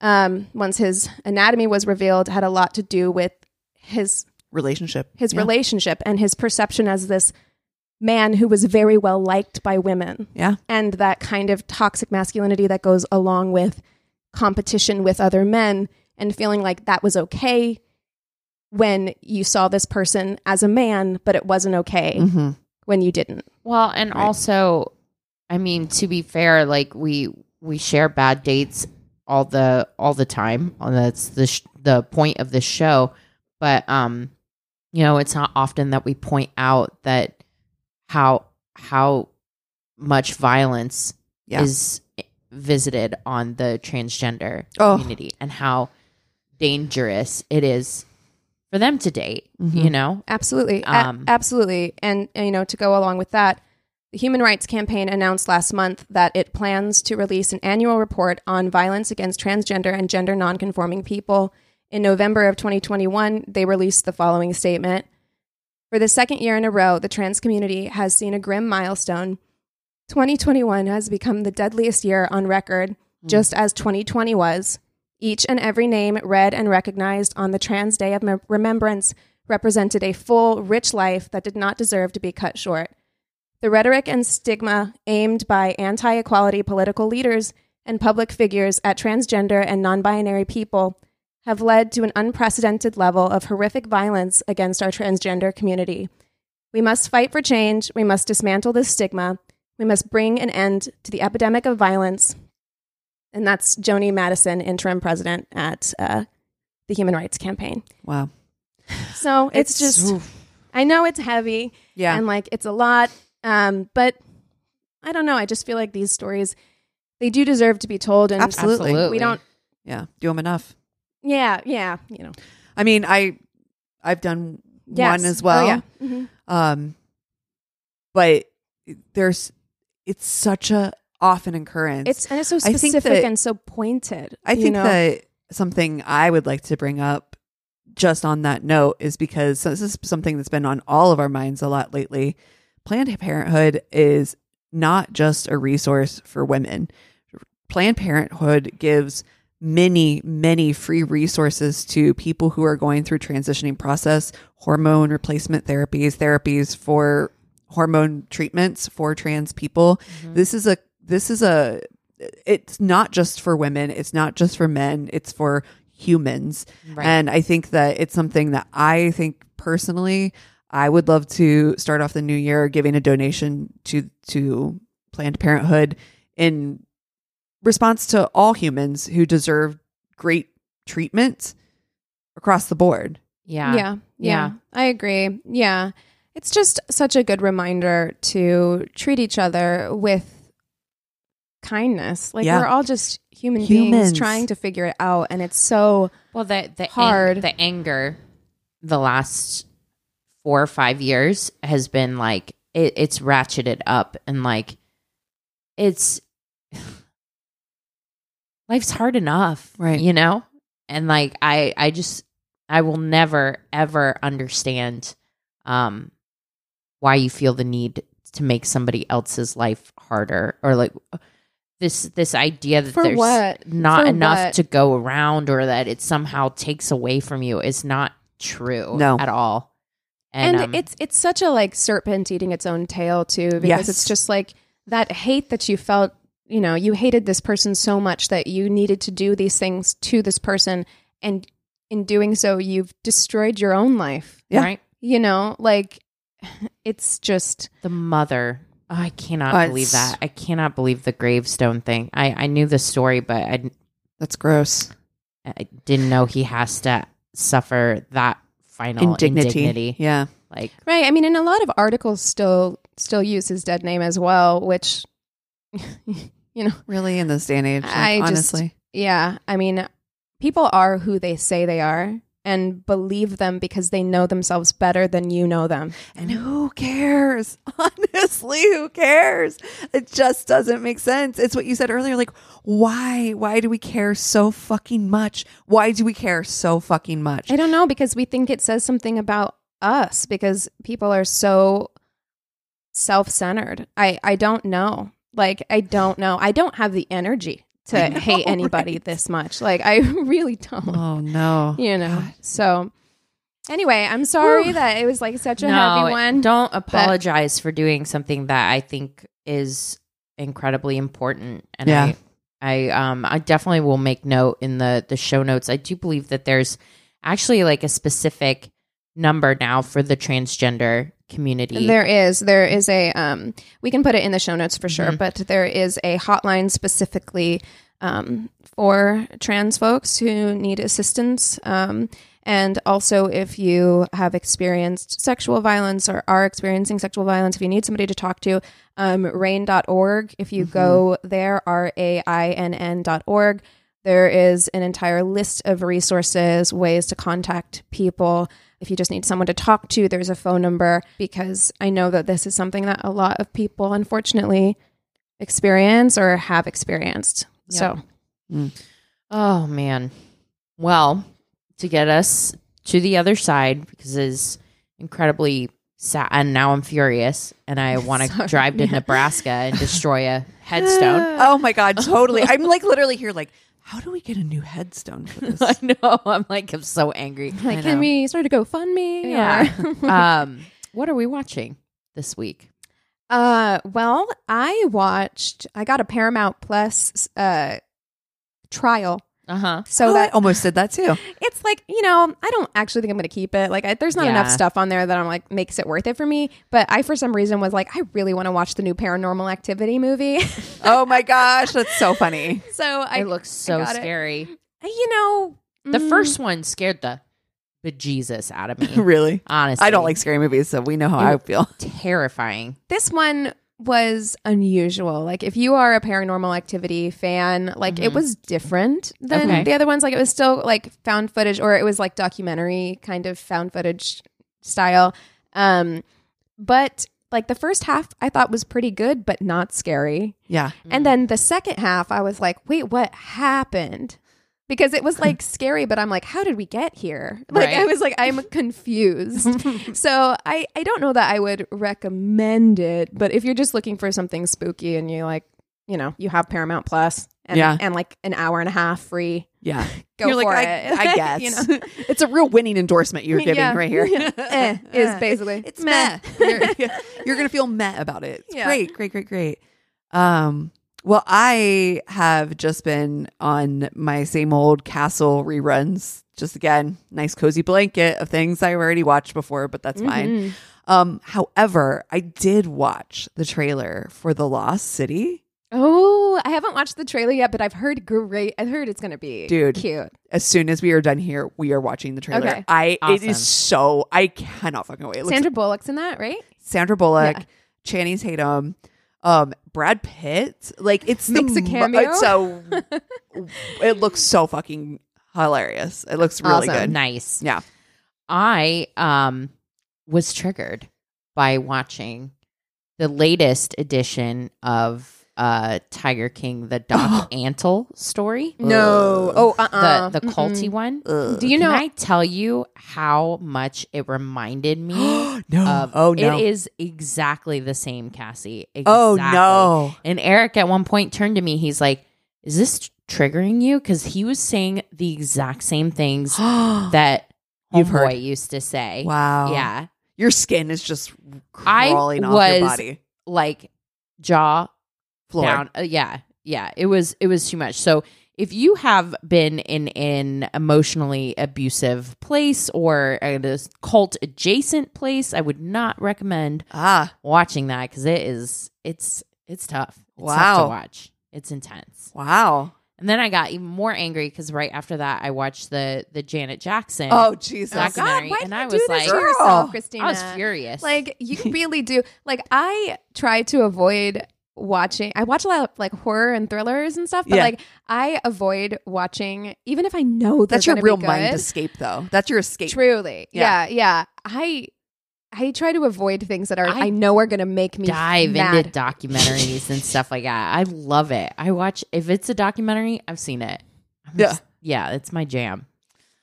[0.00, 3.32] um, once his anatomy was revealed had a lot to do with
[3.74, 5.10] his Relationship.
[5.16, 5.40] his Yeah.
[5.40, 7.32] relationship and his perception as this
[8.00, 10.56] man who was very well liked by women Yeah.
[10.68, 13.80] and that kind of toxic masculinity that goes along with
[14.32, 15.88] competition with other men
[16.18, 17.78] and feeling like that was okay
[18.72, 22.50] when you saw this person as a man but it wasn't okay hmm
[22.86, 24.24] when you didn't well and Right.
[24.24, 24.92] also
[25.50, 27.28] i mean to be fair like we
[27.60, 28.86] we share bad dates
[29.26, 33.12] all the all the time that's the sh- the point of this show
[33.60, 34.30] but um
[34.92, 37.44] you know it's not often that we point out that
[38.08, 39.28] how how
[39.98, 41.14] much violence
[41.46, 41.62] Yeah.
[41.62, 42.00] is
[42.50, 44.96] visited on the transgender Oh.
[44.96, 45.90] community and how
[46.58, 48.04] dangerous it is
[48.72, 49.84] for them to date Mhm.
[49.84, 50.82] you know Absolutely.
[50.82, 51.94] A- Um, absolutely.
[52.02, 53.60] And, and, you know, to go along with that,
[54.12, 58.40] the Human Rights Campaign announced last month that it plans to release an annual report
[58.46, 61.52] on violence against transgender and gender nonconforming people.
[61.90, 65.06] In November of 2021, they released the following statement.
[65.90, 69.38] For the second year in a row, the trans community has seen a grim milestone.
[70.08, 72.96] 2021 has become the deadliest year on record,
[73.26, 74.78] just as 2020 was.
[75.22, 79.14] Each and every name read and recognized on the Trans Day of Mem- Remembrance
[79.46, 82.90] represented a full, rich life that did not deserve to be cut short.
[83.60, 87.54] The rhetoric and stigma aimed by anti equality political leaders
[87.86, 90.98] and public figures at transgender and non binary people
[91.46, 96.08] have led to an unprecedented level of horrific violence against our transgender community.
[96.72, 97.92] We must fight for change.
[97.94, 99.38] We must dismantle this stigma.
[99.78, 102.34] We must bring an end to the epidemic of violence.
[103.32, 106.24] And that's Joni Madison, interim president at uh,
[106.88, 107.82] the Human Rights Campaign.
[108.04, 108.28] Wow.
[109.14, 110.34] So it's, just, oof.
[110.74, 112.16] I know it's heavy yeah.
[112.16, 113.10] and like it's a lot,
[113.42, 114.16] um, but
[115.02, 115.36] I don't know.
[115.36, 116.54] I just feel like these stories,
[117.20, 118.32] they do deserve to be told.
[118.32, 118.90] And Absolutely.
[118.90, 119.10] Absolutely.
[119.10, 119.40] we don't,
[119.84, 120.06] yeah.
[120.20, 120.74] Do them enough.
[121.22, 122.32] yeah, yeah, you know,
[122.76, 123.38] I mean, I
[124.02, 125.20] I've done Yes.
[125.20, 125.64] one as well.
[125.64, 125.80] Oh, yeah.
[126.02, 126.28] Mhm.
[126.48, 126.94] Um,
[128.12, 128.44] but
[129.14, 129.52] there's
[130.04, 130.92] it's such a
[131.22, 132.08] often occurrence.
[132.08, 134.36] It's and it's so specific that- and so pointed.
[134.44, 134.82] I think know?
[134.82, 137.36] that something I would like to bring up
[137.94, 141.28] just on that note is because this is something that's been on all of our
[141.28, 142.36] minds a lot lately.
[142.84, 144.36] Planned Parenthood is
[144.72, 146.88] not just a resource for women.
[147.68, 149.24] Planned Parenthood gives
[149.60, 156.16] many, many free resources to people who are going through transitioning process, hormone replacement therapies,
[156.16, 157.30] therapies for
[157.68, 160.00] hormone treatments for trans people.
[160.22, 160.34] Mm-hmm.
[160.34, 161.80] This is a this is a
[162.46, 166.66] it's not just for women, it's not just for men, it's for humans.
[166.92, 167.06] Right.
[167.06, 170.32] And I think that it's something that I think personally
[170.70, 174.80] I would love to start off the new year giving a donation to to
[175.12, 175.96] Planned Parenthood
[176.36, 176.84] in
[177.62, 179.78] response to all humans who deserve
[180.16, 180.50] great
[180.86, 181.54] treatment
[182.36, 183.20] across the board.
[183.44, 185.40] yeah yeah, yeah, I agree.
[185.44, 185.90] Yeah.
[186.34, 190.41] It's just such a good reminder to treat each other with
[191.62, 192.34] kindness.
[192.34, 192.58] Like Yeah.
[192.60, 193.90] we're all just human Humans.
[194.10, 197.42] beings trying to figure it out and it's so Well, the the ang- Hard.
[197.42, 198.16] the anger,
[198.82, 199.66] the last
[200.44, 204.76] four or five years has been like it, it's ratcheted up, and like
[205.76, 206.20] it's
[208.68, 210.00] life's hard enough, Right.
[210.00, 210.42] You know,
[210.88, 212.24] and like I I just
[212.68, 215.14] I will never ever understand
[215.64, 216.10] um
[217.00, 218.02] why you feel the need
[218.32, 220.92] to make somebody else's life harder or like
[221.82, 223.66] this this idea that For there's what?
[223.66, 224.54] not For enough what?
[224.54, 229.18] to go around or that it somehow takes away from you is not true No.
[229.20, 229.74] at all
[230.32, 233.68] And, and um, it's it's such a like serpent eating its own tail too because
[233.68, 233.88] Yes.
[233.88, 234.54] it's just like
[234.86, 236.12] that hate that you felt
[236.46, 239.94] you know you hated this person so much that you needed to do these things
[239.94, 240.86] to this person
[241.22, 241.46] and
[241.90, 244.60] in doing so you've destroyed your own life Yeah.
[244.62, 244.80] right.
[245.00, 245.98] you know like
[246.84, 248.60] it's just The mother.
[248.92, 250.18] Oh, I cannot Uh, believe it's- that.
[250.20, 252.10] I cannot believe the gravestone thing.
[252.12, 253.70] I, I knew the story, but I,
[254.20, 254.90] That's gross.
[255.46, 257.04] I didn't know he has to
[257.34, 259.48] suffer that final Indignity.
[259.64, 259.96] indignity.
[259.98, 260.26] Yeah.
[260.54, 264.02] Like, right i mean and a lot of articles still still use his dead name
[264.02, 265.02] as well which
[266.52, 267.82] you know Really in this day and age.
[267.84, 268.74] like, I just- honestly.
[268.92, 269.88] Yeah, I mean,
[270.40, 275.06] people are who they say they are and believe them because they know themselves better
[275.06, 275.92] than you know them.
[276.14, 277.58] And who cares?
[277.78, 279.58] Honestly, who cares?
[279.92, 281.38] It just doesn't make sense.
[281.38, 282.16] It's what you said earlier.
[282.16, 282.32] Like,
[282.62, 283.32] why?
[283.32, 285.44] Why do we care so fucking much?
[285.66, 287.50] Why do we care so fucking much?
[287.50, 291.90] I don't know because we think it says something about us because people are so
[292.92, 293.86] self-centered.
[293.96, 295.10] I I don't know.
[295.34, 296.38] Like I don't know.
[296.40, 299.04] I don't have the energy to know, hate anybody right?
[299.04, 299.60] this much.
[299.60, 300.88] Like I really don't.
[300.96, 301.74] Oh no.
[301.78, 302.22] You know.
[302.40, 302.90] So
[303.68, 304.72] anyway, I'm sorry Whew.
[304.74, 306.40] that it was like such a no, heavy one.
[306.40, 309.98] don't apologize for doing something that I think is
[310.38, 311.68] incredibly important.
[311.78, 312.04] And Yeah.
[312.04, 312.16] I,
[312.64, 315.68] I, um, I definitely will make note in the the show notes.
[315.68, 316.78] I do believe that there's
[317.24, 318.70] actually like a specific
[319.16, 321.86] number now for the transgender community.
[321.86, 322.40] There is.
[322.40, 325.18] There is a um we can put it in the show notes for sure, Mhm.
[325.18, 327.60] but there is a hotline specifically
[328.00, 331.58] um for trans folks who need assistance.
[331.64, 332.08] Um
[332.44, 337.68] and also if you have experienced sexual violence or are experiencing sexual violence, if you
[337.68, 338.60] need somebody to talk to,
[338.96, 340.34] um rainn.org.
[340.38, 343.62] If you go there, R A I N N dot org,
[344.04, 348.48] there is an entire list of resources, ways to contact people.
[348.82, 352.10] If you just need someone to talk to, there's a phone number because I know
[352.10, 354.76] that this is something that a lot of people unfortunately
[355.40, 357.46] experience or have experienced.
[357.70, 357.98] So,
[358.52, 358.70] mm.
[359.30, 360.10] Oh man.
[360.76, 361.24] Well,
[361.78, 362.54] to get us
[362.86, 364.58] to the other side because it's
[364.98, 368.90] incredibly sad and now I'm furious and I want to drive to Yeah.
[368.92, 371.36] Nebraska and destroy a headstone.
[371.40, 372.42] Oh my god, totally.
[372.42, 373.50] I'm like literally here like
[373.82, 375.60] how do we get a new headstone for this?
[375.62, 376.18] I know.
[376.26, 377.50] I'm like I'm so angry.
[377.62, 377.82] like, know.
[377.82, 379.24] can we start a GoFundMe?
[379.24, 379.72] Yeah.
[380.02, 380.60] Or- um
[380.92, 381.76] what are we watching
[382.14, 382.68] this week?
[383.30, 385.66] Uh, well, I watched.
[385.74, 387.78] I got a Paramount Plus uh
[388.70, 389.82] trial, Uh-huh.
[389.86, 391.16] so Oh, I that almost did that too.
[391.42, 393.70] it's like you know I don't actually think I'm going to keep it.
[393.70, 396.16] Like, I, there's not enough stuff on there that I'm like makes it worth it
[396.16, 396.50] for me.
[396.70, 399.50] But I, for some reason, was like I really want to watch the new Paranormal
[399.50, 400.38] Activity movie.
[400.84, 402.60] Oh my gosh, that's so funny.
[402.72, 404.00] so I, it looks so got it.
[404.00, 404.48] scary.
[404.82, 407.20] you know, The mm, first one scared the
[407.86, 408.88] bejesus out of me.
[408.96, 409.42] really?
[409.46, 409.84] Honestly.
[409.86, 411.68] I don't like scary movies, so we know how I feel.
[411.78, 412.76] terrifying.
[412.88, 413.54] this one
[413.86, 415.24] was unusual.
[415.24, 418.14] Like if you are a paranormal activity fan, like it Mhm.
[418.14, 419.62] was different than Okay.
[419.64, 420.02] the other ones.
[420.02, 423.72] Like it was still like found footage or it was like documentary kind of found
[423.72, 424.22] footage
[424.60, 425.14] style.
[425.54, 426.02] Um
[426.58, 430.34] but like the first half I thought was pretty good but not scary.
[430.46, 430.70] Yeah.
[430.90, 434.16] And then the second half I was like, "Wait, what happened?"
[434.72, 437.42] Because it was like scary, but I'm like, how did we get here?
[437.50, 439.46] Like I was like, I'm confused.
[439.94, 443.98] So I, I don't know that I would recommend it, but if you're just looking
[443.98, 445.44] for something spooky and you like,
[445.86, 447.76] you know, you have Paramount Plus and, Yeah.
[447.78, 449.86] and like an hour and a half free, Yeah.
[450.18, 450.92] go You're for I, it.
[450.98, 451.40] I guess.
[451.42, 453.74] you know, it's a real winning endorsement you're giving Yeah.
[453.76, 454.06] right here.
[454.06, 454.30] Yeah.
[454.38, 456.18] Eh, is basically It's meh.
[456.40, 456.60] you're,
[457.26, 458.44] you're gonna feel meh about it.
[458.46, 458.64] It's Yeah.
[458.64, 459.58] great, great, great, great.
[460.12, 460.70] Um,
[461.02, 466.22] well, I have just been on my same old castle reruns.
[466.36, 470.28] Just again, nice cozy blanket of things I already watched before, but that's fine.
[470.28, 470.52] Mhm.
[470.86, 475.44] Um, however, I did watch the trailer for The Lost City.
[475.70, 478.54] Oh, I haven't watched the trailer yet, but I've heard great.
[478.58, 479.76] I've heard it's gonna be Dude.
[479.76, 480.10] cute.
[480.30, 482.46] As soon as we are done here, we are watching the trailer.
[482.46, 482.64] Okay.
[482.68, 483.28] I it Awesome.
[483.28, 485.16] is so I cannot fucking wait.
[485.16, 486.36] It looks Sandra Bullock's in that, right?
[486.58, 487.44] Sandra Bullock, Yeah.
[487.84, 488.74] Channing Tatum,
[489.22, 490.72] um, Brad Pitt.
[490.78, 492.12] Like it's Makes the a cameo?
[492.14, 492.62] so
[493.82, 495.00] it looks so fucking
[495.34, 496.04] hilarious.
[496.10, 496.82] It looks really Awesome.
[496.82, 496.90] good.
[496.90, 497.42] Nice.
[497.42, 497.60] Yeah.
[498.28, 499.50] I um
[500.06, 500.88] was triggered
[501.34, 502.32] by watching
[502.98, 508.54] the latest edition of uh Tiger King the Doc Antle story.
[508.60, 509.30] No.
[509.30, 509.34] Ugh.
[509.36, 511.02] Oh, uh, uh The the culty one.
[511.04, 511.40] Ugh.
[511.40, 511.74] Do you Can know?
[511.74, 514.94] I tell you how much it reminded me
[515.50, 515.66] no.
[515.66, 516.38] of oh no.
[516.38, 518.66] it is exactly the same Cassi.
[518.86, 519.96] oh no.
[520.04, 521.56] And Eric at one point turned to me.
[521.56, 522.06] He's like,
[522.44, 526.36] "Is this triggering you?" Because he was saying the exact same things
[526.92, 527.28] that
[527.74, 528.12] You've Homeboy heard.
[528.14, 529.02] used to say.
[529.04, 529.50] Wow.
[529.52, 529.86] Yeah.
[530.16, 531.10] Your skin is just
[531.66, 533.00] I crawling off was your body.
[533.26, 533.70] like
[534.20, 534.68] jaw
[535.32, 535.44] Floor.
[535.44, 535.70] down.
[535.76, 536.70] Uh, yeah, yeah.
[536.76, 537.74] It was it was too much.
[537.74, 538.04] So
[538.38, 543.38] if you have been in an emotionally abusive place or a
[543.82, 549.66] cult adjacent place, I would not recommend Ah, watching that because it is it's it's
[549.66, 549.98] tough.
[550.18, 550.62] It's tough Wow.
[550.62, 551.12] to watch.
[551.32, 552.10] It's intense.
[552.14, 552.72] wow.
[552.98, 556.22] And then I got even more angry because right after that I watched the the
[556.22, 557.08] Janet Jackson.
[557.10, 557.74] Oh, Jesus.
[557.76, 559.20] Oh, God, documentary, why and do I you was do this like, to Girl.
[559.22, 560.04] yourself, Christina?
[560.04, 560.82] I was furious.
[560.82, 562.02] Like you really do.
[562.24, 564.24] Like I try to avoid
[564.56, 565.12] watching.
[565.16, 567.44] I watch a lot of like horror and thrillers and stuff, but Yeah.
[567.44, 572.06] like I avoid watching even if I know That's your real be mind escape, though.
[572.10, 572.70] That's your escape.
[572.70, 573.66] Truly, Yeah.
[573.66, 573.68] yeah.
[573.68, 574.66] yeah, I
[575.34, 577.86] I try to avoid things that are I I, know are going to make me
[577.86, 578.54] dive mad.
[578.66, 580.54] into documentaries and stuff like that.
[580.54, 581.32] I love it.
[581.38, 583.62] I watch if it's a documentary, I've seen it.
[584.06, 584.26] I'm Yeah.
[584.26, 585.66] just- yeah, it's my jam.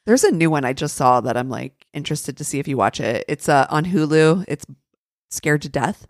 [0.06, 2.78] There's a new one I just saw that I'm like interested to see if you
[2.78, 3.26] watch it.
[3.28, 4.46] It's uh, on Hulu.
[4.48, 4.66] It's
[5.32, 6.06] Scared to Death.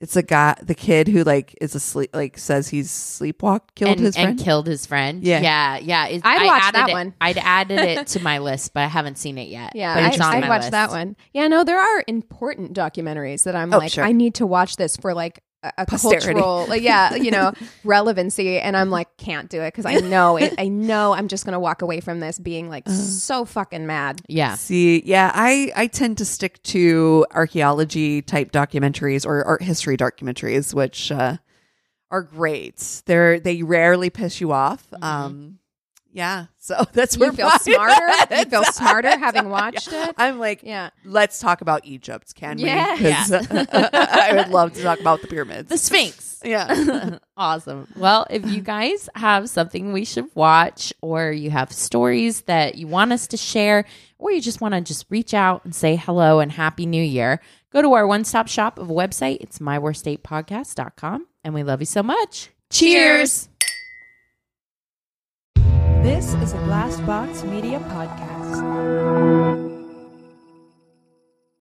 [0.00, 4.00] It's a guy, the kid who like is asleep, like says he's sleepwalked, killed and,
[4.00, 4.30] his friend.
[4.30, 5.22] and killed his friend.
[5.22, 5.40] Yeah.
[5.40, 6.06] yeah, yeah.
[6.06, 7.14] It- I'd I watch added that it- one.
[7.20, 9.76] I'd added it to my list, but I haven't seen it yet.
[9.76, 11.16] Yeah, but I, on I my watched that one.
[11.34, 14.02] Yeah, no, there are important documentaries that I'm Oh, like, sure.
[14.04, 16.32] I need to watch this for like a, a Posterity.
[16.32, 17.52] cultural, like, yeah, you know,
[17.84, 20.54] relevancy, and I'm like, can't do it because I know it.
[20.58, 24.20] I know I'm just gonna walk away from this being like so fucking mad.
[24.28, 29.96] Yeah, See, yeah, I I tend to stick to archaeology type documentaries or art history
[29.96, 31.36] documentaries, which uh,
[32.10, 33.02] are great.
[33.06, 34.84] They're they rarely piss you off.
[35.02, 35.59] Um,
[36.12, 38.34] yeah, so that's You feel smarter.
[38.36, 40.14] You feel smarter having watched it.
[40.18, 40.90] I'm like, Yeah.
[41.04, 42.64] let's talk about Egypt, can we?
[42.64, 42.96] Yeah.
[43.32, 45.68] I would love to talk about the pyramids.
[45.68, 46.40] the Sphinx.
[46.44, 47.18] yeah.
[47.36, 47.86] awesome.
[47.96, 52.86] Well, if you guys have something we should watch, or you have stories that you
[52.86, 53.84] want us to share,
[54.18, 57.40] or you just want to just reach out and say hello and happy new year,
[57.72, 59.38] go to our one stop shop of a website.
[59.40, 61.26] It's myworstdatepodcast.com.
[61.44, 62.50] And we love you so much.
[62.70, 63.48] Cheers.
[66.02, 69.69] This is a Glass Box Media podcast.